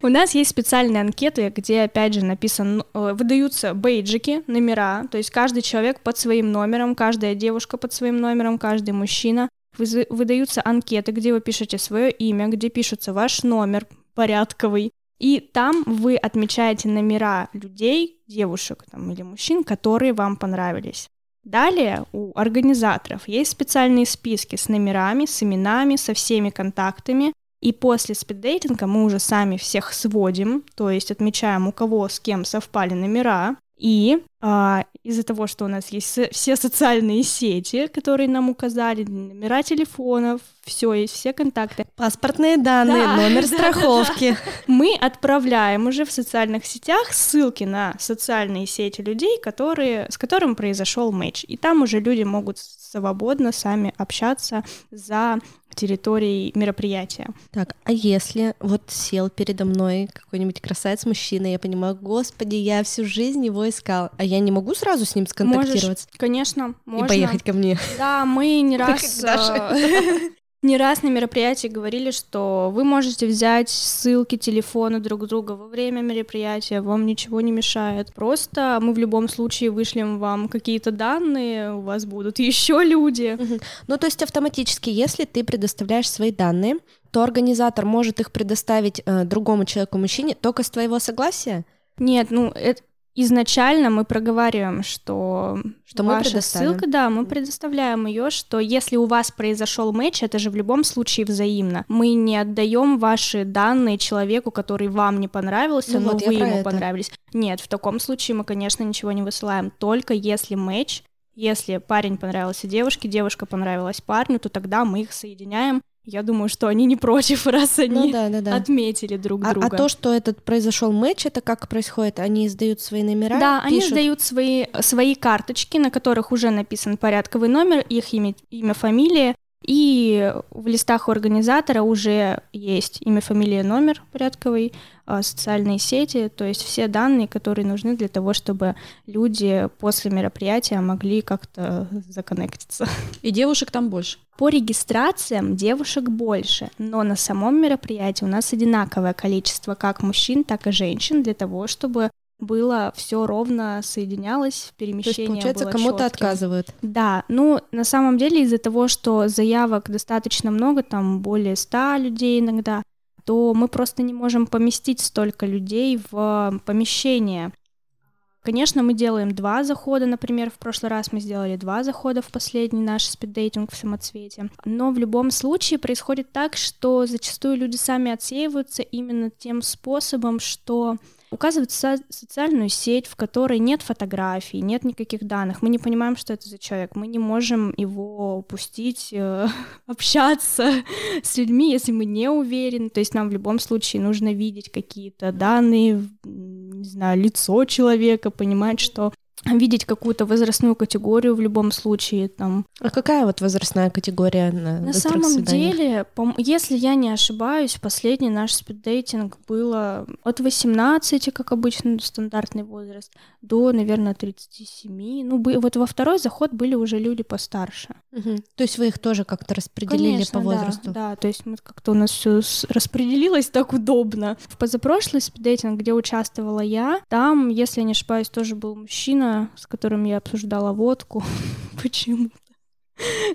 У 0.00 0.08
нас 0.08 0.34
есть 0.34 0.50
специальные 0.50 1.00
анкеты, 1.00 1.52
где, 1.54 1.82
опять 1.82 2.14
же, 2.14 2.24
написано, 2.24 2.84
э, 2.94 3.12
выдаются 3.14 3.74
бейджики, 3.74 4.42
номера, 4.46 5.06
то 5.10 5.18
есть 5.18 5.30
каждый 5.30 5.62
человек 5.62 6.00
под 6.00 6.16
своим 6.18 6.52
номером, 6.52 6.94
каждая 6.94 7.34
девушка 7.34 7.76
под 7.76 7.92
своим 7.92 8.20
номером, 8.20 8.58
каждый 8.58 8.90
мужчина. 8.90 9.48
Выдаются 9.76 10.60
анкеты, 10.64 11.12
где 11.12 11.32
вы 11.32 11.40
пишете 11.40 11.78
свое 11.78 12.10
имя, 12.10 12.48
где 12.48 12.68
пишется 12.68 13.12
ваш 13.12 13.44
номер 13.44 13.86
порядковый, 14.14 14.92
и 15.18 15.40
там 15.40 15.84
вы 15.84 16.16
отмечаете 16.16 16.88
номера 16.88 17.48
людей, 17.52 18.20
девушек 18.26 18.84
там, 18.90 19.10
или 19.10 19.22
мужчин, 19.22 19.64
которые 19.64 20.12
вам 20.12 20.36
понравились. 20.36 21.08
Далее 21.48 22.04
у 22.12 22.38
организаторов 22.38 23.26
есть 23.26 23.52
специальные 23.52 24.04
списки 24.04 24.56
с 24.56 24.68
номерами, 24.68 25.24
с 25.24 25.42
именами, 25.42 25.96
со 25.96 26.12
всеми 26.12 26.50
контактами. 26.50 27.32
И 27.62 27.72
после 27.72 28.14
спиддейтинга 28.14 28.86
мы 28.86 29.02
уже 29.04 29.18
сами 29.18 29.56
всех 29.56 29.94
сводим, 29.94 30.62
то 30.74 30.90
есть 30.90 31.10
отмечаем, 31.10 31.66
у 31.66 31.72
кого 31.72 32.06
с 32.06 32.20
кем 32.20 32.44
совпали 32.44 32.92
номера, 32.92 33.56
и 33.78 34.22
а, 34.40 34.84
из-за 35.02 35.22
того, 35.22 35.46
что 35.46 35.64
у 35.64 35.68
нас 35.68 35.88
есть 35.88 36.32
все 36.32 36.56
социальные 36.56 37.22
сети, 37.22 37.86
которые 37.86 38.28
нам 38.28 38.50
указали, 38.50 39.04
номера 39.04 39.62
телефонов, 39.62 40.40
все 40.64 40.92
есть, 40.92 41.14
все 41.14 41.32
контакты. 41.32 41.86
Паспортные 41.96 42.56
данные, 42.56 43.04
да, 43.04 43.16
номер 43.16 43.46
страховки. 43.46 44.36
Мы 44.66 44.96
отправляем 45.00 45.86
уже 45.86 46.04
в 46.04 46.12
социальных 46.12 46.66
сетях 46.66 47.12
ссылки 47.12 47.64
на 47.64 47.94
социальные 47.98 48.66
сети 48.66 49.00
людей, 49.00 49.40
которые, 49.40 50.06
с 50.10 50.18
которым 50.18 50.56
произошел 50.56 51.10
матч. 51.10 51.44
И 51.48 51.56
там 51.56 51.82
уже 51.82 52.00
люди 52.00 52.22
могут 52.22 52.58
свободно 52.58 53.52
сами 53.52 53.94
общаться 53.96 54.64
за 54.90 55.38
территорией 55.78 56.52
мероприятия. 56.54 57.28
Так, 57.52 57.76
а 57.84 57.92
если 57.92 58.54
вот 58.60 58.82
сел 58.88 59.30
передо 59.30 59.64
мной 59.64 60.08
какой-нибудь 60.12 60.60
красавец-мужчина, 60.60 61.46
я 61.52 61.58
понимаю, 61.58 61.96
господи, 62.00 62.56
я 62.56 62.82
всю 62.82 63.04
жизнь 63.04 63.44
его 63.46 63.68
искал, 63.68 64.10
а 64.18 64.24
я 64.24 64.40
не 64.40 64.50
могу 64.50 64.74
сразу 64.74 65.04
с 65.04 65.14
ним 65.14 65.26
сконтактироваться? 65.26 65.86
Можешь, 65.88 66.18
конечно, 66.18 66.74
можно. 66.84 67.06
И 67.06 67.08
поехать 67.08 67.42
ко 67.42 67.52
мне. 67.52 67.78
Да, 67.96 68.24
мы 68.24 68.60
не 68.60 68.76
раз... 68.78 69.24
Не 70.60 70.76
раз 70.76 71.04
на 71.04 71.08
мероприятии 71.08 71.68
говорили, 71.68 72.10
что 72.10 72.72
вы 72.74 72.82
можете 72.82 73.28
взять 73.28 73.68
ссылки, 73.68 74.36
телефоны 74.36 74.98
друг 74.98 75.28
друга 75.28 75.52
во 75.52 75.68
время 75.68 76.00
мероприятия, 76.00 76.80
вам 76.80 77.06
ничего 77.06 77.40
не 77.40 77.52
мешает. 77.52 78.12
Просто 78.12 78.80
мы 78.82 78.92
в 78.92 78.98
любом 78.98 79.28
случае 79.28 79.70
вышлем 79.70 80.18
вам 80.18 80.48
какие-то 80.48 80.90
данные, 80.90 81.74
у 81.74 81.82
вас 81.82 82.06
будут 82.06 82.38
еще 82.40 82.82
люди. 82.82 83.36
Угу. 83.40 83.60
Ну, 83.86 83.98
то 83.98 84.06
есть 84.06 84.20
автоматически, 84.20 84.90
если 84.90 85.26
ты 85.26 85.44
предоставляешь 85.44 86.10
свои 86.10 86.32
данные, 86.32 86.78
то 87.12 87.22
организатор 87.22 87.86
может 87.86 88.18
их 88.18 88.32
предоставить 88.32 89.00
э, 89.06 89.24
другому 89.24 89.64
человеку, 89.64 89.96
мужчине, 89.96 90.34
только 90.34 90.64
с 90.64 90.70
твоего 90.70 90.98
согласия? 90.98 91.64
Нет, 91.98 92.30
ну 92.30 92.48
это 92.54 92.82
изначально 93.20 93.90
мы 93.90 94.04
проговариваем, 94.04 94.84
что, 94.84 95.58
что 95.84 96.04
мы 96.04 96.14
ваша 96.14 96.40
ссылка, 96.40 96.86
да, 96.86 97.10
мы 97.10 97.26
предоставляем 97.26 98.06
ее, 98.06 98.30
что 98.30 98.60
если 98.60 98.96
у 98.96 99.06
вас 99.06 99.32
произошел 99.32 99.92
матч, 99.92 100.22
это 100.22 100.38
же 100.38 100.50
в 100.50 100.54
любом 100.54 100.84
случае 100.84 101.26
взаимно. 101.26 101.84
Мы 101.88 102.14
не 102.14 102.36
отдаем 102.36 102.98
ваши 102.98 103.44
данные 103.44 103.98
человеку, 103.98 104.52
который 104.52 104.86
вам 104.86 105.18
не 105.18 105.26
понравился, 105.26 105.98
Ну 105.98 106.06
но 106.06 106.12
вот, 106.12 106.26
вы 106.26 106.34
ему 106.34 106.56
это. 106.58 106.64
понравились. 106.64 107.10
Нет, 107.32 107.60
в 107.60 107.66
таком 107.66 107.98
случае 107.98 108.36
мы, 108.36 108.44
конечно, 108.44 108.84
ничего 108.84 109.10
не 109.10 109.22
высылаем. 109.22 109.72
Только 109.78 110.14
если 110.14 110.54
матч, 110.54 111.02
если 111.34 111.78
парень 111.78 112.18
понравился 112.18 112.68
девушке, 112.68 113.08
девушка 113.08 113.46
понравилась 113.46 114.00
парню, 114.00 114.38
то 114.38 114.48
тогда 114.48 114.84
мы 114.84 115.02
их 115.02 115.12
соединяем. 115.12 115.82
Я 116.10 116.22
думаю, 116.22 116.48
что 116.48 116.68
они 116.68 116.86
не 116.86 116.96
против, 116.96 117.46
раз 117.46 117.78
они 117.78 117.94
Ну 117.94 118.10
да, 118.10 118.30
да, 118.30 118.40
да. 118.40 118.56
отметили 118.56 119.18
друг 119.18 119.44
А, 119.44 119.50
друга. 119.52 119.66
а 119.66 119.70
то, 119.76 119.88
что 119.90 120.14
этот 120.14 120.42
произошел 120.42 120.90
матч, 120.90 121.26
это 121.26 121.42
как 121.42 121.68
происходит? 121.68 122.18
Они 122.18 122.46
издают 122.46 122.80
свои 122.80 123.02
номера? 123.02 123.38
Да, 123.38 123.60
они 123.62 123.76
пишут? 123.76 123.90
сдают 123.90 124.20
свои, 124.22 124.64
свои 124.80 125.14
карточки, 125.14 125.76
на 125.76 125.90
которых 125.90 126.32
уже 126.32 126.48
написан 126.48 126.96
порядковый 126.96 127.50
номер, 127.50 127.84
их 127.90 128.14
имя, 128.14 128.34
имя, 128.48 128.72
фамилия, 128.72 129.34
и 129.62 130.32
в 130.50 130.66
листах 130.66 131.08
у 131.08 131.10
организатора 131.10 131.82
уже 131.82 132.42
есть 132.52 132.98
имя, 133.02 133.20
фамилия, 133.20 133.62
номер 133.62 134.02
порядковый, 134.12 134.72
а, 135.04 135.22
социальные 135.22 135.78
сети, 135.78 136.28
то 136.28 136.44
есть 136.44 136.62
все 136.62 136.86
данные, 136.86 137.26
которые 137.26 137.66
нужны 137.66 137.96
для 137.96 138.08
того, 138.08 138.34
чтобы 138.34 138.76
люди 139.06 139.68
после 139.78 140.10
мероприятия 140.10 140.80
могли 140.80 141.22
как-то 141.22 141.88
законнектиться. 142.08 142.86
И 143.22 143.30
девушек 143.30 143.70
там 143.70 143.88
больше. 143.88 144.18
По 144.36 144.48
регистрациям 144.48 145.56
девушек 145.56 146.08
больше, 146.08 146.70
но 146.78 147.02
на 147.02 147.16
самом 147.16 147.60
мероприятии 147.60 148.24
у 148.24 148.28
нас 148.28 148.52
одинаковое 148.52 149.12
количество 149.12 149.74
как 149.74 150.02
мужчин, 150.02 150.44
так 150.44 150.66
и 150.66 150.72
женщин 150.72 151.22
для 151.24 151.34
того, 151.34 151.66
чтобы 151.66 152.10
было 152.38 152.92
все 152.96 153.26
ровно 153.26 153.80
соединялось, 153.82 154.72
То 154.76 154.84
есть, 154.84 155.02
перемещение 155.02 155.42
получается, 155.42 155.66
кому-то 155.66 156.06
отказывают. 156.06 156.74
Да, 156.82 157.24
ну 157.28 157.60
на 157.72 157.84
самом 157.84 158.18
деле 158.18 158.42
из-за 158.42 158.58
того, 158.58 158.88
что 158.88 159.28
заявок 159.28 159.90
достаточно 159.90 160.50
много, 160.50 160.82
там 160.82 161.20
более 161.20 161.56
100 161.56 161.96
людей 161.96 162.40
иногда, 162.40 162.82
то 163.24 163.52
мы 163.54 163.68
просто 163.68 164.02
не 164.02 164.14
можем 164.14 164.46
поместить 164.46 165.00
столько 165.00 165.46
людей 165.46 166.00
в 166.10 166.60
помещение. 166.64 167.52
Конечно, 168.42 168.82
мы 168.82 168.94
делаем 168.94 169.34
два 169.34 169.64
захода, 169.64 170.06
например, 170.06 170.50
в 170.50 170.54
прошлый 170.54 170.88
раз 170.88 171.12
мы 171.12 171.20
сделали 171.20 171.56
два 171.56 171.82
захода 171.82 172.22
в 172.22 172.28
последний 172.28 172.80
наш 172.80 173.04
спиддейтинг 173.04 173.70
в 173.72 173.76
самоцвете. 173.76 174.48
Но 174.64 174.90
в 174.90 174.96
любом 174.96 175.30
случае 175.30 175.78
происходит 175.78 176.32
так, 176.32 176.56
что 176.56 177.04
зачастую 177.04 177.56
люди 177.58 177.76
сами 177.76 178.10
отсеиваются 178.12 178.82
именно 178.82 179.28
тем 179.28 179.60
способом, 179.60 180.40
что 180.40 180.96
указывают 181.30 181.70
со- 181.70 182.02
социальную 182.08 182.68
сеть, 182.68 183.06
в 183.06 183.16
которой 183.16 183.58
нет 183.58 183.82
фотографий, 183.82 184.60
нет 184.60 184.84
никаких 184.84 185.24
данных. 185.24 185.62
Мы 185.62 185.68
не 185.68 185.78
понимаем, 185.78 186.16
что 186.16 186.32
это 186.32 186.48
за 186.48 186.58
человек. 186.58 186.96
Мы 186.96 187.06
не 187.06 187.18
можем 187.18 187.74
его 187.76 188.42
пустить 188.42 189.10
э, 189.12 189.46
общаться 189.86 190.72
с 191.22 191.36
людьми, 191.36 191.72
если 191.72 191.92
мы 191.92 192.04
не 192.04 192.30
уверены. 192.30 192.90
То 192.90 193.00
есть 193.00 193.14
нам 193.14 193.28
в 193.28 193.32
любом 193.32 193.58
случае 193.58 194.02
нужно 194.02 194.32
видеть 194.32 194.70
какие-то 194.70 195.32
данные, 195.32 196.08
не 196.24 196.88
знаю, 196.88 197.20
лицо 197.20 197.64
человека, 197.64 198.30
понимать, 198.30 198.80
что 198.80 199.12
видеть 199.44 199.84
какую-то 199.84 200.26
возрастную 200.26 200.74
категорию 200.74 201.34
в 201.34 201.40
любом 201.40 201.72
случае, 201.72 202.28
там, 202.28 202.66
А 202.80 202.90
какая 202.90 203.24
вот 203.24 203.40
возрастная 203.40 203.90
категория 203.90 204.50
на, 204.50 204.80
на 204.80 204.92
самом 204.92 205.24
свиданиях? 205.24 205.76
деле, 205.76 206.06
если 206.38 206.76
я 206.76 206.94
не 206.94 207.10
ошибаюсь, 207.10 207.76
последний 207.80 208.30
наш 208.30 208.54
спиддейтинг 208.54 209.38
было 209.46 210.06
от 210.24 210.40
18, 210.40 211.32
как 211.32 211.52
обычно, 211.52 211.98
стандартный 212.00 212.62
возраст, 212.64 213.12
до, 213.42 213.72
наверное, 213.72 214.14
37. 214.14 215.24
Ну, 215.24 215.42
вот 215.60 215.76
во 215.76 215.86
второй 215.86 216.18
заход 216.18 216.52
были 216.52 216.74
уже 216.74 216.98
люди 216.98 217.22
постарше. 217.22 217.94
Мгм. 218.12 218.42
То 218.56 218.62
есть 218.64 218.78
вы 218.78 218.88
их 218.88 218.98
тоже 218.98 219.24
как-то 219.24 219.54
распределили 219.54 220.12
Конечно, 220.12 220.40
по 220.40 220.48
да, 220.50 220.56
возрасту? 220.56 220.90
Да, 220.90 221.16
то 221.16 221.28
есть 221.28 221.46
мы 221.46 221.56
как-то 221.56 221.92
у 221.92 221.94
нас 221.94 222.10
все 222.10 222.40
распределилось 222.68 223.48
так 223.48 223.72
удобно. 223.72 224.36
В 224.48 224.56
позапрошлый 224.58 225.20
спиддейтинг, 225.22 225.80
где 225.80 225.92
участвовала 225.92 226.60
я, 226.60 227.00
там, 227.08 227.48
если 227.48 227.80
я 227.80 227.84
не 227.86 227.92
ошибаюсь, 227.92 228.28
тоже 228.28 228.54
был 228.56 228.74
мужчина, 228.74 229.27
с 229.56 229.66
которым 229.66 230.04
я 230.04 230.18
обсуждала 230.18 230.72
водку. 230.72 231.22
Почему? 231.82 232.30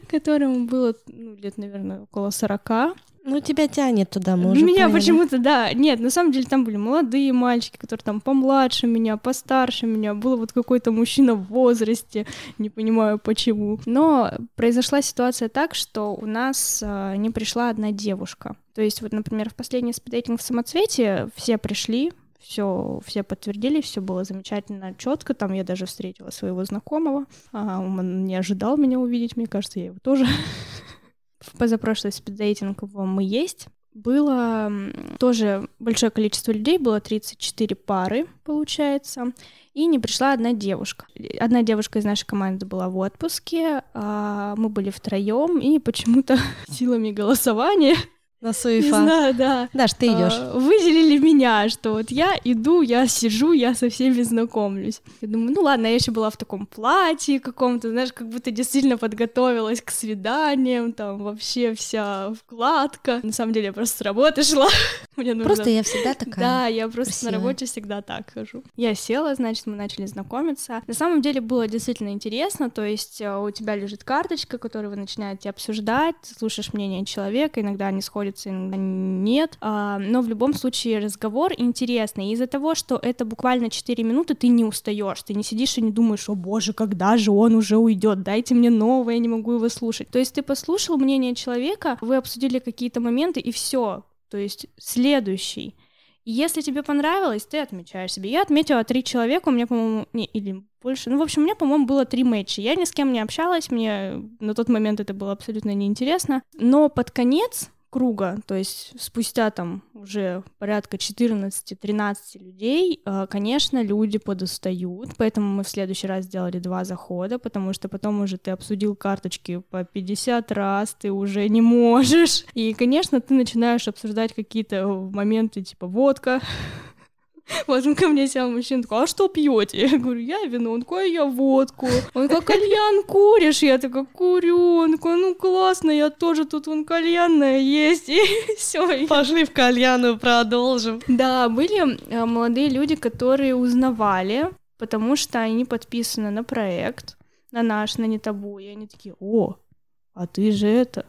Которому 0.08 0.66
было, 0.66 0.94
ну, 1.08 1.36
лет, 1.36 1.58
наверное, 1.58 2.02
около 2.02 2.30
40. 2.30 2.96
Ну, 3.26 3.40
тебя 3.40 3.70
тянет 3.70 4.10
туда, 4.10 4.36
мы 4.36 4.52
уже 4.52 4.62
меня 4.64 4.90
почему-то, 4.90 5.38
да. 5.38 5.72
Нет, 5.72 6.02
на 6.02 6.10
самом 6.10 6.34
деле 6.34 6.46
там 6.46 6.66
были 6.66 6.76
молодые 6.76 7.32
мальчики, 7.32 7.78
которые 7.78 8.04
там 8.04 8.20
помладше 8.20 8.86
меня, 8.86 9.16
постарше 9.16 9.86
меня. 9.86 10.14
Был 10.14 10.36
вот 10.36 10.52
какой-то 10.52 10.92
мужчина 10.92 11.34
в 11.34 11.46
возрасте, 11.46 12.26
не 12.58 12.70
понимаю 12.70 13.20
почему. 13.20 13.80
Но 13.86 14.34
произошла 14.56 15.02
ситуация 15.02 15.48
так, 15.48 15.74
что 15.74 16.14
у 16.14 16.26
нас 16.26 16.84
а, 16.86 17.16
не 17.16 17.30
пришла 17.30 17.70
одна 17.70 17.92
девушка. 17.92 18.58
То 18.76 18.82
есть 18.82 19.02
вот, 19.02 19.14
например, 19.14 19.50
в 19.50 19.56
последний 19.56 19.94
спиддейтинг 19.94 20.42
в 20.42 20.44
самоцвете 20.44 21.30
все 21.36 21.58
пришли, 21.58 22.12
все, 22.44 23.00
все 23.06 23.24
подтвердили, 23.24 23.82
все 23.82 24.02
было 24.02 24.24
замечательно, 24.24 24.94
четко. 24.96 25.34
Там 25.34 25.54
я 25.54 25.64
даже 25.64 25.86
встретила 25.86 26.30
своего 26.30 26.64
знакомого. 26.66 27.26
А, 27.54 27.80
он 27.80 28.26
не 28.26 28.36
ожидал 28.36 28.76
меня 28.78 29.00
увидеть, 29.00 29.38
мне 29.38 29.48
кажется, 29.48 29.80
я 29.80 29.86
его 29.86 29.98
тоже. 30.02 30.26
В 31.40 31.54
позапрошлый 31.58 32.12
спиддейтинг 32.12 32.82
мы 32.82 33.24
есть. 33.24 33.68
Было 33.94 34.72
тоже 35.20 35.70
большое 35.80 36.12
количество 36.12 36.52
людей, 36.52 36.80
было 36.80 37.00
34 37.00 37.76
пары, 37.76 38.26
получается, 38.44 39.34
и 39.76 39.86
не 39.86 40.00
пришла 40.00 40.34
одна 40.34 40.52
девушка. 40.52 41.06
Одна 41.40 41.62
девушка 41.62 42.00
из 42.00 42.04
нашей 42.04 42.26
команды 42.26 42.66
была 42.66 42.90
в 42.90 42.98
отпуске, 42.98 43.84
а 43.94 44.56
мы 44.58 44.70
были 44.70 44.90
втроем, 44.90 45.60
и 45.60 45.78
почему-то 45.78 46.40
силами 46.68 47.12
голосования 47.12 47.96
На 48.44 48.50
не 48.50 48.54
суефа. 48.54 48.90
знаю, 48.90 49.34
да. 49.34 49.70
Даш, 49.72 49.94
ты 49.94 50.08
идешь. 50.08 50.34
а, 50.36 50.60
Выделили 50.60 51.18
меня, 51.18 51.70
что 51.70 51.94
вот 51.94 52.12
я 52.12 52.36
иду, 52.44 52.82
я 52.82 53.08
сижу, 53.08 53.54
я 53.54 53.74
со 53.74 53.90
всеми 53.90 54.22
знакомлюсь. 54.22 55.02
Я 55.22 55.30
думаю, 55.30 55.54
ну 55.54 55.62
ладно, 55.62 55.88
я 55.88 55.96
еще 55.96 56.12
была 56.12 56.30
в 56.30 56.36
таком 56.36 56.66
платье 56.66 57.40
каком-то, 57.40 57.90
знаешь, 57.90 58.12
как 58.12 58.28
будто 58.28 58.52
действительно 58.52 58.98
подготовилась 58.98 59.82
к 59.82 59.92
свиданиям, 59.92 60.92
там 60.92 61.24
вообще 61.24 61.74
вся 61.74 62.34
вкладка. 62.34 63.22
На 63.24 63.32
самом 63.32 63.54
деле 63.54 63.68
я 63.68 63.74
просто 63.74 64.00
с 64.00 64.02
работы 64.02 64.44
шла. 64.44 64.68
Мне 65.16 65.36
нужно... 65.36 65.46
Просто 65.46 65.70
я 65.70 65.84
всегда 65.84 66.14
такая. 66.14 66.36
Да, 66.44 66.68
я 66.68 66.90
просто 66.90 67.14
красивая. 67.14 67.32
на 67.32 67.38
работе 67.38 67.66
всегда 67.66 68.02
так 68.02 68.30
хожу. 68.34 68.62
Я 68.76 68.94
села, 68.94 69.36
значит, 69.36 69.68
мы 69.68 69.78
начали 69.78 70.06
знакомиться. 70.06 70.82
На 70.86 70.94
самом 70.94 71.22
деле 71.22 71.40
было 71.40 71.66
действительно 71.70 72.10
интересно, 72.10 72.70
то 72.70 72.84
есть 72.84 73.22
э, 73.22 73.38
у 73.38 73.50
тебя 73.52 73.78
лежит 73.78 74.04
карточка, 74.04 74.58
которую 74.58 74.90
вы 74.90 74.98
начинаете 74.98 75.50
обсуждать, 75.50 76.16
ты 76.28 76.36
слушаешь 76.38 76.74
мнение 76.74 77.06
человека, 77.06 77.62
иногда 77.62 77.88
они 77.88 78.02
сходятся, 78.02 78.33
иногда 78.46 78.78
нет, 78.78 79.58
А, 79.62 80.00
но 80.00 80.22
в 80.22 80.28
любом 80.28 80.54
случае 80.54 81.00
разговор 81.00 81.54
интересный. 81.58 82.32
Из-за 82.32 82.48
того, 82.48 82.76
что 82.76 83.00
это 83.02 83.26
буквально 83.26 83.70
4 83.70 84.04
минуты, 84.04 84.34
ты 84.34 84.48
не 84.48 84.64
устаешь, 84.64 85.24
ты 85.24 85.34
не 85.34 85.44
сидишь 85.44 85.78
и 85.78 85.82
не 85.82 85.92
думаешь, 85.92 86.30
о 86.30 86.36
боже, 86.36 86.74
когда 86.74 87.18
же 87.18 87.32
он 87.32 87.56
уже 87.56 87.78
уйдет, 87.78 88.24
дайте 88.24 88.56
мне 88.56 88.70
новое, 88.70 89.16
я 89.16 89.20
не 89.20 89.28
могу 89.28 89.54
его 89.54 89.70
слушать. 89.70 90.10
То 90.10 90.20
есть 90.20 90.36
ты 90.36 90.42
послушал 90.42 90.98
мнение 90.98 91.36
человека, 91.36 91.98
вы 92.02 92.16
обсудили 92.16 92.60
какие-то 92.60 93.00
моменты, 93.00 93.40
и 93.40 93.52
все. 93.52 94.04
То 94.30 94.38
есть 94.38 94.68
следующий. 94.78 95.76
Если 96.26 96.62
тебе 96.62 96.84
понравилось, 96.84 97.46
ты 97.46 97.60
отмечаешь 97.60 98.14
себе. 98.14 98.32
Я 98.32 98.42
отметила 98.42 98.84
три 98.86 99.04
человека, 99.04 99.50
у 99.50 99.52
меня, 99.52 99.68
по-моему, 99.68 100.08
не, 100.14 100.26
или 100.26 100.64
больше. 100.82 101.10
Ну, 101.10 101.18
в 101.18 101.22
общем, 101.22 101.42
у 101.42 101.46
меня, 101.46 101.56
по-моему, 101.56 101.86
было 101.86 102.06
три 102.06 102.24
матча. 102.24 102.62
Я 102.62 102.76
ни 102.76 102.86
с 102.86 102.92
кем 102.92 103.12
не 103.12 103.20
общалась, 103.20 103.70
мне 103.70 104.22
на 104.40 104.54
тот 104.54 104.70
момент 104.70 105.02
это 105.02 105.14
было 105.14 105.34
абсолютно 105.34 105.74
неинтересно. 105.74 106.42
Но 106.54 106.88
под 106.88 107.12
конец 107.12 107.70
круга, 107.94 108.40
то 108.48 108.56
есть 108.56 109.00
спустя 109.00 109.52
там 109.52 109.84
уже 109.94 110.44
порядка 110.58 110.98
14-13 110.98 112.16
людей, 112.40 113.00
э, 113.06 113.28
конечно, 113.30 113.84
люди 113.84 114.18
подустают, 114.18 115.12
поэтому 115.16 115.48
мы 115.58 115.64
в 115.64 115.70
следующий 115.70 116.08
раз 116.08 116.26
сделали 116.26 116.58
два 116.58 116.86
захода, 116.86 117.38
потому 117.38 117.72
что 117.72 117.90
потом 117.90 118.22
уже 118.22 118.40
ты 118.40 118.50
обсудил 118.50 118.96
карточки 118.96 119.62
по 119.70 119.84
50 119.84 120.52
раз, 120.52 120.98
ты 121.00 121.12
уже 121.12 121.48
не 121.50 121.62
можешь. 121.62 122.46
И, 122.56 122.74
конечно, 122.74 123.22
ты 123.22 123.36
начинаешь 123.36 123.88
обсуждать 123.88 124.34
какие-то 124.34 124.88
моменты, 124.88 125.62
типа 125.62 125.86
водка, 125.86 126.42
вот 127.68 127.86
он 127.86 127.96
ко 127.96 128.08
мне 128.08 128.28
сел 128.28 128.50
мужчина, 128.50 128.84
такой, 128.84 129.04
а 129.04 129.08
что 129.08 129.28
пьете? 129.28 129.88
Я 129.88 129.98
говорю, 129.98 130.20
я 130.20 130.46
вино, 130.46 130.72
он 130.72 130.82
такой, 130.82 131.04
«А 131.04 131.06
я 131.06 131.26
водку. 131.26 131.88
Он 132.14 132.28
такой, 132.28 132.44
кальян 132.44 133.04
куришь? 133.04 133.64
Я 133.64 133.78
такая, 133.78 134.06
курю. 134.06 134.78
Он 134.78 134.94
такой, 134.94 135.18
ну 135.18 135.36
классно, 135.36 135.92
я 135.92 136.10
тоже 136.10 136.46
тут 136.46 136.68
вон 136.68 136.86
кальянная 136.86 137.60
есть. 137.60 138.10
И 138.10 138.20
все. 138.58 139.08
Пошли 139.08 139.46
в 139.46 139.52
кальяну, 139.52 140.18
продолжим. 140.18 141.02
Да, 141.08 141.50
были 141.50 141.98
э, 142.10 142.26
молодые 142.26 142.70
люди, 142.70 142.96
которые 142.96 143.56
узнавали, 143.56 144.50
потому 144.78 145.16
что 145.16 145.40
они 145.40 145.66
подписаны 145.66 146.30
на 146.30 146.44
проект, 146.44 147.18
на 147.52 147.64
наш, 147.64 147.98
на 147.98 148.06
не 148.06 148.20
табу. 148.20 148.60
И 148.60 148.68
они 148.68 148.88
такие, 148.88 149.16
о, 149.20 149.56
а 150.14 150.28
ты 150.28 150.52
же 150.52 150.68
это, 150.68 151.06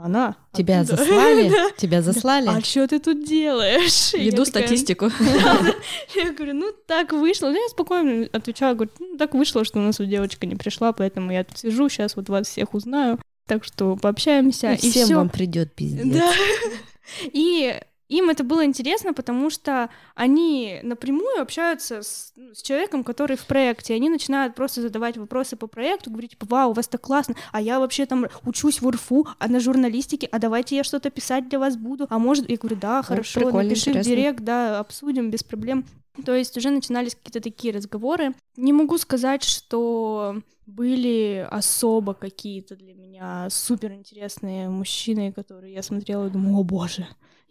Она. 0.00 0.36
Тебя 0.52 0.80
оттуда. 0.80 0.96
заслали? 0.96 1.48
Да. 1.58 1.70
Тебя 1.76 2.02
заслали? 2.02 2.48
А 2.48 2.60
что 2.60 2.86
ты 2.86 3.00
тут 3.00 3.24
делаешь? 3.24 4.14
И 4.14 4.26
Веду 4.26 4.44
такая, 4.44 4.66
статистику. 4.66 5.06
Я 6.14 6.32
говорю, 6.32 6.54
ну 6.54 6.72
так 6.86 7.12
вышло. 7.12 7.48
Ну, 7.48 7.54
я 7.54 7.68
спокойно 7.68 8.28
отвечаю, 8.32 8.76
говорю, 8.76 8.92
ну 9.00 9.16
так 9.16 9.34
вышло, 9.34 9.64
что 9.64 9.80
у 9.80 9.82
нас 9.82 9.98
вот 9.98 10.08
девочка 10.08 10.46
не 10.46 10.54
пришла, 10.54 10.92
поэтому 10.92 11.32
я 11.32 11.42
тут 11.44 11.58
сижу, 11.58 11.88
сейчас 11.88 12.16
вот 12.16 12.28
вас 12.28 12.46
всех 12.46 12.74
узнаю. 12.74 13.18
Так 13.46 13.64
что 13.64 13.96
пообщаемся. 13.96 14.72
И 14.74 14.90
всем 14.90 15.04
всё. 15.06 15.16
вам 15.16 15.30
придет 15.30 15.74
пиздец. 15.74 16.06
Да. 16.06 16.32
И 17.32 17.74
им 18.08 18.30
это 18.30 18.42
было 18.42 18.64
интересно, 18.64 19.12
потому 19.12 19.50
что 19.50 19.90
они 20.14 20.80
напрямую 20.82 21.40
общаются 21.40 22.02
с, 22.02 22.32
ну, 22.36 22.54
с 22.54 22.62
человеком, 22.62 23.04
который 23.04 23.36
в 23.36 23.46
проекте. 23.46 23.94
Они 23.94 24.08
начинают 24.08 24.54
просто 24.54 24.80
задавать 24.80 25.16
вопросы 25.16 25.56
по 25.56 25.66
проекту, 25.66 26.10
говорить, 26.10 26.30
типа, 26.30 26.46
вау, 26.48 26.70
у 26.70 26.72
вас 26.72 26.88
так 26.88 27.00
классно, 27.00 27.34
а 27.52 27.60
я 27.60 27.78
вообще 27.78 28.06
там 28.06 28.26
учусь 28.44 28.80
в 28.80 28.86
УРФУ, 28.86 29.28
а 29.38 29.48
на 29.48 29.60
журналистике, 29.60 30.28
а 30.32 30.38
давайте 30.38 30.76
я 30.76 30.84
что-то 30.84 31.10
писать 31.10 31.48
для 31.48 31.58
вас 31.58 31.76
буду. 31.76 32.06
А 32.08 32.18
может, 32.18 32.48
я 32.48 32.56
говорю, 32.56 32.76
да, 32.76 33.02
хорошо, 33.02 33.40
прикольно, 33.40 33.68
напиши 33.68 33.90
интересно. 33.90 34.02
в 34.02 34.16
директ, 34.16 34.40
да, 34.40 34.78
обсудим 34.78 35.30
без 35.30 35.42
проблем. 35.42 35.84
То 36.24 36.34
есть 36.34 36.56
уже 36.56 36.70
начинались 36.70 37.14
какие-то 37.14 37.40
такие 37.40 37.72
разговоры. 37.72 38.34
Не 38.56 38.72
могу 38.72 38.98
сказать, 38.98 39.44
что 39.44 40.42
были 40.66 41.46
особо 41.50 42.14
какие-то 42.14 42.76
для 42.76 42.94
меня 42.94 43.48
суперинтересные 43.50 44.68
мужчины, 44.68 45.32
которые 45.32 45.74
я 45.74 45.82
смотрела 45.82 46.26
и 46.26 46.30
думала, 46.30 46.60
о 46.60 46.64
боже, 46.64 47.06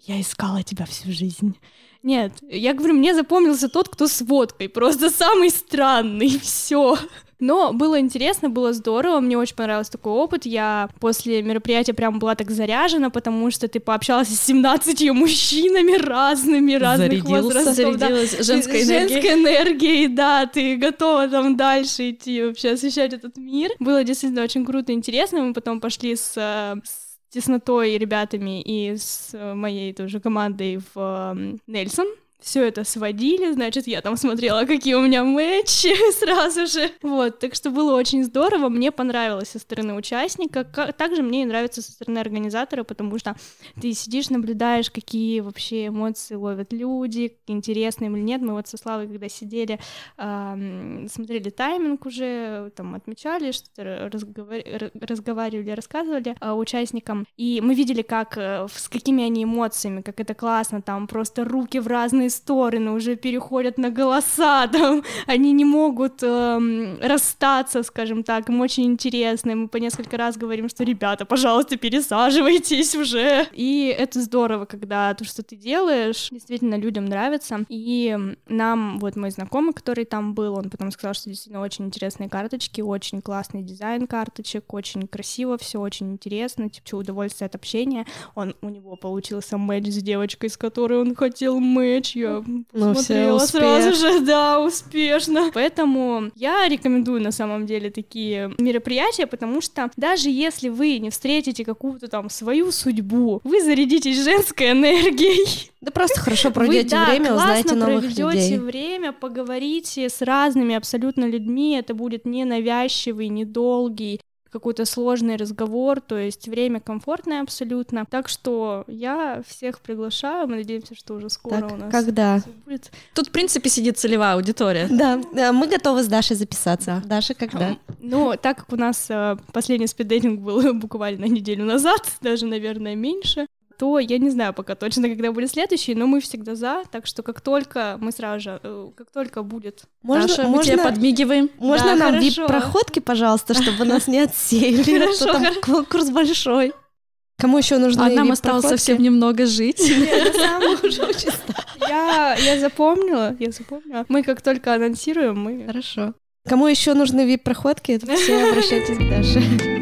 я 0.06 0.22
искала 0.22 0.64
тебя 0.64 0.86
всю 0.86 1.12
жизнь. 1.12 1.58
Нет, 2.04 2.34
я 2.42 2.74
говорю, 2.74 2.94
мне 2.94 3.14
запомнился 3.14 3.68
тот, 3.68 3.90
кто 3.90 4.08
с 4.08 4.22
водкой, 4.22 4.70
просто 4.70 5.10
самый 5.10 5.50
странный, 5.50 6.40
все. 6.42 6.98
Но 7.40 7.72
было 7.72 8.00
интересно, 8.00 8.50
было 8.50 8.74
здорово, 8.74 9.20
мне 9.20 9.38
очень 9.38 9.56
понравился 9.56 9.92
такой 9.92 10.14
опыт. 10.14 10.46
Я 10.46 10.90
после 11.00 11.44
мероприятия 11.44 11.94
прям 11.94 12.18
была 12.18 12.34
так 12.34 12.50
заряжена, 12.50 13.12
потому 13.12 13.52
что 13.52 13.68
ты 13.68 13.80
пообщалась 13.80 14.30
с 14.30 14.46
17 14.46 15.12
мужчинами 15.12 15.98
разными, 15.98 16.74
разных 16.74 17.10
Зарядился. 17.12 17.44
возрастов. 17.44 17.98
да. 17.98 18.08
Зарядилась 18.08 18.46
женской 18.46 18.84
энергией. 18.84 19.22
Женской 19.22 19.34
энергией, 19.34 20.08
да, 20.08 20.46
ты 20.48 20.78
готова 20.78 21.28
там 21.28 21.58
дальше 21.58 22.10
идти, 22.10 22.42
вообще 22.44 22.72
освещать 22.72 23.14
этот 23.14 23.38
мир. 23.38 23.72
Было 23.80 24.04
действительно 24.04 24.44
очень 24.44 24.66
круто 24.66 24.92
и 24.92 24.96
интересно. 24.96 25.42
Мы 25.42 25.54
потом 25.54 25.80
пошли 25.80 26.16
с, 26.16 26.34
э, 26.38 26.76
с 26.84 27.07
теснотой 27.30 27.98
ребятами 27.98 28.62
и 28.62 28.96
с 28.96 29.32
э, 29.34 29.54
моей 29.54 29.94
тоже 29.94 30.20
командой 30.20 30.78
в 30.78 30.92
э, 30.96 31.58
Нельсон. 31.68 32.08
Все 32.40 32.68
это 32.68 32.84
сводили, 32.84 33.52
значит, 33.52 33.88
я 33.88 34.02
там 34.02 34.16
смотрела, 34.16 34.66
какие 34.66 34.94
у 34.94 35.02
меня 35.02 35.24
матчи 35.24 35.92
сразу 36.20 36.68
же. 36.68 36.92
Вот, 37.02 37.40
так 37.40 37.56
что 37.56 37.72
было 37.72 37.96
очень 37.96 38.24
здорово, 38.24 38.70
мне 38.70 38.92
понравилось 38.92 39.50
со 39.50 39.60
стороны 39.60 39.96
участника. 39.96 40.64
Ка- 40.64 40.92
Также 40.94 41.24
мне 41.24 41.46
нравится 41.48 41.82
со 41.82 41.92
стороны 41.92 42.20
организатора, 42.20 42.84
потому 42.84 43.18
что 43.18 43.36
ты 43.82 43.92
сидишь, 43.94 44.30
наблюдаешь, 44.30 44.92
какие 44.92 45.40
вообще 45.40 45.88
эмоции 45.88 46.36
ловят 46.36 46.72
люди, 46.74 47.38
интересные 47.48 48.12
или 48.12 48.20
нет. 48.20 48.42
Мы 48.42 48.54
вот 48.54 48.68
со 48.68 48.78
Славой, 48.78 49.08
когда 49.08 49.28
сидели, 49.30 49.80
ам, 50.18 51.08
смотрели 51.10 51.50
тайминг 51.50 52.06
уже, 52.06 52.72
там 52.76 52.94
отмечали, 52.94 53.52
что-то 53.52 54.10
разговар- 54.14 54.92
разговаривали, 55.02 55.72
рассказывали 55.72 56.36
а, 56.40 56.54
участникам. 56.56 57.26
И 57.36 57.62
мы 57.64 57.74
видели, 57.74 58.04
как, 58.04 58.38
э, 58.38 58.68
с 58.72 58.88
какими 58.90 59.24
они 59.24 59.44
эмоциями, 59.44 60.02
как 60.02 60.20
это 60.20 60.36
классно, 60.36 60.84
там 60.84 61.08
просто 61.08 61.44
руки 61.44 61.80
в 61.80 61.88
разные 61.88 62.28
стороны 62.38 62.92
уже 62.92 63.16
переходят 63.16 63.78
на 63.78 63.90
голоса, 63.90 64.68
там 64.72 65.04
они 65.26 65.52
не 65.52 65.66
могут 65.66 66.24
эм, 66.24 67.00
расстаться, 67.02 67.84
скажем 67.84 68.24
так, 68.24 68.50
им 68.50 68.62
очень 68.62 68.86
интересно, 68.86 69.52
и 69.52 69.56
мы 69.56 69.68
по 69.68 69.78
несколько 69.78 70.18
раз 70.18 70.38
говорим, 70.38 70.70
что 70.70 70.84
ребята, 70.84 71.26
пожалуйста, 71.26 71.78
пересаживайтесь 71.78 72.96
уже. 72.96 73.48
И 73.54 73.96
это 73.98 74.22
здорово, 74.22 74.66
когда 74.66 75.14
то, 75.14 75.26
что 75.26 75.44
ты 75.44 75.56
делаешь, 75.56 76.30
действительно 76.32 76.76
людям 76.76 77.06
нравится. 77.06 77.66
И 77.70 78.18
нам, 78.48 79.00
вот 79.00 79.16
мой 79.16 79.32
знакомый, 79.32 79.74
который 79.74 80.06
там 80.06 80.34
был, 80.34 80.56
он 80.58 80.70
потом 80.70 80.92
сказал, 80.92 81.14
что 81.14 81.30
действительно 81.30 81.62
очень 81.62 81.86
интересные 81.86 82.30
карточки, 82.30 82.82
очень 82.82 83.22
классный 83.22 83.62
дизайн 83.62 84.08
карточек, 84.08 84.74
очень 84.74 85.08
красиво 85.08 85.58
все, 85.58 85.80
очень 85.80 86.12
интересно, 86.14 86.70
типа, 86.70 86.98
удовольствие 86.98 87.48
от 87.48 87.56
общения. 87.56 88.06
Он, 88.36 88.56
у 88.62 88.70
него 88.70 88.96
получился 88.96 89.58
матч 89.58 89.88
с 89.88 90.02
девочкой, 90.02 90.50
с 90.50 90.58
которой 90.58 91.00
он 91.00 91.16
хотел 91.16 91.60
матч, 91.60 92.16
я 92.18 92.44
Ну, 92.74 92.92
успех. 92.92 93.42
сразу 93.42 93.94
же, 93.96 94.20
да, 94.26 94.60
успешно. 94.60 95.52
Поэтому 95.54 96.32
я 96.36 96.68
рекомендую 96.68 97.22
на 97.22 97.32
самом 97.32 97.66
деле 97.66 97.90
такие 97.90 98.52
мероприятия, 98.58 99.28
потому 99.28 99.62
что 99.62 99.90
даже 99.98 100.30
если 100.30 100.70
вы 100.70 100.98
не 101.00 101.10
встретите 101.10 101.64
какую-то 101.66 102.08
там 102.08 102.30
свою 102.30 102.72
судьбу, 102.72 103.42
вы 103.44 103.62
зарядитесь 103.62 104.24
женской 104.24 104.72
энергией. 104.72 105.72
Да 105.80 105.92
просто 105.92 106.20
хорошо 106.20 106.50
Вы, 106.50 106.54
проведете 106.56 106.90
да, 106.90 107.06
время, 107.06 107.36
узнаете 107.36 107.76
новых 107.76 108.00
проведете 108.00 108.24
людей. 108.24 108.58
время, 108.58 109.12
поговорите 109.14 110.10
с 110.10 110.22
разными 110.24 110.76
абсолютно 110.76 111.26
людьми, 111.26 111.78
это 111.78 111.94
будет 111.94 112.26
не 112.26 112.46
навязчивый, 112.46 113.30
не 113.30 113.46
долгий, 113.46 114.20
какой-то 114.50 114.86
сложный 114.86 115.36
разговор, 115.36 116.02
то 116.02 116.18
есть 116.18 116.48
время 116.48 116.80
комфортное 116.80 117.42
абсолютно. 117.42 118.06
Так 118.06 118.30
что 118.30 118.84
я 118.88 119.42
всех 119.48 119.80
приглашаю, 119.82 120.48
мы 120.48 120.58
надеемся, 120.58 120.96
что 120.96 121.16
уже 121.16 121.30
скоро 121.30 121.62
Так, 121.62 121.72
у 121.72 121.76
нас 121.76 121.92
когда? 121.92 122.42
будет. 122.66 122.92
Тут, 123.14 123.28
в 123.28 123.32
принципе, 123.32 123.70
сидит 123.70 123.98
целевая 123.98 124.36
аудитория. 124.36 124.88
Да, 124.90 125.22
да, 125.34 125.52
мы 125.52 125.68
готовы 125.68 126.04
с 126.04 126.08
Дашей 126.08 126.36
записаться. 126.36 127.02
Да. 127.04 127.18
Даша, 127.18 127.34
когда? 127.34 127.78
Ну, 128.00 128.34
так 128.42 128.58
как 128.58 128.74
у 128.74 128.76
нас 128.76 129.08
э, 129.10 129.38
последний 129.54 129.88
спиддейтинг 129.88 130.40
был 130.40 130.74
буквально 130.76 131.26
неделю 131.26 131.66
назад, 131.66 132.02
даже, 132.22 132.46
наверное, 132.46 132.96
меньше, 132.96 133.48
то 133.78 134.00
я 134.00 134.18
не 134.18 134.30
знаю 134.30 134.54
пока 134.54 134.76
точно, 134.76 135.08
когда 135.08 135.32
будет 135.32 135.52
следующий, 135.52 135.96
но 135.96 136.08
мы 136.08 136.20
всегда 136.20 136.56
за, 136.56 136.84
так 136.92 137.06
что 137.06 137.24
как 137.24 137.42
только 137.42 137.98
мы 138.00 138.12
сразу 138.12 138.40
же, 138.40 138.60
э, 138.64 138.90
как 138.96 139.12
только 139.12 139.44
будет 139.44 139.84
Можно, 140.02 140.28
Даша, 140.28 140.48
мы 140.48 140.64
тебе 140.64 140.78
можно, 140.78 140.92
подмигиваем. 140.92 141.50
можно 141.60 141.96
Да, 141.96 142.12
нам 142.12 142.20
вип-проходки, 142.20 143.00
пожалуйста, 143.00 143.54
чтобы 143.54 143.86
нас 143.86 144.08
не 144.08 144.20
отсеяли? 144.20 145.00
Хорошо, 145.00 145.26
там 145.26 145.44
хорошо. 145.44 145.62
конкурс 145.62 146.10
большой. 146.10 146.74
Кому 147.38 147.60
еще 147.60 147.78
нужны 147.78 148.02
А 148.02 148.10
нам 148.10 148.32
осталось 148.32 148.66
совсем 148.66 149.00
немного 149.00 149.46
жить. 149.46 149.80
Я, 151.88 152.36
я 152.36 152.60
запомнила, 152.60 153.36
я 153.40 153.52
запомнила. 153.52 154.06
Мы 154.10 154.24
как 154.24 154.42
только 154.42 154.74
анонсируем, 154.74 155.40
мы... 155.40 155.66
Хорошо. 155.68 156.16
Кому 156.46 156.68
еще 156.68 156.94
нужны 156.94 157.26
вип-проходки, 157.26 157.92
это 157.94 158.14
все 158.16 158.50
обращайтесь 158.50 158.98
к 158.98 159.10
Даше. 159.10 159.77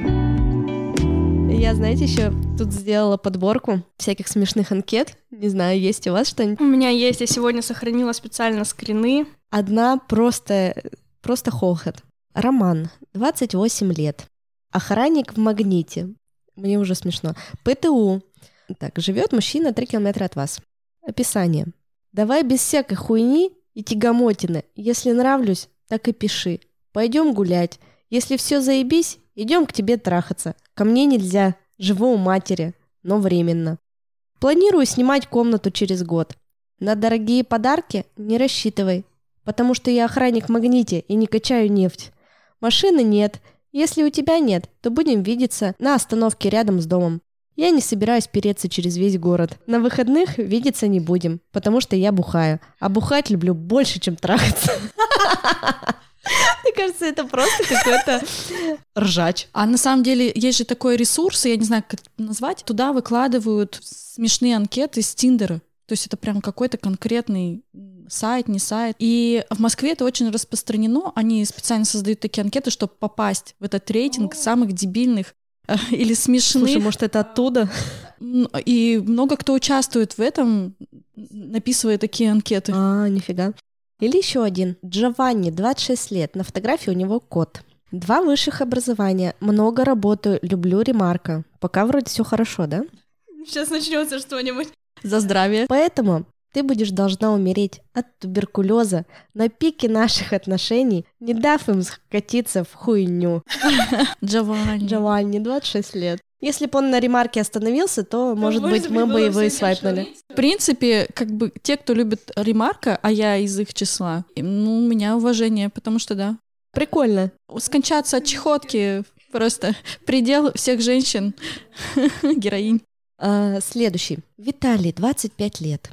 Я, 1.65 1.73
знаете, 1.73 2.03
еще 2.03 2.31
тут 2.59 2.71
сделала 2.71 3.17
подборку 3.17 3.81
всяких 3.97 4.27
смешных 4.27 4.71
анкет. 4.71 5.17
Не 5.31 5.49
знаю, 5.49 5.79
есть 5.79 6.05
у 6.05 6.11
вас 6.11 6.27
что-нибудь? 6.27 6.61
У 6.61 6.63
меня 6.63 6.89
есть, 6.89 7.21
я 7.21 7.25
сегодня 7.25 7.63
сохранила 7.63 8.13
специально 8.13 8.63
скрины. 8.65 9.25
Одна 9.49 9.97
просто, 9.97 10.79
просто 11.23 11.49
хохот. 11.49 12.03
Роман, 12.35 12.91
28 13.15 13.91
лет. 13.93 14.27
Охранник 14.71 15.33
в 15.33 15.39
магните. 15.39 16.13
Мне 16.55 16.77
уже 16.77 16.93
смешно. 16.93 17.33
ПТУ. 17.63 18.21
Так, 18.77 18.99
живет 18.99 19.31
мужчина 19.31 19.73
3 19.73 19.87
километра 19.87 20.25
от 20.25 20.35
вас. 20.35 20.61
Описание. 21.01 21.65
Давай 22.11 22.43
без 22.43 22.59
всякой 22.59 22.93
хуйни 22.93 23.51
и 23.73 23.83
тягомотины. 23.83 24.65
Если 24.75 25.11
нравлюсь, 25.13 25.69
так 25.87 26.07
и 26.09 26.13
пиши. 26.13 26.59
Пойдем 26.91 27.33
гулять. 27.33 27.79
Если 28.09 28.37
все 28.37 28.61
заебись, 28.61 29.19
идем 29.35 29.65
к 29.65 29.73
тебе 29.73 29.97
трахаться. 29.97 30.55
Ко 30.73 30.83
мне 30.83 31.05
нельзя. 31.05 31.55
Живу 31.77 32.13
у 32.13 32.17
матери, 32.17 32.73
но 33.03 33.17
временно. 33.17 33.79
Планирую 34.39 34.85
снимать 34.85 35.27
комнату 35.27 35.71
через 35.71 36.03
год. 36.03 36.35
На 36.79 36.95
дорогие 36.95 37.43
подарки 37.43 38.05
не 38.17 38.37
рассчитывай, 38.37 39.05
потому 39.43 39.73
что 39.73 39.91
я 39.91 40.05
охранник 40.05 40.49
магните 40.49 40.99
и 40.99 41.15
не 41.15 41.27
качаю 41.27 41.71
нефть. 41.71 42.11
Машины 42.61 43.03
нет. 43.03 43.41
Если 43.71 44.03
у 44.03 44.09
тебя 44.09 44.39
нет, 44.39 44.69
то 44.81 44.89
будем 44.89 45.23
видеться 45.23 45.75
на 45.79 45.95
остановке 45.95 46.49
рядом 46.49 46.79
с 46.79 46.85
домом. 46.85 47.21
Я 47.55 47.69
не 47.69 47.81
собираюсь 47.81 48.27
переться 48.27 48.67
через 48.67 48.97
весь 48.97 49.17
город. 49.17 49.57
На 49.65 49.79
выходных 49.79 50.37
видеться 50.37 50.87
не 50.87 50.99
будем, 50.99 51.39
потому 51.51 51.79
что 51.79 51.95
я 51.95 52.11
бухаю. 52.11 52.59
А 52.79 52.89
бухать 52.89 53.29
люблю 53.29 53.53
больше, 53.53 53.99
чем 53.99 54.17
трахаться. 54.17 54.71
Мне 56.63 56.73
кажется, 56.73 57.05
это 57.05 57.25
просто 57.25 57.63
какой-то 57.67 58.23
ржач. 58.97 59.47
А 59.53 59.65
на 59.65 59.77
самом 59.77 60.03
деле 60.03 60.31
есть 60.33 60.57
же 60.57 60.65
такой 60.65 60.97
ресурс, 60.97 61.45
я 61.45 61.55
не 61.57 61.65
знаю, 61.65 61.83
как 61.87 61.99
это 61.99 62.09
назвать, 62.17 62.63
туда 62.65 62.93
выкладывают 62.93 63.79
смешные 63.83 64.55
анкеты 64.55 65.01
с 65.01 65.13
Тиндера. 65.13 65.61
То 65.87 65.93
есть 65.93 66.07
это 66.07 66.17
прям 66.17 66.41
какой-то 66.41 66.77
конкретный 66.77 67.63
сайт, 68.09 68.47
не 68.47 68.59
сайт. 68.59 68.95
И 68.99 69.43
в 69.49 69.59
Москве 69.59 69.91
это 69.91 70.05
очень 70.05 70.29
распространено. 70.29 71.11
Они 71.15 71.45
специально 71.45 71.85
создают 71.85 72.19
такие 72.19 72.41
анкеты, 72.41 72.71
чтобы 72.71 72.93
попасть 72.97 73.55
в 73.59 73.63
этот 73.63 73.89
рейтинг 73.91 74.33
самых 74.35 74.73
дебильных 74.73 75.35
э, 75.67 75.75
или 75.91 76.13
смешных. 76.13 76.65
Слушай, 76.65 76.81
может, 76.81 77.03
это 77.03 77.19
оттуда? 77.19 77.69
И 78.19 79.01
много 79.05 79.37
кто 79.37 79.53
участвует 79.53 80.17
в 80.17 80.21
этом, 80.21 80.75
написывая 81.15 81.97
такие 81.97 82.31
анкеты. 82.31 82.71
А, 82.75 83.07
нифига. 83.07 83.53
Или 83.99 84.17
еще 84.17 84.43
один. 84.43 84.77
Джованни, 84.85 85.51
26 85.51 86.11
лет. 86.11 86.35
На 86.35 86.43
фотографии 86.43 86.89
у 86.89 86.93
него 86.93 87.19
кот. 87.19 87.61
Два 87.91 88.21
высших 88.21 88.61
образования, 88.61 89.35
много 89.39 89.85
работаю, 89.85 90.39
люблю 90.41 90.81
ремарка. 90.81 91.43
Пока 91.59 91.85
вроде 91.85 92.07
все 92.07 92.23
хорошо, 92.23 92.67
да? 92.67 92.83
Сейчас 93.45 93.69
начнется 93.69 94.19
что-нибудь. 94.19 94.67
За 95.03 95.19
здравие. 95.19 95.65
Поэтому 95.69 96.25
ты 96.51 96.63
будешь 96.63 96.91
должна 96.91 97.31
умереть 97.33 97.81
от 97.93 98.05
туберкулеза 98.19 99.05
на 99.33 99.49
пике 99.49 99.87
наших 99.89 100.33
отношений, 100.33 101.05
не 101.19 101.33
дав 101.33 101.67
им 101.69 101.83
скатиться 101.83 102.63
в 102.63 102.73
хуйню. 102.73 103.43
Джованни. 104.23 104.87
Джованни, 104.87 105.39
26 105.39 105.95
лет. 105.95 106.21
Если 106.41 106.65
бы 106.65 106.79
он 106.79 106.89
на 106.89 106.99
ремарке 106.99 107.41
остановился, 107.41 108.03
то, 108.03 108.35
может 108.35 108.61
быть, 108.61 108.89
мы 108.89 109.05
бы 109.05 109.21
его 109.21 109.41
и 109.41 109.49
свайпнули. 109.49 110.09
В 110.29 110.35
принципе, 110.35 111.07
как 111.13 111.29
бы 111.31 111.51
те, 111.61 111.77
кто 111.77 111.93
любит 111.93 112.31
ремарка, 112.35 112.99
а 113.01 113.11
я 113.11 113.37
из 113.37 113.57
их 113.59 113.73
числа, 113.73 114.25
ну, 114.35 114.77
у 114.77 114.81
меня 114.87 115.15
уважение, 115.15 115.69
потому 115.69 115.97
что 115.99 116.15
да. 116.15 116.37
Прикольно. 116.71 117.31
Скончаться 117.57 118.17
от 118.17 118.25
чехотки 118.25 119.03
просто 119.31 119.75
предел 120.05 120.51
всех 120.53 120.81
женщин. 120.81 121.33
Героинь. 122.23 122.81
А, 123.17 123.59
следующий. 123.61 124.19
Виталий, 124.37 124.91
25 124.91 125.61
лет. 125.61 125.89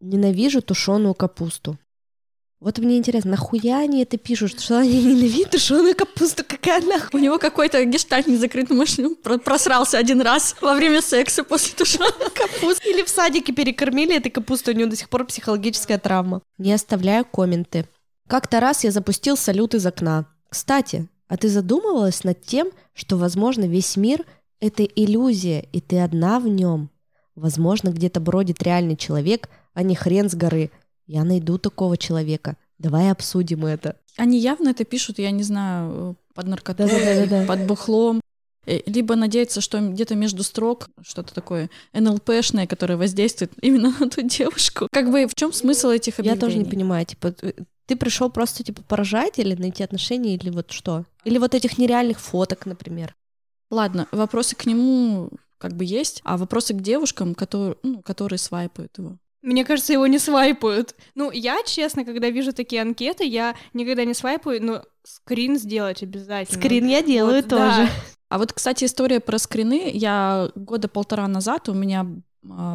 Ненавижу 0.00 0.60
тушеную 0.60 1.14
капусту. 1.14 1.78
Вот 2.58 2.78
мне 2.78 2.96
интересно, 2.96 3.32
нахуя 3.32 3.80
они 3.80 4.02
это 4.02 4.16
пишут, 4.16 4.58
что 4.60 4.78
они 4.78 5.02
ненавидят 5.02 5.50
тушеную 5.50 5.94
капусту? 5.94 6.42
Какая 6.46 6.80
нахуй? 6.80 7.20
У 7.20 7.22
него 7.22 7.38
какой-то 7.38 7.84
гештальт 7.84 8.26
не 8.26 8.36
закрыт, 8.36 8.70
может, 8.70 9.22
просрался 9.44 9.98
один 9.98 10.22
раз 10.22 10.56
во 10.62 10.74
время 10.74 11.02
секса 11.02 11.44
после 11.44 11.74
тушеной 11.76 12.08
капусты. 12.34 12.88
Или 12.88 13.04
в 13.04 13.10
садике 13.10 13.52
перекормили 13.52 14.16
этой 14.16 14.30
капустой, 14.30 14.74
у 14.74 14.76
него 14.78 14.88
до 14.88 14.96
сих 14.96 15.10
пор 15.10 15.26
психологическая 15.26 15.98
травма. 15.98 16.40
Не 16.56 16.72
оставляю 16.72 17.26
комменты. 17.26 17.86
Как-то 18.26 18.58
раз 18.58 18.84
я 18.84 18.90
запустил 18.90 19.36
салют 19.36 19.74
из 19.74 19.84
окна. 19.84 20.26
Кстати, 20.48 21.08
а 21.28 21.36
ты 21.36 21.48
задумывалась 21.48 22.24
над 22.24 22.40
тем, 22.42 22.70
что, 22.94 23.18
возможно, 23.18 23.64
весь 23.64 23.96
мир— 23.96 24.24
это 24.60 24.82
иллюзия, 24.82 25.60
и 25.72 25.82
ты 25.82 26.00
одна 26.00 26.40
в 26.40 26.48
нем? 26.48 26.88
Возможно, 27.34 27.90
где-то 27.90 28.20
бродит 28.20 28.62
реальный 28.62 28.96
человек, 28.96 29.50
а 29.74 29.82
не 29.82 29.94
хрен 29.94 30.30
с 30.30 30.34
горы. 30.34 30.70
Я 31.06 31.24
найду 31.24 31.58
такого 31.58 31.96
человека. 31.96 32.56
Давай 32.78 33.10
обсудим 33.10 33.64
это. 33.64 33.96
Они 34.16 34.38
явно 34.38 34.70
это 34.70 34.84
пишут, 34.84 35.18
я 35.18 35.30
не 35.30 35.42
знаю, 35.42 36.16
под 36.34 36.46
наркотой, 36.46 36.86
Да-да-да-да-да. 36.88 37.46
под 37.46 37.66
бухлом. 37.66 38.20
Э, 38.66 38.80
Либо 38.86 39.14
надеяться, 39.14 39.60
что 39.60 39.80
где-то 39.80 40.14
между 40.16 40.42
строк 40.42 40.90
что-то 41.02 41.32
такое 41.32 41.70
НЛПшное, 41.92 42.66
которое 42.66 42.96
воздействует 42.96 43.52
именно 43.62 43.94
на 43.98 44.10
ту 44.10 44.22
девушку. 44.22 44.88
Как 44.90 45.10
бы 45.10 45.26
в 45.26 45.34
чем 45.34 45.52
смысл 45.52 45.88
этих 45.88 46.18
Я 46.18 46.32
объявлений? 46.32 46.40
тоже 46.40 46.58
не 46.58 46.64
понимаю, 46.70 47.06
типа, 47.06 47.34
э, 47.42 47.52
ты 47.86 47.94
пришел 47.96 48.28
просто, 48.30 48.64
типа, 48.64 48.82
поражать 48.82 49.38
или 49.38 49.54
найти 49.54 49.84
отношения, 49.84 50.34
или 50.34 50.50
вот 50.50 50.72
что? 50.72 51.04
Или 51.24 51.38
вот 51.38 51.54
этих 51.54 51.78
нереальных 51.78 52.18
фоток, 52.20 52.66
например. 52.66 53.14
Ладно, 53.70 54.08
вопросы 54.12 54.56
к 54.56 54.66
нему 54.66 55.30
как 55.58 55.72
бы 55.74 55.84
есть, 55.84 56.20
а 56.24 56.36
вопросы 56.36 56.74
к 56.74 56.82
девушкам, 56.82 57.34
которые, 57.34 57.76
ну, 57.82 58.02
которые 58.02 58.38
свайпают 58.38 58.98
его. 58.98 59.16
Мне 59.42 59.64
кажется, 59.64 59.92
его 59.92 60.06
не 60.06 60.18
свайпают. 60.18 60.94
Ну, 61.14 61.30
я, 61.30 61.58
честно, 61.64 62.04
когда 62.04 62.30
вижу 62.30 62.52
такие 62.52 62.82
анкеты, 62.82 63.24
я 63.24 63.54
никогда 63.74 64.04
не 64.04 64.14
свайпаю, 64.14 64.64
но 64.64 64.82
скрин 65.04 65.56
сделать 65.56 66.02
обязательно. 66.02 66.60
Скрин 66.60 66.86
я 66.88 67.02
делаю 67.02 67.36
Вот, 67.36 67.48
да. 67.48 67.56
тоже. 67.56 67.90
А 68.28 68.38
вот, 68.38 68.52
кстати, 68.52 68.84
история 68.84 69.20
про 69.20 69.38
скрины. 69.38 69.90
Я 69.92 70.50
года 70.56 70.88
полтора 70.88 71.28
назад 71.28 71.68
у 71.68 71.74
меня 71.74 72.06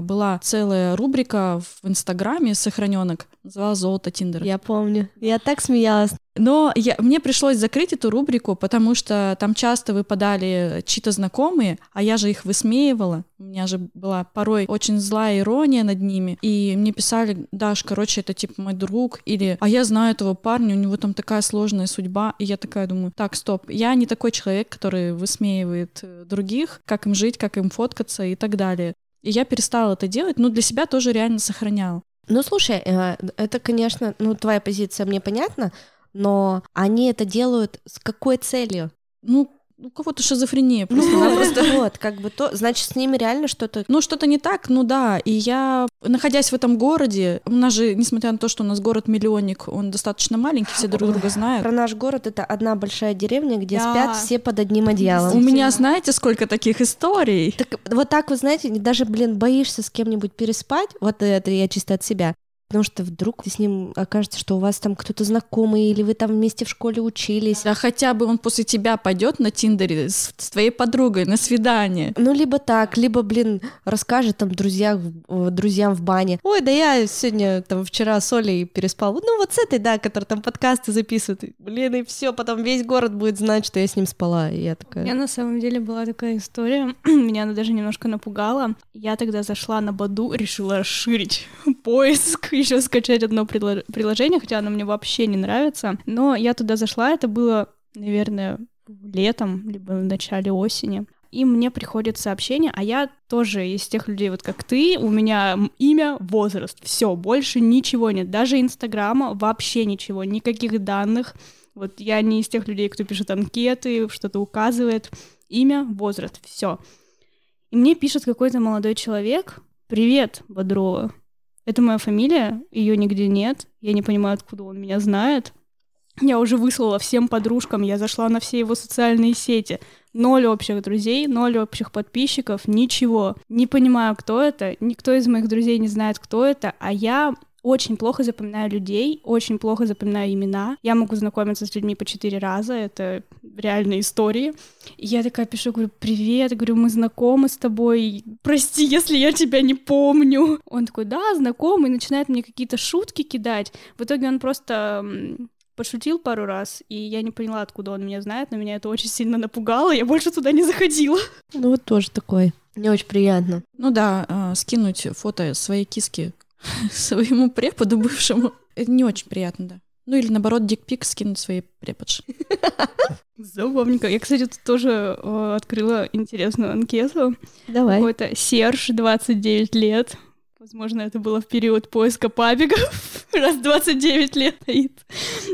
была 0.02 0.40
целая 0.40 0.96
рубрика 0.96 1.62
в 1.62 1.88
Инстаграме 1.88 2.56
сохраненок, 2.56 3.28
называлась 3.44 3.80
«Золото 3.80 4.12
Тиндера». 4.12 4.46
Я 4.46 4.58
помню. 4.58 5.10
Я 5.20 5.40
так 5.40 5.62
смеялась. 5.62 6.12
Но 6.38 6.72
я, 6.76 6.96
мне 6.98 7.20
пришлось 7.20 7.58
закрыть 7.58 7.92
эту 7.92 8.10
рубрику, 8.10 8.56
потому 8.56 8.96
что 8.96 9.36
там 9.40 9.54
часто 9.54 9.94
выпадали 9.94 10.82
чьи-то 10.86 11.12
знакомые, 11.12 11.78
а 11.92 12.02
я 12.02 12.16
же 12.16 12.30
их 12.30 12.46
высмеивала. 12.46 13.26
У 13.38 13.44
меня 13.44 13.68
же 13.68 13.90
была 13.94 14.24
порой 14.24 14.66
очень 14.68 14.98
злая 15.00 15.40
ирония 15.40 15.84
над 15.84 16.00
ними. 16.00 16.38
И 16.42 16.74
мне 16.78 16.94
писали, 16.94 17.48
Даш, 17.52 17.84
короче, 17.84 18.22
это 18.22 18.34
типа 18.34 18.62
мой 18.62 18.74
друг. 18.74 19.20
Или, 19.26 19.58
а 19.60 19.68
я 19.68 19.84
знаю 19.84 20.14
этого 20.14 20.34
парня, 20.34 20.76
у 20.76 20.80
него 20.80 20.96
там 20.96 21.14
такая 21.14 21.42
сложная 21.42 21.88
судьба. 21.88 22.36
И 22.40 22.46
я 22.46 22.56
такая 22.56 22.88
думаю, 22.88 23.12
так, 23.12 23.36
стоп, 23.36 23.70
я 23.70 23.94
не 23.96 24.06
такой 24.06 24.32
человек, 24.32 24.70
который 24.70 25.14
высмеивает 25.14 26.00
э, 26.04 26.24
других, 26.26 26.82
как 26.86 27.08
им 27.08 27.14
жить, 27.14 27.38
как 27.38 27.58
им 27.58 27.70
фоткаться 27.70 28.24
и 28.24 28.36
так 28.36 28.56
далее. 28.56 28.94
И 29.22 29.30
я 29.30 29.46
перестала 29.46 29.94
это 29.94 30.08
делать, 30.08 30.38
но 30.38 30.50
для 30.50 30.62
себя 30.62 30.86
тоже 30.86 31.12
реально 31.12 31.40
сохраняла. 31.40 32.02
Ну, 32.28 32.44
слушай, 32.44 32.82
э, 32.84 33.18
это, 33.38 33.60
конечно, 33.60 34.16
ну, 34.20 34.36
твоя 34.36 34.62
позиция 34.62 35.06
мне 35.06 35.22
понятна, 35.22 35.72
но 36.14 36.64
они 36.74 37.10
это 37.10 37.26
делают 37.26 37.80
с 37.86 38.00
какой 38.00 38.38
целью? 38.38 38.92
Ну, 39.22 39.52
у 39.84 39.90
кого-то 39.90 40.24
шизофрения 40.24 40.86
просто-напросто. 40.86 41.62
Вот, 41.82 41.98
как 41.98 42.16
бы 42.22 42.30
то, 42.30 42.56
значит, 42.56 42.90
с 42.90 42.96
ними 42.96 43.18
реально 43.18 43.48
что-то... 43.48 43.84
Ну, 43.88 44.02
что-то 44.02 44.28
не 44.28 44.38
так, 44.38 44.70
ну 44.70 44.84
да. 44.84 45.20
И 45.20 45.32
я, 45.32 45.88
находясь 46.02 46.52
в 46.52 46.54
этом 46.54 46.78
городе, 46.78 47.42
у 47.46 47.52
нас 47.52 47.74
же, 47.74 47.96
несмотря 47.96 48.32
на 48.32 48.38
то, 48.38 48.48
что 48.48 48.64
у 48.64 48.68
нас 48.68 48.80
город-миллионник, 48.80 49.68
он 49.68 49.90
достаточно 49.90 50.38
маленький, 50.38 50.74
все 50.74 50.88
друг 50.88 51.10
друга 51.12 51.30
знают. 51.30 51.64
Про 51.64 51.72
наш 51.72 51.96
город 51.96 52.28
это 52.28 52.44
одна 52.44 52.76
большая 52.76 53.14
деревня, 53.14 53.58
где 53.58 53.78
Да. 53.78 53.92
спят 53.92 54.18
все 54.18 54.38
под 54.40 54.60
одним 54.60 54.88
одеялом. 54.90 55.36
У 55.38 55.40
меня, 55.40 55.72
знаете, 55.72 56.12
сколько 56.12 56.46
таких 56.48 56.82
историй? 56.82 57.54
Так 57.58 57.80
вот 57.90 58.10
так, 58.10 58.30
вы 58.30 58.36
знаете, 58.36 58.70
даже, 58.70 59.06
блин, 59.06 59.38
боишься 59.38 59.82
с 59.82 59.90
кем-нибудь 59.90 60.34
переспать, 60.34 60.90
вот 61.00 61.22
это 61.24 61.50
я 61.52 61.68
чисто 61.68 61.96
от 61.96 62.04
себя, 62.04 62.36
потому 62.72 62.86
что 62.86 63.04
вдруг 63.04 63.44
с 63.46 63.60
ним 63.60 63.92
окажется, 63.98 64.40
что 64.40 64.56
у 64.56 64.60
вас 64.60 64.80
там 64.80 64.96
кто-то 64.96 65.26
знакомый, 65.26 65.92
или 65.92 66.04
вы 66.04 66.14
там 66.14 66.32
вместе 66.32 66.64
в 66.64 66.70
школе 66.70 67.02
учились. 67.02 67.64
Да 67.64 67.74
хотя 67.74 68.14
бы 68.14 68.26
он 68.26 68.38
после 68.38 68.64
тебя 68.64 68.96
пойдет 68.96 69.40
на 69.40 69.52
Тиндере 69.52 70.08
с, 70.08 70.34
с 70.38 70.50
твоей 70.52 70.72
подругой 70.72 71.26
на 71.26 71.36
свидание. 71.36 72.14
Ну, 72.16 72.34
либо 72.34 72.60
так, 72.60 72.96
либо, 72.96 73.24
блин, 73.24 73.60
расскажет 73.84 74.38
там 74.38 74.52
друзья, 74.52 74.96
в- 74.96 75.12
э, 75.28 75.50
друзьям 75.52 75.94
в 75.94 76.02
бане. 76.02 76.40
Ой, 76.44 76.62
да 76.62 76.72
я 76.72 77.06
сегодня, 77.08 77.62
там, 77.62 77.84
вчера 77.84 78.22
с 78.22 78.32
Олей 78.32 78.64
переспал. 78.64 79.16
Ну, 79.16 79.38
вот 79.40 79.52
с 79.52 79.58
этой, 79.58 79.78
да, 79.80 79.98
которая 79.98 80.26
там 80.28 80.42
подкасты 80.42 80.94
записывает. 80.94 81.44
Блин, 81.60 81.94
и 81.96 82.04
все, 82.06 82.32
потом 82.32 82.64
весь 82.64 82.86
город 82.86 83.14
будет 83.14 83.38
знать, 83.38 83.66
что 83.66 83.82
я 83.82 83.88
с 83.88 83.98
ним 83.98 84.08
спала. 84.08 84.50
И 84.50 84.62
я 84.62 84.74
У 84.74 84.76
такая... 84.78 85.04
меня 85.04 85.16
на 85.16 85.28
самом 85.28 85.60
деле 85.60 85.82
была 85.82 86.06
такая 86.06 86.38
история, 86.38 86.96
меня 87.06 87.44
она 87.44 87.52
даже 87.52 87.74
немножко 87.74 88.08
напугала. 88.08 88.76
Я 88.94 89.18
тогда 89.18 89.44
зашла 89.44 89.82
на 89.82 89.92
Баду, 89.92 90.32
решила 90.32 90.78
расширить 90.78 91.50
поиск, 91.84 92.54
еще 92.62 92.82
скачать 92.82 93.24
одно 93.24 93.46
приложение, 93.46 94.40
хотя 94.40 94.60
оно 94.60 94.70
мне 94.70 94.86
вообще 94.86 95.28
не 95.28 95.38
нравится. 95.38 95.98
Но 96.06 96.36
я 96.36 96.54
туда 96.54 96.76
зашла, 96.76 97.12
это 97.12 97.28
было, 97.28 97.70
наверное, 97.94 98.60
летом, 98.88 99.70
либо 99.70 99.92
в 99.92 100.04
начале 100.04 100.52
осени. 100.52 101.06
И 101.32 101.46
мне 101.46 101.72
приходит 101.72 102.18
сообщение, 102.18 102.72
а 102.76 102.84
я 102.84 103.10
тоже 103.30 103.66
из 103.66 103.88
тех 103.88 104.10
людей, 104.10 104.30
вот 104.30 104.44
как 104.44 104.66
ты, 104.66 104.98
у 105.00 105.10
меня 105.10 105.58
имя, 105.78 106.18
возраст, 106.20 106.78
все, 106.84 107.16
больше 107.16 107.62
ничего 107.62 108.12
нет, 108.12 108.30
даже 108.30 108.60
Инстаграма, 108.60 109.34
вообще 109.34 109.86
ничего, 109.86 110.26
никаких 110.26 110.84
данных. 110.84 111.36
Вот 111.74 112.02
я 112.02 112.22
не 112.22 112.42
из 112.42 112.50
тех 112.50 112.68
людей, 112.68 112.90
кто 112.90 113.06
пишет 113.06 113.32
анкеты, 113.32 114.10
что-то 114.10 114.40
указывает. 114.40 115.10
Имя, 115.48 115.86
возраст, 115.86 116.42
все. 116.46 116.80
И 117.72 117.78
мне 117.78 117.96
пишет 117.96 118.26
какой-то 118.26 118.60
молодой 118.60 118.94
человек. 118.94 119.62
Привет, 119.88 120.44
Бодрова. 120.50 121.14
Это 121.72 121.82
моя 121.82 122.00
фамилия, 122.00 122.62
ее 122.70 122.98
нигде 122.98 123.30
нет. 123.30 123.66
Я 123.80 123.94
не 123.94 124.02
понимаю, 124.02 124.34
откуда 124.34 124.64
он 124.64 124.78
меня 124.78 125.00
знает. 125.00 125.54
Я 126.20 126.38
уже 126.38 126.58
выслала 126.58 127.00
всем 127.00 127.30
подружкам, 127.30 127.82
я 127.82 127.98
зашла 127.98 128.28
на 128.28 128.42
все 128.42 128.60
его 128.60 128.76
социальные 128.76 129.36
сети. 129.36 129.80
Ноль 130.12 130.48
общих 130.48 130.82
друзей, 130.82 131.28
ноль 131.28 131.58
общих 131.58 131.94
подписчиков, 131.94 132.68
ничего. 132.68 133.38
Не 133.48 133.68
понимаю, 133.68 134.18
кто 134.18 134.42
это. 134.42 134.76
Никто 134.82 135.14
из 135.14 135.28
моих 135.28 135.48
друзей 135.48 135.80
не 135.80 135.88
знает, 135.88 136.20
кто 136.20 136.46
это. 136.46 136.74
А 136.78 136.92
я 136.92 137.36
очень 137.64 137.98
плохо 137.98 138.24
запоминаю 138.24 138.70
людей, 138.70 139.22
очень 139.24 139.60
плохо 139.60 139.86
запоминаю 139.86 140.34
имена. 140.34 140.78
Я 140.82 140.96
могу 140.96 141.16
знакомиться 141.16 141.66
с 141.66 141.76
людьми 141.76 141.96
по 141.96 142.06
четыре 142.06 142.38
раза, 142.38 142.74
это 142.74 143.24
реальные 143.58 144.00
истории. 144.00 144.54
И 144.98 145.08
я 145.08 145.24
такая 145.24 145.46
пишу, 145.46 145.72
говорю, 145.72 145.90
привет, 146.00 146.56
говорю, 146.56 146.76
мы 146.76 146.90
знакомы 146.90 147.50
с 147.50 147.58
тобой, 147.58 148.24
прости, 148.42 148.86
если 148.86 149.18
я 149.18 149.32
тебя 149.32 149.62
не 149.62 149.76
помню. 149.76 150.60
Он 150.66 150.86
такой, 150.86 151.06
да, 151.06 151.36
знакомый, 151.36 151.90
и 151.90 151.94
начинает 151.94 152.30
мне 152.30 152.44
какие-то 152.44 152.78
шутки 152.78 153.24
кидать. 153.24 153.72
В 153.98 154.04
итоге 154.04 154.28
он 154.28 154.40
просто 154.40 155.06
пошутил 155.76 156.20
пару 156.20 156.46
раз, 156.46 156.84
и 156.90 156.96
я 156.96 157.22
не 157.22 157.32
поняла, 157.32 157.62
откуда 157.62 157.92
он 157.92 158.06
меня 158.06 158.22
знает, 158.22 158.52
но 158.52 158.58
меня 158.58 158.76
это 158.76 158.90
очень 158.90 159.10
сильно 159.10 159.38
напугало, 159.38 159.92
я 159.92 160.06
больше 160.06 160.32
туда 160.32 160.52
не 160.52 160.64
заходила. 160.64 161.18
Ну, 161.54 161.70
вот 161.70 161.84
тоже 161.84 162.12
такой. 162.12 162.54
Не 162.76 162.90
очень 162.90 163.08
приятно. 163.08 163.64
Ну 163.78 163.92
да, 163.92 164.26
а, 164.30 164.56
скинуть 164.56 165.08
фото 165.16 165.54
своей 165.54 165.86
киски 165.86 166.32
своему 166.92 167.50
преподу 167.50 167.98
бывшему. 167.98 168.54
Это 168.76 168.92
не 168.92 169.04
очень 169.04 169.28
приятно, 169.28 169.68
да. 169.68 169.82
Ну 170.06 170.16
или 170.18 170.30
наоборот, 170.30 170.66
дикпик 170.66 171.06
скинуть 171.06 171.40
своей 171.40 171.62
преподше. 171.80 172.24
Забавненько. 173.38 174.08
Я, 174.08 174.20
кстати, 174.20 174.46
тут 174.46 174.60
тоже 174.64 175.18
э, 175.18 175.54
открыла 175.56 176.10
интересную 176.12 176.72
анкету. 176.72 177.36
Давай. 177.68 177.98
Какой-то 177.98 178.36
Серж, 178.36 178.90
29 178.90 179.76
лет. 179.76 180.18
Возможно, 180.62 181.02
это 181.02 181.18
было 181.18 181.42
в 181.42 181.48
период 181.48 181.90
поиска 181.90 182.30
пабиков. 182.30 183.26
Раз 183.34 183.58
29 183.58 184.36
лет 184.36 184.58
стоит. 184.62 184.92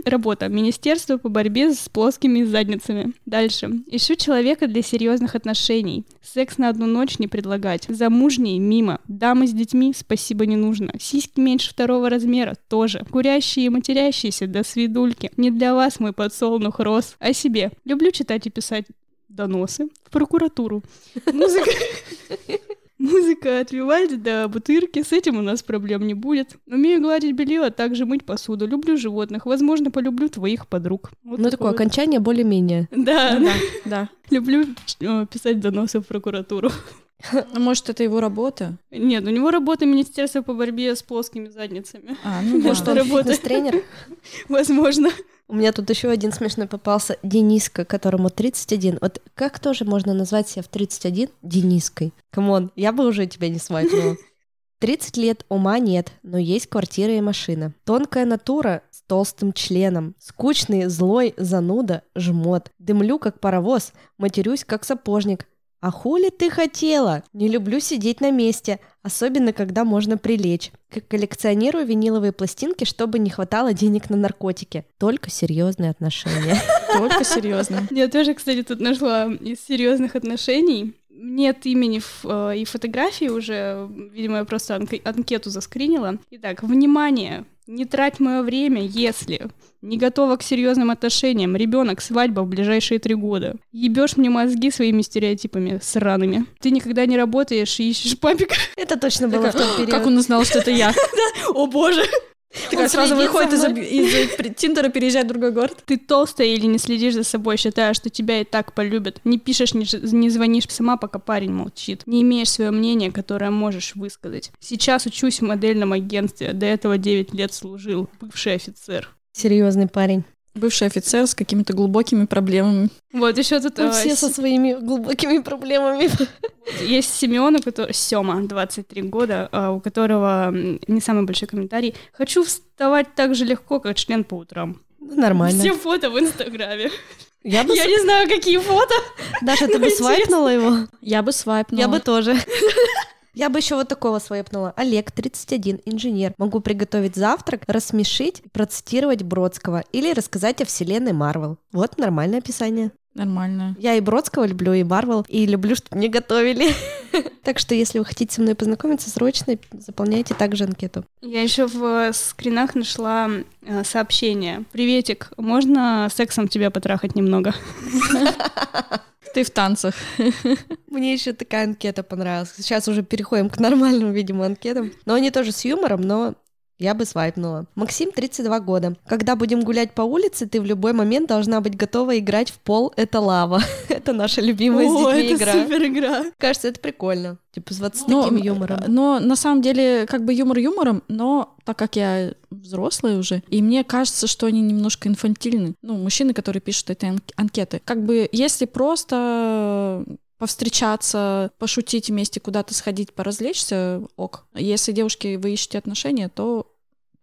Работа. 0.04 0.50
Министерство 0.50 1.16
по 1.16 1.30
борьбе 1.30 1.74
с 1.74 1.88
плоскими 1.88 2.44
задницами. 2.44 3.14
Дальше. 3.26 3.72
Ищу 3.88 4.18
человека 4.18 4.68
для 4.68 4.82
серьезных 4.82 5.36
отношений. 5.36 6.04
Секс 6.22 6.58
на 6.58 6.68
одну 6.68 6.88
ночь 6.88 7.20
не 7.20 7.30
предлагать. 7.30 7.86
Замужние 7.88 8.60
мимо. 8.60 9.00
Дамы 9.08 9.48
с 9.48 9.54
детьми 9.54 9.94
спасибо 9.96 10.46
не 10.46 10.58
нужно. 10.58 10.92
Сиськи 11.00 11.40
меньше 11.40 11.70
второго 11.70 12.10
размера 12.10 12.58
тоже. 12.68 13.06
Курящие 13.10 13.68
и 13.68 13.70
матерящиеся 13.70 14.46
до 14.46 14.66
свидульки. 14.66 15.32
Не 15.38 15.52
для 15.52 15.74
вас 15.74 16.02
мой 16.02 16.12
подсолнух 16.12 16.82
рос. 16.82 17.16
О 17.20 17.32
себе. 17.32 17.72
Люблю 17.86 18.12
читать 18.12 18.46
и 18.46 18.50
писать 18.50 18.88
доносы 19.30 19.88
в 20.04 20.10
прокуратуру. 20.10 20.84
Музыка. 21.32 21.72
Музыка 23.00 23.60
от 23.60 23.72
Вивальди 23.72 24.16
до 24.16 24.48
Бутырки, 24.48 25.04
с 25.04 25.12
этим 25.12 25.38
у 25.38 25.42
нас 25.42 25.62
проблем 25.62 26.08
не 26.08 26.16
будет. 26.16 26.58
Умею 26.66 27.00
гладить 27.00 27.36
белье, 27.36 27.66
а 27.66 27.72
также 27.72 28.06
мыть 28.06 28.26
посуду. 28.26 28.66
Люблю 28.66 28.98
животных. 28.98 29.46
Возможно, 29.46 29.92
полюблю 29.92 30.30
твоих 30.30 30.68
подруг. 30.68 31.12
Вот 31.24 31.40
ну, 31.40 31.50
такое 31.50 31.70
вот. 31.70 31.76
окончание 31.76 32.20
более-менее. 32.20 32.88
Да, 32.92 33.40
да, 33.40 33.52
да. 33.86 34.10
Люблю 34.32 34.66
э, 35.00 35.26
писать 35.32 35.60
доносы 35.60 36.00
в 36.00 36.08
прокуратуру. 36.08 36.72
Ну, 37.32 37.60
может, 37.60 37.90
это 37.90 38.04
его 38.04 38.20
работа? 38.20 38.78
Нет, 38.92 39.24
у 39.26 39.30
него 39.30 39.52
работа 39.52 39.86
Министерства 39.86 40.42
по 40.42 40.54
борьбе 40.54 40.96
с 40.96 41.04
плоскими 41.04 41.50
задницами. 41.50 42.18
А, 42.24 42.42
ну 42.42 42.62
да. 42.62 42.70
Может, 42.70 42.88
работа. 42.88 43.38
тренер 43.42 43.84
Возможно. 44.50 45.10
У 45.48 45.56
меня 45.56 45.72
тут 45.72 45.90
еще 45.90 46.10
один 46.10 46.32
смешной 46.32 46.68
попался. 46.68 47.18
Дениска, 47.24 47.86
которому 47.86 48.30
31. 48.30 49.00
Вот 49.02 49.22
как 49.34 49.60
тоже 49.60 49.86
можно 49.86 50.14
назвать 50.14 50.50
себя 50.50 50.62
в 50.62 50.68
31 50.68 51.30
Дениской? 51.42 52.14
Come 52.32 52.55
on, 52.55 52.72
я 52.76 52.92
бы 52.92 53.06
уже 53.06 53.26
тебя 53.28 53.50
не 53.50 53.60
свайпнула. 53.60 54.18
30 54.80 55.18
лет 55.18 55.46
ума 55.50 55.80
нет, 55.80 56.12
но 56.22 56.38
есть 56.38 56.68
квартира 56.68 57.14
и 57.14 57.22
машина. 57.22 57.74
Тонкая 57.84 58.26
натура 58.26 58.84
с 58.92 59.02
толстым 59.02 59.52
членом. 59.54 60.14
Скучный, 60.20 60.86
злой, 60.86 61.34
зануда, 61.38 62.04
жмот. 62.16 62.72
Дымлю, 62.78 63.18
как 63.18 63.40
паровоз. 63.40 63.94
Матерюсь, 64.20 64.64
как 64.64 64.86
сапожник. 64.86 65.48
А 65.80 65.92
хули 65.92 66.30
ты 66.30 66.50
хотела? 66.50 67.24
Не 67.34 67.48
люблю 67.48 67.80
сидеть 67.80 68.20
на 68.20 68.32
месте, 68.32 68.80
особенно 69.04 69.54
когда 69.54 69.84
можно 69.84 70.18
прилечь. 70.18 70.72
Как 70.90 71.08
коллекционирую 71.08 71.86
виниловые 71.86 72.32
пластинки, 72.32 72.84
чтобы 72.84 73.20
не 73.20 73.30
хватало 73.30 73.74
денег 73.74 74.10
на 74.10 74.18
наркотики. 74.18 74.86
Только 74.98 75.30
серьезные 75.30 75.92
отношения. 75.92 76.60
Только 76.94 77.24
серьезные. 77.24 77.88
Я 77.92 78.08
тоже, 78.08 78.34
кстати, 78.34 78.64
тут 78.64 78.80
нашла 78.80 79.26
из 79.26 79.64
серьезных 79.66 80.16
отношений 80.16 80.96
нет 81.18 81.66
имени 81.66 82.02
э, 82.24 82.58
и 82.58 82.66
фотографии 82.66 83.28
уже, 83.30 83.90
видимо, 84.12 84.38
я 84.38 84.46
просто 84.46 84.76
анкету 84.76 85.50
заскринила. 85.50 86.18
Итак, 86.32 86.64
внимание, 86.64 87.46
не 87.66 87.86
трать 87.86 88.20
мое 88.20 88.44
время, 88.44 88.82
если 88.82 89.50
не 89.82 89.98
готова 89.98 90.38
к 90.38 90.44
серьезным 90.44 90.90
отношениям, 90.90 91.56
ребенок, 91.56 92.02
свадьба 92.02 92.42
в 92.42 92.48
ближайшие 92.48 93.00
три 93.00 93.16
года. 93.16 93.56
Ебешь 93.72 94.18
мне 94.18 94.30
мозги 94.30 94.72
своими 94.72 95.02
стереотипами 95.02 95.80
сраными. 95.82 96.46
Ты 96.60 96.72
никогда 96.72 97.06
не 97.06 97.18
работаешь 97.18 97.80
и 97.80 97.90
ищешь 97.90 98.18
папика. 98.20 98.56
Это 98.76 98.98
точно 98.98 99.28
было 99.28 99.50
в 99.50 99.54
тот 99.54 99.78
период. 99.78 99.92
Как 99.92 100.06
он 100.06 100.18
узнал, 100.18 100.46
что 100.46 100.60
это 100.60 100.72
я? 100.72 100.94
О 101.54 101.68
боже! 101.68 102.04
Такая 102.70 102.88
сразу 102.88 103.16
выходит 103.16 103.54
из, 103.54 103.64
из 103.64 104.56
Тиндера, 104.56 104.90
переезжает 104.90 105.26
в 105.26 105.30
другой 105.30 105.52
город. 105.52 105.78
Ты 105.86 105.98
толстая 105.98 106.48
или 106.48 106.66
не 106.66 106.78
следишь 106.78 107.14
за 107.14 107.24
собой, 107.24 107.58
считая, 107.58 107.94
что 107.94 108.10
тебя 108.10 108.42
и 108.42 108.44
так 108.44 108.74
полюбят. 108.74 109.22
Не 109.24 109.38
пишешь, 109.38 109.74
не, 109.74 109.86
не 110.12 110.30
звонишь 110.30 110.66
сама, 110.70 110.98
пока 110.98 111.20
парень 111.20 111.52
молчит. 111.52 112.04
Не 112.06 112.22
имеешь 112.22 112.50
свое 112.50 112.72
мнение, 112.72 113.12
которое 113.12 113.52
можешь 113.52 113.96
высказать. 113.96 114.52
Сейчас 114.60 115.06
учусь 115.06 115.40
в 115.40 115.46
модельном 115.46 115.94
агентстве. 115.94 116.54
До 116.54 116.66
этого 116.66 116.98
9 116.98 117.34
лет 117.34 117.54
служил. 117.54 118.10
Бывший 118.20 118.56
офицер. 118.56 119.10
Серьезный 119.34 119.88
парень. 119.88 120.24
Бывший 120.58 120.88
офицер 120.88 121.28
с 121.28 121.36
какими-то 121.36 121.74
глубокими 121.74 122.26
проблемами. 122.26 122.90
Вот 123.14 123.38
еще 123.38 123.60
тут... 123.60 123.78
Мы 123.78 123.86
а, 123.86 123.92
все 123.92 124.16
со 124.16 124.30
своими 124.30 124.74
глубокими 124.74 125.40
проблемами. 125.40 126.10
Есть 126.82 127.14
Семен, 127.14 127.56
у 127.56 127.60
которого... 127.60 127.94
Сема, 127.94 128.42
23 128.42 129.02
года, 129.04 129.50
а, 129.52 129.72
у 129.72 129.80
которого 129.80 130.52
не 130.52 131.02
самый 131.02 131.24
большой 131.24 131.48
комментарий. 131.48 131.96
Хочу 132.12 132.44
вставать 132.44 133.16
так 133.16 133.36
же 133.36 133.46
легко, 133.46 133.80
как 133.80 133.96
член 133.96 134.24
по 134.24 134.36
утрам. 134.36 134.82
Ну, 135.00 135.16
нормально. 135.16 135.60
Все 135.60 135.74
фото 135.74 136.10
в 136.10 136.20
Инстаграме. 136.20 136.90
Я, 137.44 137.64
бы... 137.64 137.76
Я 137.76 137.86
не 137.86 138.02
знаю, 138.02 138.28
какие 138.28 138.58
фото. 138.58 138.94
Даша, 139.42 139.68
ты 139.68 139.80
бы 139.80 139.90
свайпнула 139.90 140.50
его? 140.50 140.88
Я 141.02 141.22
бы 141.22 141.32
свайпнула. 141.32 141.80
Я 141.82 141.88
бы 141.88 142.00
тоже. 142.00 142.36
Я 143.38 143.50
бы 143.50 143.60
еще 143.60 143.76
вот 143.76 143.88
такого 143.88 144.18
свайпнула. 144.18 144.74
Олег, 144.76 145.12
31, 145.12 145.82
инженер. 145.86 146.34
Могу 146.40 146.60
приготовить 146.60 147.16
завтрак, 147.16 147.62
рассмешить, 147.68 148.42
процитировать 148.52 149.22
Бродского 149.22 149.84
или 149.92 150.12
рассказать 150.12 150.60
о 150.60 150.66
вселенной 150.66 151.14
Марвел. 151.14 151.60
Вот 151.72 152.00
нормальное 152.00 152.40
описание. 152.40 152.90
Нормально. 153.14 153.76
Я 153.78 153.94
и 153.94 154.02
Бродского 154.02 154.46
люблю, 154.46 154.74
и 154.74 154.84
Марвел, 154.84 155.24
и 155.30 155.46
люблю, 155.46 155.76
чтобы 155.76 155.98
мне 155.98 156.08
готовили. 156.08 156.74
Так 157.44 157.60
что, 157.60 157.74
если 157.74 157.98
вы 157.98 158.04
хотите 158.04 158.36
со 158.36 158.42
мной 158.42 158.56
познакомиться, 158.56 159.10
срочно 159.10 159.58
заполняйте 159.72 160.34
также 160.34 160.66
анкету. 160.66 161.06
Я 161.22 161.42
еще 161.42 161.66
в 161.66 162.12
скринах 162.12 162.76
нашла 162.76 163.30
э, 163.62 163.84
сообщение. 163.86 164.66
Приветик, 164.74 165.32
можно 165.38 166.10
сексом 166.14 166.50
тебя 166.50 166.72
потрахать 166.72 167.16
немного? 167.16 167.56
Ты 169.38 169.44
в 169.44 169.52
танцах. 169.52 169.94
Мне 170.88 171.14
еще 171.14 171.32
такая 171.32 171.66
анкета 171.66 172.02
понравилась. 172.02 172.54
Сейчас 172.58 172.88
уже 172.88 173.04
переходим 173.04 173.52
к 173.52 173.60
нормальным, 173.60 174.12
видимо, 174.12 174.48
анкетам. 174.48 174.92
Но 175.06 175.14
они 175.14 175.30
тоже 175.30 175.52
с 175.52 175.64
юмором, 175.64 176.02
но 176.02 176.34
я 176.80 176.94
бы 176.94 177.06
свайпнула. 177.06 177.66
Максим, 177.76 178.12
32 178.12 178.60
года. 178.60 178.96
Когда 179.08 179.36
будем 179.36 179.62
гулять 179.62 179.94
по 179.94 180.04
улице, 180.04 180.46
ты 180.46 180.62
в 180.62 180.66
любой 180.66 180.94
момент 180.94 181.28
должна 181.28 181.60
быть 181.62 181.76
готова 181.76 182.18
играть 182.20 182.52
в 182.52 182.60
пол 182.60 182.94
«Это 182.96 183.20
лава». 183.20 183.62
это 183.90 184.14
наша 184.14 184.42
любимая 184.42 184.88
О, 184.88 184.90
с 184.90 185.16
детьми 185.16 185.34
это 185.34 185.44
игра. 185.44 185.54
супер 185.54 185.86
игра. 185.86 186.24
Кажется, 186.38 186.68
это 186.68 186.80
прикольно. 186.80 187.38
Типа 187.52 187.74
с, 187.74 187.80
вот 187.80 187.96
с 187.96 188.08
но, 188.08 188.24
таким 188.24 188.38
юмором. 188.38 188.80
Но 188.88 189.20
на 189.20 189.36
самом 189.36 189.64
деле, 189.64 190.06
как 190.06 190.24
бы 190.24 190.34
юмор 190.34 190.60
юмором, 190.60 191.02
но 191.08 191.56
так 191.64 191.78
как 191.78 191.96
я 191.96 192.34
взрослая 192.52 193.18
уже, 193.18 193.42
и 193.48 193.62
мне 193.62 193.84
кажется, 193.84 194.28
что 194.28 194.46
они 194.46 194.62
немножко 194.62 195.10
инфантильны. 195.10 195.74
Ну, 195.82 195.96
мужчины, 195.96 196.34
которые 196.34 196.62
пишут 196.62 196.92
эти 196.92 197.12
анкеты. 197.36 197.82
Как 197.84 198.04
бы, 198.04 198.30
если 198.32 198.66
просто 198.66 200.06
повстречаться, 200.38 201.52
пошутить 201.58 202.10
вместе, 202.10 202.40
куда-то 202.40 202.74
сходить, 202.74 203.14
поразвлечься, 203.14 204.02
ок. 204.16 204.46
Если 204.54 204.92
девушки, 204.92 205.36
вы 205.36 205.54
ищете 205.54 205.78
отношения, 205.78 206.30
то 206.30 206.74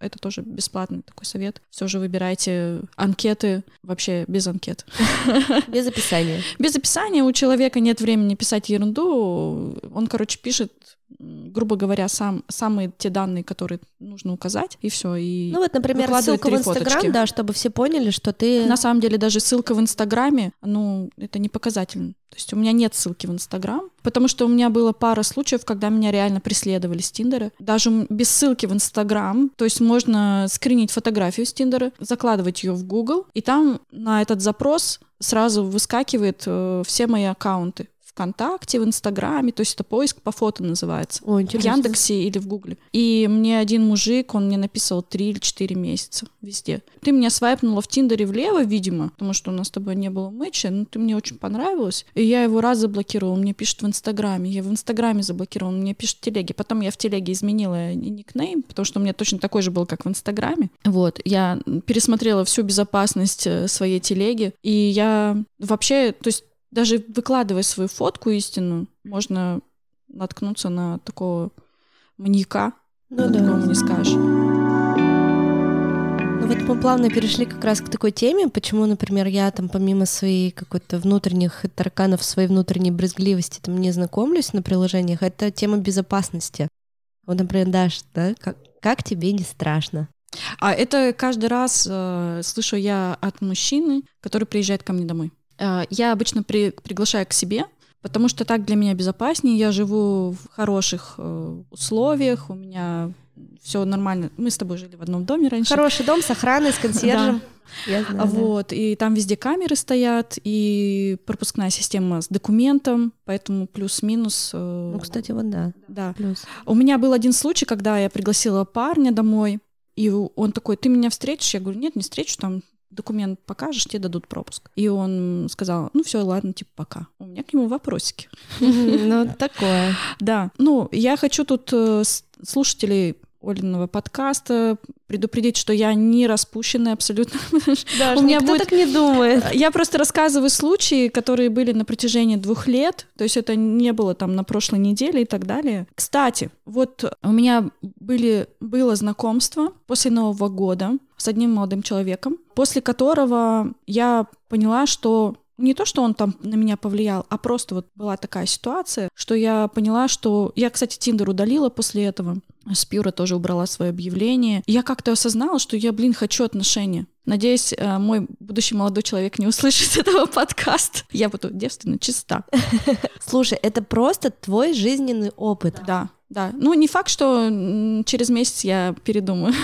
это 0.01 0.19
тоже 0.19 0.43
бесплатный 0.43 1.03
такой 1.03 1.25
совет. 1.25 1.63
Все 1.71 1.87
же 1.87 1.99
выбирайте 1.99 2.83
анкеты 2.97 3.63
вообще 3.83 4.25
без 4.29 4.47
анкет. 4.47 4.85
Без 5.69 5.87
описания. 5.87 6.43
Без 6.59 6.77
описания 6.77 7.23
у 7.23 7.33
человека 7.33 7.81
нет 7.81 8.01
времени 8.01 8.35
писать 8.35 8.69
ерунду. 8.69 9.79
Он, 9.95 10.07
короче, 10.07 10.39
пишет 10.39 10.99
грубо 11.25 11.77
говоря, 11.77 12.09
сам, 12.09 12.45
самые 12.49 12.93
те 12.97 13.11
данные, 13.11 13.45
которые 13.45 13.81
нужно 14.01 14.33
указать, 14.33 14.79
и 14.81 14.89
все. 14.89 15.15
И 15.17 15.51
ну 15.53 15.61
вот, 15.61 15.73
например, 15.73 16.11
ссылка 16.21 16.49
в 16.49 16.55
Инстаграм, 16.55 17.13
да, 17.13 17.27
чтобы 17.27 17.53
все 17.53 17.71
поняли, 17.71 18.11
что 18.11 18.33
ты... 18.33 18.67
На 18.67 18.77
самом 18.77 19.01
деле 19.01 19.19
даже 19.19 19.41
ссылка 19.41 19.75
в 19.75 19.81
Инстаграме, 19.81 20.53
ну, 20.63 21.11
это 21.17 21.39
не 21.39 21.49
показательно. 21.49 22.15
То 22.35 22.37
есть 22.37 22.53
у 22.53 22.57
меня 22.57 22.73
нет 22.73 22.97
ссылки 22.97 23.29
в 23.29 23.31
Инстаграм, 23.31 23.91
потому 24.03 24.27
что 24.27 24.47
у 24.47 24.49
меня 24.49 24.69
было 24.69 24.93
пара 24.93 25.23
случаев, 25.23 25.65
когда 25.65 25.89
меня 25.89 26.11
реально 26.11 26.41
преследовали 26.41 27.01
с 27.01 27.13
Тиндера. 27.13 27.53
Даже 27.61 28.07
без 28.11 28.29
ссылки 28.29 28.67
в 28.67 28.73
Инстаграм, 28.73 29.51
то 29.57 29.65
есть 29.65 29.81
можно 29.81 30.47
скринить 30.51 30.91
фотографию 30.91 31.47
с 31.47 31.53
Тиндера, 31.53 31.93
закладывать 32.01 32.65
ее 32.65 32.73
в 32.73 32.85
Google, 32.85 33.27
и 33.35 33.41
там 33.41 33.81
на 33.93 34.21
этот 34.21 34.43
запрос 34.43 34.99
сразу 35.21 35.63
выскакивает 35.63 36.43
э, 36.47 36.83
все 36.85 37.07
мои 37.07 37.25
аккаунты. 37.25 37.89
ВКонтакте, 38.15 38.81
в 38.81 38.85
Инстаграме, 38.85 39.53
то 39.53 39.61
есть 39.61 39.75
это 39.75 39.85
поиск 39.85 40.23
по 40.23 40.31
фото 40.31 40.63
называется. 40.63 41.21
О, 41.25 41.39
в 41.39 41.41
Яндексе 41.41 42.23
или 42.23 42.39
в 42.39 42.47
Гугле. 42.47 42.79
И 42.93 43.27
мне 43.29 43.59
один 43.59 43.85
мужик, 43.85 44.35
он 44.35 44.47
мне 44.47 44.57
написал 44.57 45.03
три 45.03 45.31
или 45.31 45.39
четыре 45.41 45.75
месяца 45.75 46.27
везде. 46.41 46.83
Ты 47.01 47.13
меня 47.13 47.31
свайпнула 47.31 47.83
в 47.83 47.89
Тиндере 47.89 48.27
влево, 48.27 48.63
видимо, 48.63 49.11
потому 49.11 49.33
что 49.33 49.51
у 49.51 49.55
нас 49.55 49.67
с 49.69 49.71
тобой 49.71 49.97
не 49.97 50.11
было 50.11 50.31
мэча, 50.31 50.71
но 50.71 50.85
ты 50.85 50.99
мне 50.99 51.17
очень 51.17 51.39
понравилась. 51.39 52.07
И 52.15 52.25
я 52.25 52.45
его 52.45 52.61
раз 52.61 52.79
заблокировала, 52.79 53.35
мне 53.35 53.53
пишет 53.53 53.83
в 53.83 53.87
Инстаграме. 53.87 54.51
Я 54.51 54.63
в 54.63 54.71
Инстаграме 54.71 55.23
заблокировала, 55.23 55.73
мне 55.73 55.95
пишет 55.95 56.19
в 56.19 56.21
Телеге. 56.21 56.55
Потом 56.55 56.81
я 56.81 56.91
в 56.91 56.97
Телеге 56.97 57.33
изменила 57.33 57.95
никнейм, 57.95 58.63
потому 58.63 58.87
что 58.87 59.01
у 59.01 59.03
меня 59.03 59.13
точно 59.13 59.39
такой 59.39 59.63
же 59.63 59.71
был, 59.71 59.87
как 59.87 60.05
в 60.05 60.09
Инстаграме. 60.09 60.71
Вот, 60.85 61.21
я 61.25 61.59
пересмотрела 61.87 62.45
всю 62.45 62.63
безопасность 62.63 63.47
э, 63.47 63.67
своей 63.69 64.01
телеги, 64.01 64.55
и 64.63 64.71
я 64.71 65.43
вообще, 65.59 66.13
то 66.13 66.29
есть 66.29 66.45
даже 66.75 67.03
выкладывая 67.09 67.63
свою 67.63 67.89
фотку 67.89 68.31
истину, 68.31 68.89
можно 69.05 69.61
наткнуться 70.09 70.69
на 70.69 70.99
такого 70.99 71.53
маньяка, 72.19 72.73
ну, 73.11 73.29
да. 73.29 73.39
такому 73.39 73.65
не 73.65 73.75
скажешь. 73.75 74.15
Ну 76.41 76.49
вот 76.49 76.59
мы 76.63 76.81
плавно 76.81 77.11
перешли 77.11 77.47
как 77.47 77.65
раз 77.65 77.81
к 77.81 77.89
такой 77.89 78.11
теме, 78.11 78.49
почему, 78.49 78.87
например, 78.87 79.29
я 79.29 79.51
там 79.53 79.69
помимо 79.69 80.05
своей 80.05 80.51
какой-то 80.51 80.99
внутренних 80.99 81.65
тараканов, 81.77 82.25
своей 82.25 82.49
внутренней 82.49 82.91
брезгливости 82.91 83.61
там 83.61 83.81
не 83.81 83.93
знакомлюсь 83.93 84.53
на 84.53 84.61
приложениях, 84.61 85.23
это 85.23 85.53
тема 85.53 85.77
безопасности. 85.77 86.69
Вот, 87.25 87.39
например, 87.39 87.69
Даш, 87.69 88.03
да, 88.15 88.35
как, 88.41 88.57
как 88.81 89.05
тебе 89.05 89.33
не 89.33 89.45
страшно? 89.45 90.09
А 90.59 90.73
это 90.73 91.15
каждый 91.17 91.47
раз 91.49 91.87
э, 91.89 92.41
слышу 92.43 92.75
я 92.75 93.17
от 93.21 93.41
мужчины, 93.41 94.03
который 94.21 94.45
приезжает 94.45 94.83
ко 94.83 94.93
мне 94.93 95.05
домой. 95.05 95.31
Э, 95.59 95.85
я 95.91 96.13
обычно 96.13 96.43
при, 96.43 96.71
приглашаю 96.71 97.27
к 97.27 97.33
себе, 97.33 97.65
потому 98.03 98.29
что 98.29 98.45
так 98.45 98.65
для 98.65 98.77
меня 98.77 98.95
безопаснее. 98.95 99.57
Я 99.57 99.73
живу 99.73 100.33
в 100.33 100.49
хороших 100.51 101.15
э, 101.19 101.63
условиях, 101.71 102.51
у 102.51 102.55
меня 102.55 103.13
все 103.63 103.85
нормально. 103.85 104.31
Мы 104.37 104.51
с 104.51 104.59
тобой 104.59 104.77
жили 104.77 104.97
в 104.97 105.03
одном 105.03 105.25
доме 105.25 105.49
раньше. 105.49 105.75
Хороший 105.75 106.05
дом 106.05 106.23
с 106.23 106.31
охраной, 106.31 106.73
с 106.73 106.79
консьержем. 106.83 107.41
Я 107.87 108.05
знаю, 108.05 108.29
вот, 108.29 108.69
да. 108.69 108.77
и 108.77 108.95
там 108.95 109.15
везде 109.15 109.37
камеры 109.37 109.75
стоят, 109.75 110.39
и 110.45 111.17
пропускная 111.25 111.71
система 111.71 112.21
с 112.21 112.29
документом, 112.29 113.15
поэтому 113.25 113.67
плюс-минус. 113.67 114.51
Э, 114.53 114.91
ну, 114.93 115.01
кстати, 115.01 115.33
вот 115.33 115.49
да. 115.49 115.73
Да. 115.89 116.13
Плюс. 116.13 116.45
У 116.67 116.75
меня 116.75 116.99
был 116.99 117.13
один 117.13 117.33
случай, 117.33 117.65
когда 117.65 117.99
я 117.99 118.11
пригласила 118.11 118.65
парня 118.65 119.13
домой, 119.13 119.61
и 119.97 120.11
он 120.11 120.53
такой, 120.53 120.77
ты 120.77 120.89
меня 120.89 121.09
встретишь? 121.09 121.55
Я 121.55 121.61
говорю, 121.61 121.79
нет, 121.79 121.97
не 121.97 122.03
встречу, 122.03 122.37
там 122.39 122.63
документ 122.95 123.41
покажешь, 123.45 123.85
тебе 123.85 124.01
дадут 124.01 124.29
пропуск. 124.29 124.71
И 124.77 124.89
он 124.89 125.49
сказал, 125.51 125.91
ну 125.93 126.03
все, 126.03 126.23
ладно, 126.23 126.53
типа 126.53 126.71
пока. 126.77 127.07
У 127.19 127.27
меня 127.27 127.43
к 127.43 127.53
нему 127.53 127.67
вопросики. 127.67 128.29
Ну, 128.61 129.29
такое. 129.39 129.95
Да. 130.21 130.51
Ну, 130.59 130.89
я 130.93 131.17
хочу 131.17 131.45
тут 131.45 131.71
э, 131.73 132.03
слушателей 132.43 133.17
Олиного 133.49 133.87
подкаста, 133.87 134.77
предупредить, 135.07 135.57
что 135.57 135.73
я 135.73 135.95
не 135.95 136.27
распущенная 136.27 136.93
абсолютно. 136.93 137.41
Да, 137.99 138.15
у 138.17 138.23
меня 138.23 138.41
будет... 138.41 138.63
так 138.63 138.73
не 138.73 138.87
думает. 138.87 139.45
Я 139.53 139.71
просто 139.71 139.99
рассказываю 139.99 140.51
случаи, 140.51 141.09
которые 141.09 141.51
были 141.51 141.73
на 141.73 141.85
протяжении 141.85 142.37
двух 142.37 142.67
лет, 142.67 143.07
то 143.17 143.25
есть 143.25 143.37
это 143.37 143.55
не 143.57 143.93
было 143.93 144.15
там 144.15 144.35
на 144.35 144.45
прошлой 144.45 144.79
неделе 144.79 145.23
и 145.23 145.25
так 145.25 145.47
далее. 145.47 145.87
Кстати, 145.95 146.51
вот 146.65 147.05
у 147.23 147.33
меня 147.33 147.71
были, 147.83 148.49
было 148.61 148.97
знакомство 148.97 149.73
после 149.87 150.11
Нового 150.11 150.49
года 150.49 150.99
с 151.17 151.29
одним 151.29 151.53
молодым 151.53 151.83
человеком, 151.83 152.39
после 152.55 152.81
которого 152.81 153.73
я 153.87 154.27
поняла, 154.49 154.87
что 154.87 155.37
не 155.57 155.75
то, 155.75 155.85
что 155.85 156.03
он 156.03 156.15
там 156.15 156.35
на 156.41 156.55
меня 156.55 156.77
повлиял, 156.77 157.27
а 157.29 157.39
просто 157.39 157.77
вот 157.77 157.87
была 157.95 158.17
такая 158.17 158.47
ситуация, 158.47 159.09
что 159.15 159.35
я 159.35 159.69
поняла, 159.69 160.09
что... 160.09 160.53
Я, 160.57 160.71
кстати, 160.71 160.99
Тиндер 160.99 161.31
удалила 161.31 161.69
после 161.69 162.05
этого. 162.05 162.39
Спюра 162.73 163.11
тоже 163.11 163.37
убрала 163.37 163.67
свое 163.67 163.91
объявление. 163.91 164.63
я 164.67 164.83
как-то 164.83 165.13
осознала, 165.13 165.59
что 165.59 165.77
я, 165.77 165.93
блин, 165.93 166.15
хочу 166.15 166.45
отношения. 166.45 167.07
Надеюсь, 167.27 167.73
э, 167.77 167.99
мой 167.99 168.27
будущий 168.41 168.75
молодой 168.75 169.03
человек 169.03 169.39
не 169.39 169.47
услышит 169.47 169.97
этого 170.07 170.27
подкаста. 170.27 171.01
Я 171.11 171.29
буду 171.29 171.51
девственно 171.51 171.99
чиста. 171.99 172.45
Слушай, 173.27 173.59
это 173.63 173.83
просто 173.83 174.31
твой 174.31 174.75
жизненный 174.75 175.31
опыт. 175.37 175.81
Да, 175.87 176.11
да. 176.29 176.51
Ну, 176.53 176.75
не 176.75 176.87
факт, 176.87 177.09
что 177.09 178.03
через 178.07 178.29
месяц 178.31 178.65
я 178.65 178.95
передумаю. 179.05 179.55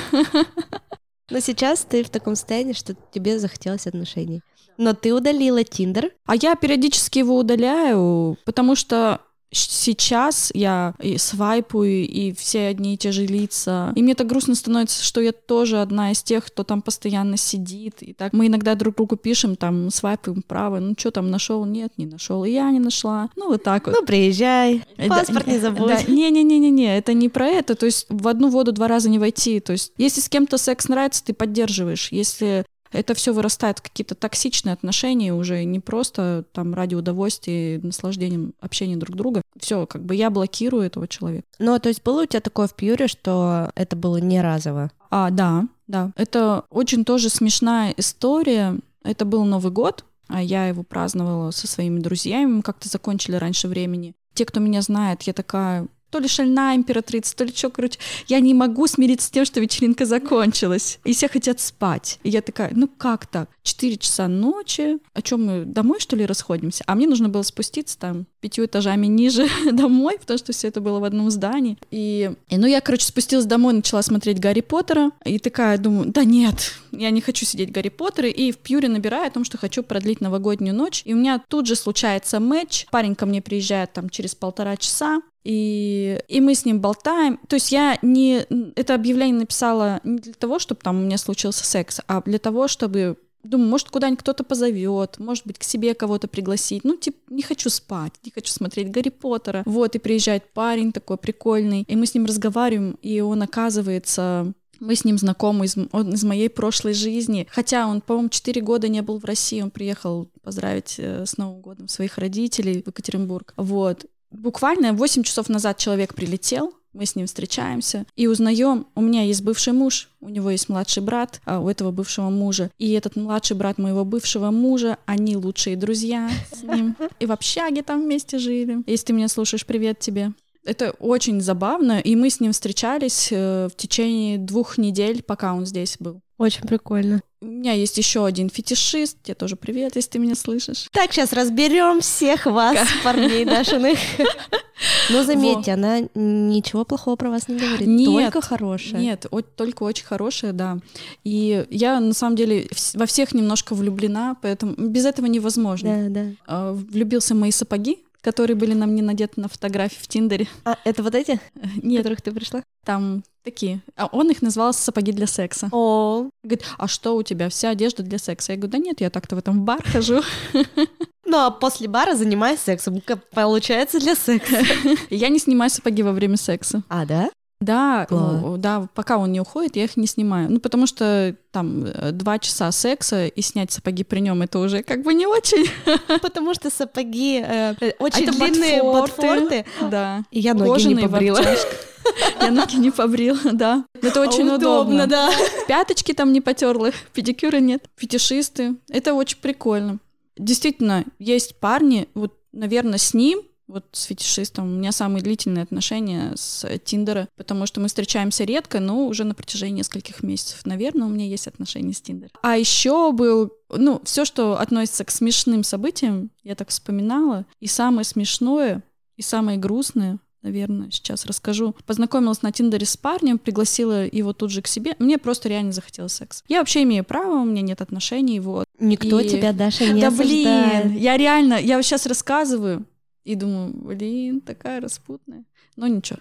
Но 1.31 1.39
сейчас 1.39 1.87
ты 1.89 2.03
в 2.03 2.11
таком 2.11 2.35
состоянии, 2.35 2.73
что 2.73 2.97
тебе 3.13 3.39
захотелось 3.39 3.87
отношений. 3.87 4.43
Но 4.77 4.95
ты 4.95 5.13
удалила 5.13 5.63
Тиндер. 5.63 6.11
А 6.27 6.35
я 6.35 6.57
периодически 6.57 7.19
его 7.19 7.39
удаляю, 7.39 8.37
потому 8.45 8.75
что 8.75 9.21
сейчас 9.53 10.51
я 10.55 10.95
и 11.01 11.19
свайпаю, 11.19 12.07
и 12.07 12.33
все 12.33 12.67
одни 12.67 12.95
и 12.95 12.97
те 12.97 13.13
же 13.13 13.27
лица. 13.27 13.93
И 13.97 14.03
мне 14.03 14.15
так 14.15 14.27
грустно 14.27 14.55
становится, 14.55 15.03
что 15.03 15.21
я 15.21 15.33
тоже 15.33 15.81
одна 15.81 16.13
из 16.13 16.23
тех, 16.23 16.47
кто 16.47 16.65
там 16.65 16.83
постоянно 16.83 17.37
сидит. 17.37 18.03
И 18.03 18.13
так 18.13 18.33
мы 18.33 18.47
иногда 18.47 18.75
друг 18.75 18.97
другу 18.97 19.17
пишем, 19.17 19.57
там, 19.57 19.91
свайпаем 19.91 20.43
право, 20.43 20.79
ну 20.79 20.95
что 20.97 21.11
там, 21.11 21.31
нашел? 21.31 21.65
Нет, 21.65 21.93
не 21.97 22.07
нашел. 22.07 22.45
И 22.45 22.51
я 22.51 22.71
не 22.71 22.81
нашла. 22.81 23.31
Ну, 23.37 23.49
вот 23.49 23.63
так 23.63 23.87
вот. 23.87 23.97
Ну, 23.99 24.07
приезжай, 24.07 24.85
паспорт 25.09 25.47
да, 25.47 25.53
не 25.53 25.59
забудь. 25.59 25.89
Да, 25.89 26.03
не-не-не-не, 26.03 26.99
это 26.99 27.13
не 27.13 27.29
про 27.29 27.47
это. 27.47 27.75
То 27.75 27.87
есть 27.87 28.07
в 28.09 28.29
одну 28.29 28.49
воду 28.49 28.73
два 28.73 28.89
раза 28.89 29.09
не 29.09 29.19
войти. 29.19 29.61
То 29.61 29.73
есть 29.73 29.93
если 29.97 30.21
с 30.21 30.29
кем-то 30.29 30.59
секс 30.59 30.89
нравится, 30.89 31.25
ты 31.25 31.33
поддерживаешь. 31.33 32.13
Если 32.13 32.65
это 32.93 33.15
все 33.15 33.33
вырастает 33.33 33.79
в 33.79 33.83
какие-то 33.83 34.15
токсичные 34.15 34.73
отношения 34.73 35.33
уже 35.33 35.65
не 35.65 35.81
просто 35.81 36.45
там 36.53 36.75
ради 36.75 36.95
удовольствия 36.95 37.77
и 37.77 37.79
наслаждением 37.79 38.55
общения 38.61 38.97
друг 38.97 39.17
друга. 39.17 39.43
Все, 39.59 39.87
как 39.87 40.05
бы 40.05 40.15
я 40.15 40.31
блокирую 40.31 40.83
этого 40.83 41.07
человека. 41.07 41.47
Ну, 41.59 41.79
то 41.79 41.89
есть 41.89 42.03
было 42.03 42.23
у 42.23 42.27
тебя 42.27 42.41
такое 42.41 42.67
в 42.67 42.75
Пьюре, 42.75 43.09
что 43.09 43.71
это 43.75 43.97
было 43.97 44.17
не 44.17 44.41
разово? 44.41 44.91
А, 45.11 45.31
да, 45.31 45.65
да. 45.87 46.13
Это 46.17 46.65
очень 46.71 47.05
тоже 47.05 47.29
смешная 47.29 47.95
история. 47.97 48.79
Это 49.03 49.25
был 49.25 49.45
Новый 49.45 49.73
год, 49.73 50.05
а 50.29 50.43
я 50.43 50.67
его 50.67 50.83
праздновала 50.83 51.51
со 51.51 51.67
своими 51.67 52.01
друзьями, 52.01 52.53
мы 52.53 52.63
как-то 52.63 52.89
закончили 52.89 53.37
раньше 53.37 53.69
времени. 53.69 54.15
Те, 54.35 54.45
кто 54.45 54.61
меня 54.61 54.83
знает, 54.83 55.23
я 55.23 55.33
такая 55.33 55.89
то 56.11 56.19
ли 56.19 56.29
шальная 56.29 56.77
императрица, 56.77 57.37
то 57.37 57.45
ли 57.45 57.53
что, 57.55 57.71
короче, 57.71 57.99
я 58.27 58.41
не 58.41 58.55
могу 58.55 58.87
смириться 58.87 59.29
с 59.29 59.31
тем, 59.31 59.45
что 59.45 59.61
вечеринка 59.61 60.05
закончилась, 60.05 60.99
и 61.05 61.13
все 61.13 61.29
хотят 61.29 61.61
спать. 61.61 62.19
И 62.23 62.31
я 62.31 62.43
такая, 62.43 62.73
ну 62.75 62.89
как 62.89 63.27
так? 63.27 63.49
Четыре 63.63 63.97
часа 63.97 64.29
ночи, 64.29 64.99
о 65.15 65.23
чем 65.23 65.45
мы 65.47 65.65
домой, 65.65 66.01
что 66.01 66.17
ли, 66.17 66.27
расходимся? 66.27 66.85
А 66.87 66.95
мне 66.95 67.07
нужно 67.07 67.29
было 67.29 67.43
спуститься 67.43 67.99
там 67.99 68.27
пятью 68.41 68.67
этажами 68.67 69.07
ниже 69.07 69.49
домой, 69.73 70.17
потому 70.21 70.39
что 70.39 70.53
все 70.53 70.69
это 70.69 70.81
было 70.81 70.99
в 70.99 71.05
одном 71.05 71.31
здании. 71.31 71.79
И, 71.91 72.33
и 72.49 72.57
ну 72.57 72.67
я, 72.67 72.81
короче, 72.81 73.07
спустилась 73.07 73.47
домой, 73.47 73.73
начала 73.73 74.03
смотреть 74.03 74.41
Гарри 74.41 74.61
Поттера, 74.61 75.11
и 75.25 75.39
такая 75.39 75.79
думаю, 75.79 76.11
да 76.11 76.25
нет, 76.25 76.73
я 76.93 77.11
не 77.11 77.21
хочу 77.21 77.45
сидеть 77.45 77.73
Гарри 77.73 77.89
Поттера, 77.89 78.29
и 78.29 78.53
в 78.53 78.59
Пьюре 78.59 78.89
набираю 78.89 79.29
о 79.29 79.31
том, 79.31 79.45
что 79.45 79.59
хочу 79.59 79.83
продлить 79.83 80.21
новогоднюю 80.21 80.75
ночь, 80.75 81.03
и 81.05 81.15
у 81.15 81.17
меня 81.17 81.43
тут 81.49 81.67
же 81.67 81.77
случается 81.77 82.41
матч, 82.41 82.87
парень 82.91 83.15
ко 83.15 83.27
мне 83.27 83.43
приезжает 83.43 83.93
там 83.93 84.09
через 84.11 84.35
полтора 84.35 84.77
часа, 84.77 85.21
и, 85.43 86.21
и 86.29 86.41
мы 86.41 86.55
с 86.55 86.65
ним 86.65 86.81
болтаем. 86.81 87.39
То 87.49 87.57
есть 87.57 87.73
я 87.73 87.99
не... 88.03 88.47
Это 88.77 88.95
объявление 88.95 89.41
написала 89.41 90.01
не 90.05 90.19
для 90.19 90.35
того, 90.35 90.59
чтобы 90.59 90.81
там 90.83 90.99
у 90.99 91.05
меня 91.05 91.17
случился 91.17 91.65
секс, 91.65 92.01
а 92.07 92.21
для 92.23 92.39
того, 92.39 92.69
чтобы 92.69 93.17
Думаю, 93.43 93.71
может, 93.71 93.91
куда-нибудь 93.91 94.21
кто-то 94.21 94.45
позовет, 94.45 95.19
может 95.19 95.47
быть, 95.47 95.59
к 95.59 95.63
себе 95.63 95.95
кого-то 95.95 96.29
пригласить. 96.29 96.85
Ну, 96.85 96.97
типа, 96.97 97.19
не 97.31 97.43
хочу 97.43 97.71
спать, 97.71 98.13
не 98.25 98.31
хочу 98.31 98.53
смотреть 98.53 98.91
Гарри 98.91 99.09
Поттера. 99.09 99.63
Вот, 99.67 99.95
и 99.95 99.99
приезжает 99.99 100.53
парень 100.53 100.93
такой 100.93 101.17
прикольный, 101.17 101.85
и 101.89 101.97
мы 101.97 102.07
с 102.07 102.15
ним 102.15 102.27
разговариваем, 102.27 102.99
и 103.03 103.21
он 103.21 103.43
оказывается 103.43 104.53
мы 104.81 104.95
с 104.95 105.05
ним 105.05 105.19
знакомы 105.19 105.67
из, 105.67 105.77
он 105.93 106.15
из 106.15 106.25
моей 106.25 106.49
прошлой 106.49 106.95
жизни. 106.95 107.47
Хотя 107.51 107.87
он, 107.87 108.01
по-моему, 108.01 108.31
4 108.31 108.63
года 108.63 108.89
не 108.89 109.03
был 109.03 109.19
в 109.19 109.25
России. 109.27 109.61
Он 109.61 109.71
приехал 109.71 110.31
поздравить 110.43 110.95
э, 110.97 111.27
с 111.27 111.37
Новым 111.37 111.61
годом 111.61 111.87
своих 111.87 112.17
родителей 112.17 112.83
в 112.83 112.87
Екатеринбург. 112.87 113.53
Вот 113.57 114.07
буквально 114.31 114.93
8 114.93 115.23
часов 115.23 115.49
назад 115.49 115.77
человек 115.77 116.15
прилетел, 116.15 116.73
мы 116.93 117.07
с 117.07 117.17
ним 117.17 117.27
встречаемся 117.27 118.05
и 118.17 118.27
узнаем, 118.27 118.87
у 118.95 119.01
меня 119.01 119.23
есть 119.23 119.43
бывший 119.43 119.73
муж, 119.73 120.09
у 120.21 120.29
него 120.29 120.51
есть 120.51 120.69
младший 120.69 121.03
брат, 121.03 121.41
а 121.45 121.61
у 121.61 121.69
этого 121.69 121.91
бывшего 121.91 122.31
мужа. 122.31 122.71
И 122.79 122.93
этот 122.93 123.17
младший 123.17 123.57
брат 123.57 123.79
моего 123.79 124.05
бывшего 124.05 124.51
мужа, 124.51 124.99
они 125.07 125.37
лучшие 125.37 125.77
друзья 125.77 126.31
с 126.53 126.63
ним. 126.63 126.97
И 127.19 127.27
в 127.27 127.33
общаге 127.33 127.83
там 127.83 128.03
вместе 128.03 128.39
жили. 128.39 128.83
Если 128.87 129.07
ты 129.07 129.13
меня 129.13 129.29
слушаешь, 129.29 129.67
привет 129.67 129.99
тебе. 130.01 130.33
Это 130.65 130.91
очень 130.99 131.41
забавно, 131.41 132.01
и 132.01 132.15
мы 132.17 132.29
с 132.29 132.39
ним 132.39 132.53
встречались 132.53 133.29
э, 133.31 133.69
в 133.73 133.77
течение 133.77 134.37
двух 134.37 134.77
недель, 134.77 135.23
пока 135.23 135.55
он 135.55 135.65
здесь 135.65 135.97
был. 135.99 136.21
Очень 136.37 136.67
прикольно. 136.67 137.23
У 137.43 137.47
меня 137.47 137.73
есть 137.73 137.97
еще 137.97 138.27
один 138.27 138.51
фетишист. 138.51 139.17
Тебе 139.23 139.35
тоже 139.35 139.57
привет, 139.57 139.97
если 139.97 140.11
ты 140.11 140.19
меня 140.19 140.35
слышишь. 140.35 140.89
Так, 140.93 141.11
сейчас 141.13 141.33
разберем 141.33 142.03
всех 142.03 142.45
вас, 142.45 142.79
парней 143.03 143.47
Дашиных. 143.47 143.99
Но 145.11 145.25
заметьте, 145.25 145.73
она 145.73 146.01
ничего 146.15 146.85
плохого 146.85 147.17
про 147.17 147.31
вас 147.31 147.49
не 147.49 147.57
говорит, 147.57 147.87
нет, 147.87 148.33
только 148.33 148.47
хорошее. 148.47 149.03
Нет, 149.03 149.27
только 149.57 149.83
очень 149.85 150.05
хорошее, 150.05 150.53
да. 150.53 150.79
И 151.25 151.67
я 151.71 151.99
на 152.01 152.13
самом 152.13 152.37
деле 152.37 152.69
во 152.95 153.07
всех 153.07 153.33
немножко 153.33 153.75
влюблена, 153.75 154.37
поэтому 154.43 154.75
без 154.75 155.07
этого 155.07 155.27
невозможно. 155.27 156.09
Да, 156.09 156.23
да. 156.23 156.31
А, 156.47 156.73
влюбился 156.73 157.35
в 157.35 157.39
мои 157.39 157.53
сапоги, 157.53 157.99
которые 158.21 158.57
были 158.57 158.75
на 158.75 158.87
мне 158.87 159.03
надеты 159.03 159.41
на 159.41 159.49
фотографии 159.49 159.99
в 160.01 160.09
Тиндере. 160.09 160.47
А, 160.65 160.77
это 160.85 161.03
вот 161.03 161.15
эти, 161.15 161.41
Нет. 161.83 162.01
в 162.01 162.03
которых 162.03 162.23
ты 162.23 162.33
пришла? 162.33 162.63
Там 162.85 163.23
такие. 163.45 163.81
А 163.97 164.07
он 164.07 164.31
их 164.31 164.43
назвал 164.43 164.73
сапоги 164.73 165.13
для 165.13 165.27
секса. 165.27 165.69
О. 165.73 166.30
Говорит, 166.43 166.65
а 166.79 166.89
что 166.89 167.17
у 167.17 167.23
тебя? 167.23 167.49
Вся 167.51 167.71
одежда 167.71 168.03
для 168.03 168.19
секса. 168.19 168.53
Я 168.53 168.59
говорю, 168.59 168.73
да 168.73 168.79
нет, 168.79 169.01
я 169.01 169.11
так-то 169.11 169.37
в 169.37 169.39
этом 169.39 169.65
бар 169.65 169.83
хожу. 169.83 170.23
Ну, 171.27 171.37
а 171.37 171.53
после 171.53 171.87
бара 171.87 172.17
занимаюсь 172.17 172.59
сексом. 172.59 173.01
Получается 173.33 174.01
для 174.01 174.17
секса. 174.17 174.65
Я 175.11 175.29
не 175.29 175.39
снимаю 175.39 175.71
сапоги 175.71 176.03
во 176.03 176.11
время 176.11 176.37
секса. 176.37 176.83
А, 176.89 177.07
да? 177.07 177.31
Да, 177.61 178.07
Класс. 178.09 178.59
да, 178.59 178.89
пока 178.95 179.19
он 179.19 179.33
не 179.33 179.41
уходит, 179.41 179.77
я 179.77 179.85
их 179.85 179.99
не 179.99 180.07
снимаю. 180.07 180.51
Ну, 180.51 180.61
потому 180.61 180.87
что 180.87 181.37
там 181.53 181.85
э, 181.85 182.11
два 182.13 182.39
часа 182.39 182.73
секса 182.73 183.27
и 183.27 183.43
снять 183.43 183.71
сапоги 183.71 184.03
при 184.03 184.21
нем 184.21 184.41
это 184.41 184.59
уже 184.59 184.83
как 184.83 185.03
бы 185.03 185.13
не 185.13 185.27
очень. 185.27 185.67
Потому 186.23 186.55
что 186.55 186.71
сапоги 186.71 187.45
э, 187.47 187.75
очень 187.99 188.23
это 188.23 188.33
длинные 188.33 188.83
ботфорты. 188.83 189.67
Да. 189.91 190.25
И 190.31 190.41
я 190.41 190.55
ноги 190.55 190.85
не 190.85 191.03
побрила. 191.03 191.41
Я 192.41 192.51
ноги 192.51 192.77
не 192.77 192.91
побрила, 192.91 193.39
да. 193.53 193.85
Это 194.01 194.23
очень 194.23 194.49
удобно. 194.49 195.07
да. 195.07 195.31
Пяточки 195.69 196.15
там 196.15 196.33
не 196.33 196.41
потерла, 196.41 196.93
педикюра 197.13 197.59
нет. 197.59 197.85
Фетишисты. 197.97 198.77
Это 198.89 199.13
очень 199.13 199.39
прикольно. 199.39 199.99
Действительно, 200.39 201.05
есть 201.19 201.57
парни, 201.57 202.09
вот, 202.15 202.39
наверное, 202.53 202.99
с 202.99 203.13
ним 203.13 203.43
вот 203.71 203.85
с 203.93 204.05
фетишистом. 204.05 204.67
У 204.67 204.79
меня 204.79 204.93
самые 204.93 205.23
длительные 205.23 205.63
отношения 205.63 206.33
с 206.37 206.67
Тиндера, 206.85 207.29
потому 207.37 207.67
что 207.67 207.81
мы 207.81 207.89
встречаемся 207.89 208.45
редко, 208.45 208.81
но 208.81 209.07
уже 209.07 209.25
на 209.25 209.35
протяжении 209.35 209.79
нескольких 209.79 210.23
месяцев, 210.23 210.65
наверное, 210.65 211.07
у 211.07 211.11
меня 211.11 211.27
есть 211.27 211.47
отношения 211.47 211.93
с 211.93 212.01
Тиндером. 212.01 212.33
А 212.43 212.57
еще 212.57 213.13
был, 213.13 213.53
ну, 213.71 214.01
все, 214.05 214.25
что 214.25 214.59
относится 214.59 215.05
к 215.05 215.11
смешным 215.11 215.65
событиям, 215.65 216.31
я 216.43 216.55
так 216.55 216.69
вспоминала, 216.69 217.47
и 217.61 217.67
самое 217.67 218.05
смешное, 218.05 218.83
и 219.17 219.23
самое 219.23 219.59
грустное 219.59 220.19
наверное, 220.43 220.91
сейчас 220.91 221.27
расскажу. 221.27 221.75
Познакомилась 221.87 222.43
на 222.43 222.53
Тиндере 222.53 222.87
с 222.87 222.97
парнем, 222.97 223.39
пригласила 223.39 224.07
его 224.07 224.33
тут 224.33 224.51
же 224.51 224.63
к 224.63 224.67
себе. 224.67 224.95
Мне 224.99 225.19
просто 225.19 225.49
реально 225.49 225.73
захотелось 225.73 226.13
секс. 226.13 226.45
Я 226.49 226.61
вообще 226.61 226.83
имею 226.85 227.05
право, 227.05 227.41
у 227.41 227.45
меня 227.45 227.63
нет 227.63 227.81
отношений, 227.81 228.41
вот. 228.41 228.65
Никто 228.79 229.21
и... 229.21 229.29
тебя, 229.29 229.53
Даша, 229.53 229.93
не 229.93 230.01
Да 230.01 230.09
осуждает. 230.09 230.87
блин, 230.87 230.99
я 230.99 231.17
реально, 231.17 231.61
я 231.61 231.83
сейчас 231.83 232.07
рассказываю 232.07 232.87
и 233.31 233.35
думаю, 233.35 233.73
блин, 233.73 234.41
такая 234.41 234.81
распутная. 234.81 235.45
Но 235.77 235.87
ничего. 235.87 236.19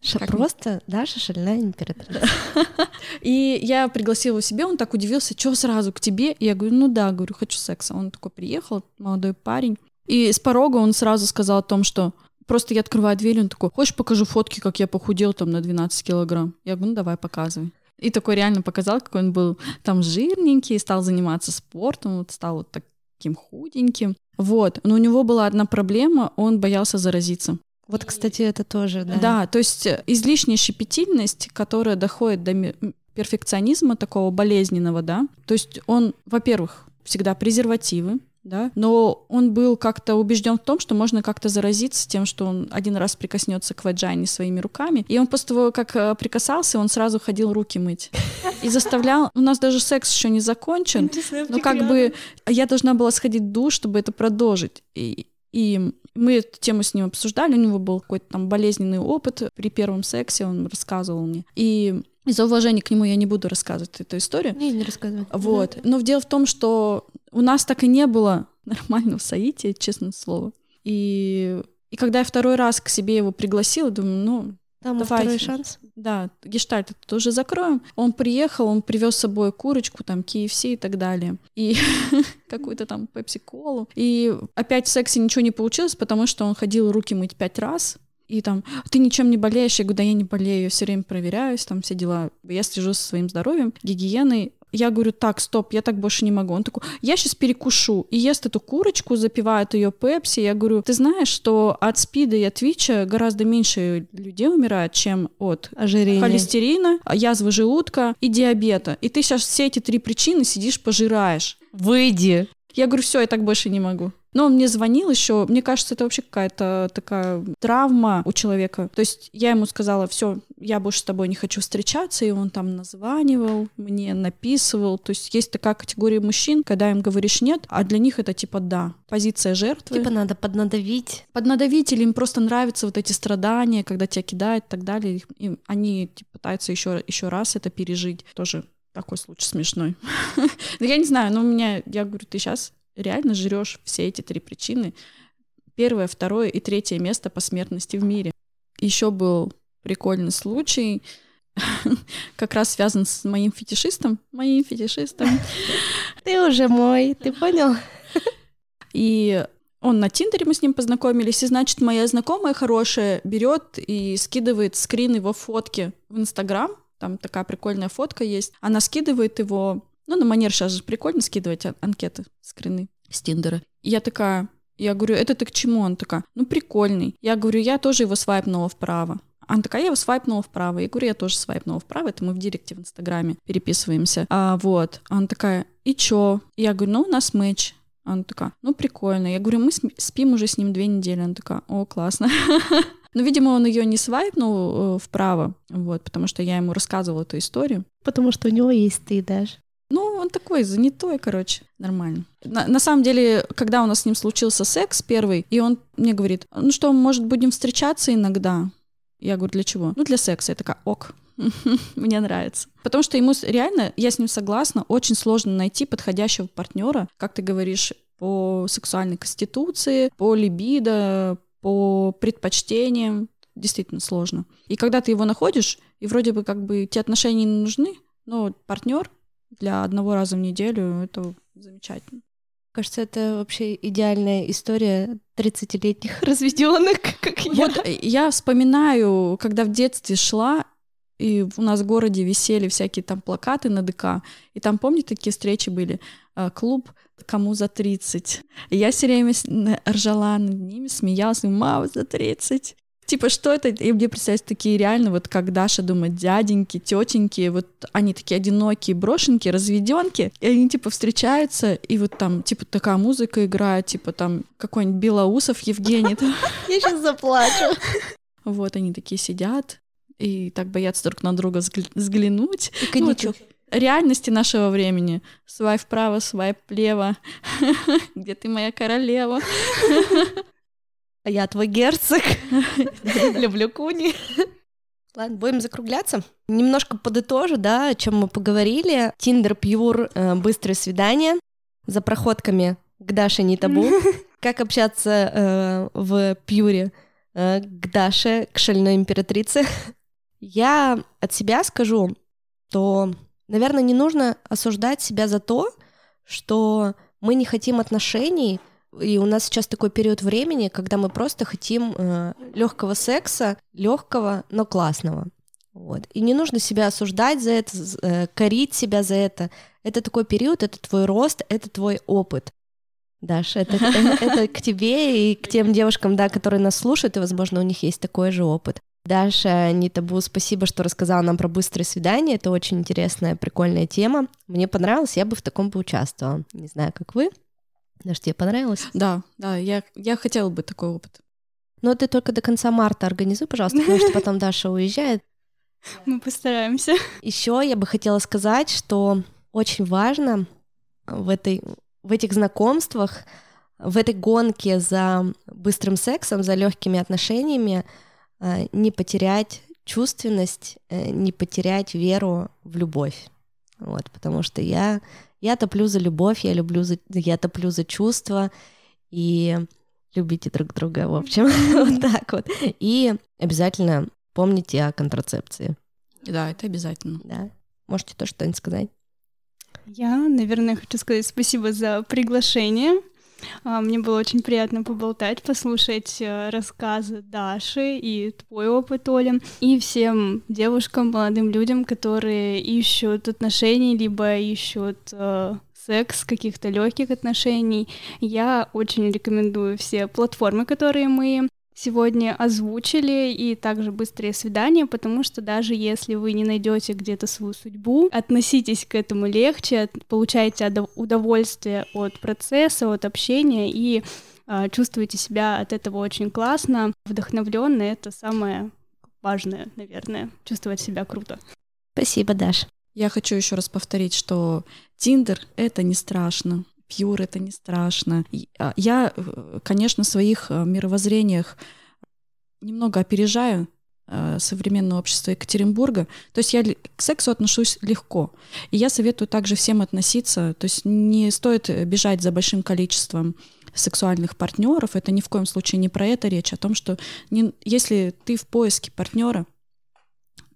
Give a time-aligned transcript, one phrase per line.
[0.00, 2.26] Ш- просто Даша шальная императрица.
[3.22, 6.32] И я пригласила его себе, он так удивился, что сразу к тебе?
[6.32, 7.94] И я говорю, ну да, говорю, хочу секса.
[7.94, 9.78] Он такой приехал, молодой парень.
[10.06, 12.12] И с порога он сразу сказал о том, что
[12.46, 16.06] Просто я открываю дверь, он такой, хочешь покажу фотки, как я похудел там на 12
[16.06, 16.54] килограмм?
[16.64, 17.72] Я говорю, ну давай, показывай.
[17.98, 22.70] И такой реально показал, какой он был там жирненький, стал заниматься спортом, вот стал вот
[23.16, 24.16] таким худеньким.
[24.36, 24.80] Вот.
[24.82, 27.58] Но у него была одна проблема, он боялся заразиться.
[27.88, 29.18] Вот, кстати, это тоже, да.
[29.20, 32.74] Да, то есть излишняя щепетильность, которая доходит до
[33.14, 35.26] перфекционизма такого болезненного, да.
[35.46, 40.94] То есть он, во-первых, всегда презервативы, да, но он был как-то убежден в том, что
[40.94, 45.26] можно как-то заразиться тем, что он один раз прикоснется к ваджайне своими руками, и он
[45.26, 48.10] после того, как э, прикасался, он сразу ходил руки мыть
[48.62, 49.30] и заставлял.
[49.34, 51.10] У нас даже секс еще не закончен,
[51.48, 52.12] но как бы
[52.48, 54.82] я должна была сходить в душ, чтобы это продолжить.
[54.94, 59.42] И, и мы эту тему с ним обсуждали, у него был какой-то там болезненный опыт
[59.54, 61.44] при первом сексе, он рассказывал мне.
[61.54, 64.56] И из-за уважения к нему я не буду рассказывать эту историю.
[64.56, 65.26] Не, не рассказывай.
[65.32, 65.78] Вот.
[65.84, 70.52] Но дело в том, что у нас так и не было нормального соития, честное слово.
[70.84, 74.54] И, и когда я второй раз к себе его пригласила, думаю, ну,
[74.86, 75.78] там давай, второй шанс.
[75.96, 77.82] Да, гештальт это тоже закроем.
[77.96, 81.36] Он приехал, он привез с собой курочку, там, KFC и так далее.
[81.56, 81.76] И
[82.48, 83.88] какую-то там пепси-колу.
[83.96, 87.98] И опять в сексе ничего не получилось, потому что он ходил руки мыть пять раз.
[88.28, 89.78] И там, ты ничем не болеешь?
[89.78, 92.30] Я говорю, да я не болею, я все время проверяюсь, там все дела.
[92.44, 94.52] Я слежу за своим здоровьем, гигиеной.
[94.76, 96.52] Я говорю, так, стоп, я так больше не могу.
[96.52, 98.06] Он такой, я сейчас перекушу.
[98.10, 100.40] И ест эту курочку, запивает ее пепси.
[100.40, 105.30] Я говорю, ты знаешь, что от спида и от ВИЧа гораздо меньше людей умирает, чем
[105.38, 106.20] от Ожирения.
[106.20, 108.98] холестерина, язвы желудка и диабета.
[109.00, 111.58] И ты сейчас все эти три причины сидишь, пожираешь.
[111.72, 112.48] Выйди.
[112.74, 114.12] Я говорю, все, я так больше не могу.
[114.36, 115.46] Но он мне звонил еще.
[115.48, 118.90] Мне кажется, это вообще какая-то такая травма у человека.
[118.94, 122.50] То есть я ему сказала, все, я больше с тобой не хочу встречаться, и он
[122.50, 124.98] там названивал, мне написывал.
[124.98, 128.60] То есть есть такая категория мужчин, когда им говоришь нет, а для них это типа
[128.60, 130.00] да, позиция жертвы.
[130.00, 131.24] Типа надо поднадавить.
[131.32, 135.22] Поднадавить или им просто нравятся вот эти страдания, когда тебя кидают и так далее.
[135.38, 138.26] И они типа, пытаются еще, еще раз это пережить.
[138.34, 139.94] Тоже такой случай смешной.
[140.36, 144.22] Но я не знаю, но у меня, я говорю, ты сейчас реально жрешь все эти
[144.22, 144.94] три причины.
[145.74, 148.32] Первое, второе и третье место по смертности в мире.
[148.80, 151.02] Еще был прикольный случай,
[152.36, 154.18] как раз связан с моим фетишистом.
[154.32, 155.28] Моим фетишистом.
[156.24, 157.76] Ты уже мой, ты понял?
[158.92, 159.44] И
[159.80, 164.74] он на Тиндере, мы с ним познакомились, и, значит, моя знакомая хорошая берет и скидывает
[164.74, 170.24] скрин его фотки в Инстаграм, там такая прикольная фотка есть, она скидывает его ну, на
[170.24, 173.62] манер сейчас же прикольно скидывать анкеты, скрины с Тиндера.
[173.82, 174.48] Я такая,
[174.78, 175.80] я говорю, это ты к чему?
[175.80, 177.16] Он такая, ну, прикольный.
[177.20, 179.20] Я говорю, я тоже его свайпнула вправо.
[179.46, 180.80] Она такая, я его свайпнула вправо.
[180.80, 182.08] Я говорю, я тоже свайпнула вправо.
[182.08, 184.26] Это мы в директе в Инстаграме переписываемся.
[184.28, 185.00] А, вот.
[185.08, 186.40] Она такая, и чё?
[186.56, 187.74] Я говорю, ну, у нас матч.
[188.04, 189.32] Она такая, ну, прикольно.
[189.32, 191.20] Я говорю, мы спим уже с ним две недели.
[191.20, 192.28] Она такая, о, классно.
[193.14, 197.38] Но, видимо, он ее не свайпнул э, вправо, вот, потому что я ему рассказывала эту
[197.38, 197.86] историю.
[198.04, 199.54] Потому что у него есть ты даже.
[200.16, 202.24] Он такой занятой, короче, нормально.
[202.44, 206.12] На, на самом деле, когда у нас с ним случился секс первый, и он мне
[206.12, 208.70] говорит, ну что, может, будем встречаться иногда?
[209.18, 209.92] Я говорю, для чего?
[209.96, 210.52] Ну, для секса.
[210.52, 211.14] Я такая, ок,
[211.96, 212.68] мне нравится.
[212.82, 217.42] Потому что ему реально, я с ним согласна, очень сложно найти подходящего партнера, как ты
[217.42, 223.28] говоришь, по сексуальной конституции, по либидо, по предпочтениям.
[223.54, 224.44] Действительно сложно.
[224.68, 227.94] И когда ты его находишь, и вроде бы как бы те отношения не нужны,
[228.26, 229.10] но партнер
[229.50, 232.22] для одного раза в неделю это замечательно.
[232.72, 237.52] Кажется, это вообще идеальная история 30-летних разведенных, как я.
[237.54, 240.64] Вот э, я вспоминаю, когда в детстве шла,
[241.18, 244.22] и у нас в городе висели всякие там плакаты на ДК,
[244.52, 246.00] и там, помните, такие встречи были?
[246.34, 246.90] А, клуб
[247.24, 248.42] кому за 30.
[248.70, 249.32] И я все время
[249.88, 252.76] ржала над ними, смеялась, мама за 30.
[253.06, 253.68] Типа, что это?
[253.68, 258.96] И мне представляются такие реально, вот как Даша думает, дяденьки, тетеньки, вот они такие одинокие,
[258.96, 264.44] брошенки, разведенки, и они типа встречаются, и вот там типа такая музыка играет, типа там
[264.56, 266.16] какой-нибудь Белоусов Евгений.
[266.68, 267.76] Я сейчас заплачу.
[268.44, 269.80] Вот они такие сидят
[270.18, 271.60] и так боятся друг на друга
[271.94, 272.72] взглянуть.
[272.82, 273.36] И коньячок.
[273.70, 275.22] реальности нашего времени.
[275.46, 277.16] Свай вправо, свай влево.
[278.14, 279.40] Где ты моя королева?
[281.26, 282.22] А я твой герцог.
[283.34, 284.14] Люблю куни.
[285.16, 286.22] Ладно, будем закругляться.
[286.46, 289.12] Немножко подытожу, да, о чем мы поговорили.
[289.18, 291.34] Тиндер, пьюр, э, быстрые свидания.
[291.84, 293.90] За проходками к Даше не табу.
[294.40, 296.92] Как общаться э, в пьюре
[297.34, 299.64] э, к Даше, к шальной императрице.
[300.38, 302.16] Я от себя скажу,
[302.68, 303.12] что,
[303.48, 305.72] наверное, не нужно осуждать себя за то,
[306.22, 308.60] что мы не хотим отношений,
[309.00, 314.44] и у нас сейчас такой период времени, когда мы просто хотим э, легкого секса, легкого,
[314.50, 315.26] но классного.
[315.72, 316.02] Вот.
[316.14, 317.72] И не нужно себя осуждать за это,
[318.02, 319.50] э, корить себя за это.
[319.82, 322.50] Это такой период, это твой рост, это твой опыт.
[323.20, 327.60] Даша, это, это, к тебе и к тем девушкам, да, которые нас слушают, и, возможно,
[327.60, 328.80] у них есть такой же опыт.
[329.04, 332.34] Даша, не табу, спасибо, что рассказала нам про быстрые свидания.
[332.34, 334.26] Это очень интересная, прикольная тема.
[334.48, 336.42] Мне понравилось, я бы в таком поучаствовала.
[336.52, 337.30] Не знаю, как вы.
[338.04, 338.86] Даже тебе понравилось?
[338.94, 341.20] Да, да, я, я хотела бы такой опыт.
[341.82, 345.22] Но ты только до конца марта организуй, пожалуйста, потому что потом Даша уезжает.
[346.04, 346.94] Мы постараемся.
[347.22, 349.22] Еще я бы хотела сказать, что
[349.52, 350.46] очень важно
[351.06, 351.62] в, этой,
[352.02, 353.24] в этих знакомствах,
[353.78, 357.84] в этой гонке за быстрым сексом, за легкими отношениями
[358.40, 363.28] э, не потерять чувственность, э, не потерять веру в любовь.
[363.78, 365.00] Вот, потому что я
[365.40, 368.50] я топлю за любовь, я люблю за, я топлю за чувства,
[369.10, 369.58] и
[370.14, 372.48] любите друг друга, в общем, вот так вот.
[372.80, 375.76] И обязательно помните о контрацепции.
[376.22, 377.20] Да, это обязательно.
[377.24, 377.50] Да.
[377.86, 378.88] Можете тоже что-нибудь сказать?
[379.86, 383.00] Я, наверное, хочу сказать спасибо за приглашение.
[383.64, 389.78] А, мне было очень приятно поболтать, послушать э, рассказы Даши и твой опыт, Оля, и
[389.78, 395.54] всем девушкам, молодым людям, которые ищут отношений, либо ищут э,
[395.86, 397.88] секс, каких-то легких отношений.
[398.20, 405.42] Я очень рекомендую все платформы, которые мы сегодня озвучили, и также быстрые свидания, потому что
[405.42, 412.18] даже если вы не найдете где-то свою судьбу, относитесь к этому легче, получайте удовольствие от
[412.18, 414.02] процесса, от общения и
[414.46, 417.82] э, чувствуете себя от этого очень классно, вдохновленно.
[417.82, 418.70] Это самое
[419.20, 421.38] важное, наверное, чувствовать себя круто.
[421.92, 422.66] Спасибо, Даш.
[422.94, 424.64] Я хочу еще раз повторить, что
[424.96, 428.24] Тиндер— это не страшно пьюр, это не страшно.
[428.58, 431.56] А, я, э, конечно, в своих э, мировоззрениях
[432.60, 433.68] немного опережаю
[434.08, 436.06] э, современное общество Екатеринбурга.
[436.32, 438.32] То есть я к сексу отношусь легко.
[438.70, 440.54] И я советую также всем относиться.
[440.54, 443.36] То есть не стоит бежать за большим количеством
[443.74, 444.96] сексуальных партнеров.
[444.96, 446.96] Это ни в коем случае не про это речь, а о том, что
[447.30, 449.46] не, если ты в поиске партнера,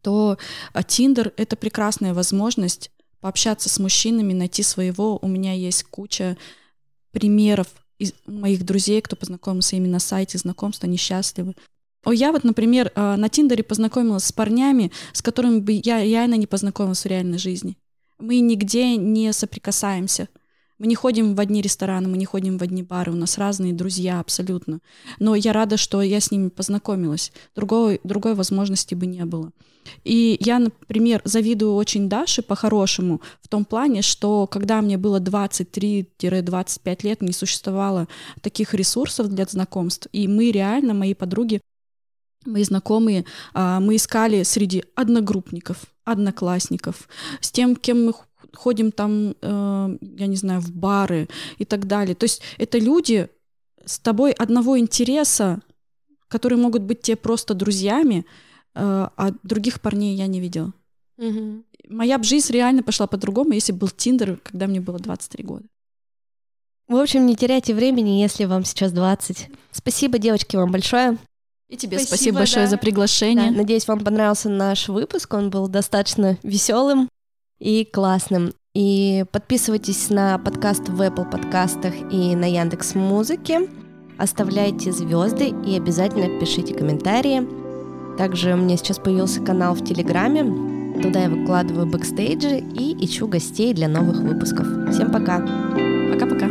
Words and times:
то 0.00 0.38
Тиндер— 0.86 1.34
это 1.36 1.56
прекрасная 1.56 2.14
возможность 2.14 2.90
пообщаться 3.20 3.68
с 3.68 3.78
мужчинами, 3.78 4.32
найти 4.32 4.62
своего. 4.62 5.18
У 5.22 5.28
меня 5.28 5.52
есть 5.52 5.84
куча 5.84 6.36
примеров 7.12 7.68
из 7.98 8.14
моих 8.26 8.64
друзей, 8.64 9.00
кто 9.02 9.16
познакомился 9.16 9.76
именно 9.76 9.94
на 9.94 9.98
сайте 10.00 10.38
знакомства, 10.38 10.86
они 10.86 10.96
счастливы. 10.96 11.54
О, 12.04 12.12
я 12.12 12.32
вот, 12.32 12.44
например, 12.44 12.90
э, 12.94 13.16
на 13.16 13.28
Тиндере 13.28 13.62
познакомилась 13.62 14.24
с 14.24 14.32
парнями, 14.32 14.90
с 15.12 15.20
которыми 15.20 15.60
бы 15.60 15.80
я 15.84 16.02
реально 16.02 16.36
не 16.36 16.46
познакомилась 16.46 17.04
в 17.04 17.06
реальной 17.06 17.38
жизни. 17.38 17.76
Мы 18.18 18.40
нигде 18.40 18.96
не 18.96 19.32
соприкасаемся. 19.32 20.28
Мы 20.80 20.86
не 20.86 20.94
ходим 20.94 21.34
в 21.34 21.40
одни 21.40 21.60
рестораны, 21.60 22.08
мы 22.08 22.16
не 22.16 22.24
ходим 22.24 22.56
в 22.56 22.62
одни 22.62 22.82
бары, 22.82 23.12
у 23.12 23.14
нас 23.14 23.36
разные 23.36 23.74
друзья 23.74 24.18
абсолютно. 24.18 24.80
Но 25.18 25.34
я 25.34 25.52
рада, 25.52 25.76
что 25.76 26.00
я 26.00 26.20
с 26.20 26.30
ними 26.30 26.48
познакомилась. 26.48 27.32
Другой, 27.54 28.00
другой 28.02 28.34
возможности 28.34 28.94
бы 28.94 29.04
не 29.04 29.26
было. 29.26 29.52
И 30.04 30.38
я, 30.40 30.58
например, 30.58 31.20
завидую 31.24 31.74
очень 31.74 32.08
Даше 32.08 32.40
по-хорошему 32.40 33.20
в 33.42 33.48
том 33.48 33.66
плане, 33.66 34.00
что 34.00 34.46
когда 34.46 34.80
мне 34.80 34.96
было 34.96 35.20
23-25 35.20 36.98
лет, 37.02 37.20
не 37.20 37.32
существовало 37.32 38.08
таких 38.40 38.72
ресурсов 38.72 39.28
для 39.28 39.44
знакомств, 39.44 40.08
и 40.12 40.26
мы 40.28 40.50
реально, 40.50 40.94
мои 40.94 41.12
подруги, 41.12 41.60
мои 42.46 42.64
знакомые, 42.64 43.26
а, 43.52 43.80
мы 43.80 43.96
искали 43.96 44.44
среди 44.44 44.84
одногруппников, 44.94 45.76
одноклассников, 46.04 47.06
с 47.42 47.50
тем, 47.50 47.76
кем 47.76 48.06
мы 48.06 48.14
ходим 48.54 48.92
там, 48.92 49.34
э, 49.40 49.98
я 50.16 50.26
не 50.26 50.36
знаю, 50.36 50.60
в 50.60 50.72
бары 50.72 51.28
и 51.58 51.64
так 51.64 51.86
далее. 51.86 52.14
То 52.14 52.24
есть 52.24 52.42
это 52.58 52.78
люди 52.78 53.28
с 53.84 53.98
тобой 53.98 54.32
одного 54.32 54.78
интереса, 54.78 55.60
которые 56.28 56.58
могут 56.58 56.82
быть 56.82 57.02
тебе 57.02 57.16
просто 57.16 57.54
друзьями, 57.54 58.26
э, 58.74 59.08
а 59.16 59.30
других 59.42 59.80
парней 59.80 60.16
я 60.16 60.26
не 60.26 60.40
видела. 60.40 60.72
Угу. 61.18 61.64
Моя 61.88 62.18
бы 62.18 62.24
жизнь 62.24 62.52
реально 62.52 62.82
пошла 62.82 63.06
по-другому, 63.06 63.52
если 63.52 63.72
был 63.72 63.88
Тиндер, 63.88 64.38
когда 64.42 64.66
мне 64.66 64.80
было 64.80 64.98
23 64.98 65.44
года. 65.44 65.66
В 66.88 66.96
общем, 66.96 67.26
не 67.26 67.36
теряйте 67.36 67.74
времени, 67.74 68.20
если 68.20 68.46
вам 68.46 68.64
сейчас 68.64 68.92
20. 68.92 69.48
Спасибо, 69.70 70.18
девочки, 70.18 70.56
вам 70.56 70.72
большое. 70.72 71.18
И 71.68 71.76
тебе 71.76 71.98
спасибо, 71.98 72.16
спасибо 72.16 72.38
большое 72.38 72.66
да. 72.66 72.70
за 72.70 72.78
приглашение. 72.78 73.50
Да, 73.52 73.58
надеюсь, 73.58 73.86
вам 73.86 74.00
понравился 74.00 74.48
наш 74.48 74.88
выпуск. 74.88 75.32
Он 75.32 75.50
был 75.50 75.68
достаточно 75.68 76.36
веселым 76.42 77.08
и 77.60 77.84
классным. 77.84 78.52
И 78.74 79.24
подписывайтесь 79.32 80.10
на 80.10 80.38
подкаст 80.38 80.88
в 80.88 81.00
Apple 81.00 81.30
подкастах 81.30 81.92
и 82.10 82.34
на 82.34 82.46
Яндекс 82.46 82.94
Музыке. 82.94 83.68
Оставляйте 84.18 84.92
звезды 84.92 85.52
и 85.66 85.76
обязательно 85.76 86.40
пишите 86.40 86.74
комментарии. 86.74 87.46
Также 88.18 88.54
у 88.54 88.56
меня 88.56 88.76
сейчас 88.76 88.98
появился 88.98 89.40
канал 89.40 89.74
в 89.74 89.84
Телеграме. 89.84 90.44
Туда 91.02 91.22
я 91.22 91.30
выкладываю 91.30 91.86
бэкстейджи 91.86 92.58
и 92.58 93.04
ищу 93.04 93.26
гостей 93.28 93.72
для 93.72 93.88
новых 93.88 94.18
выпусков. 94.18 94.66
Всем 94.92 95.10
пока. 95.10 95.38
Пока-пока. 96.12 96.48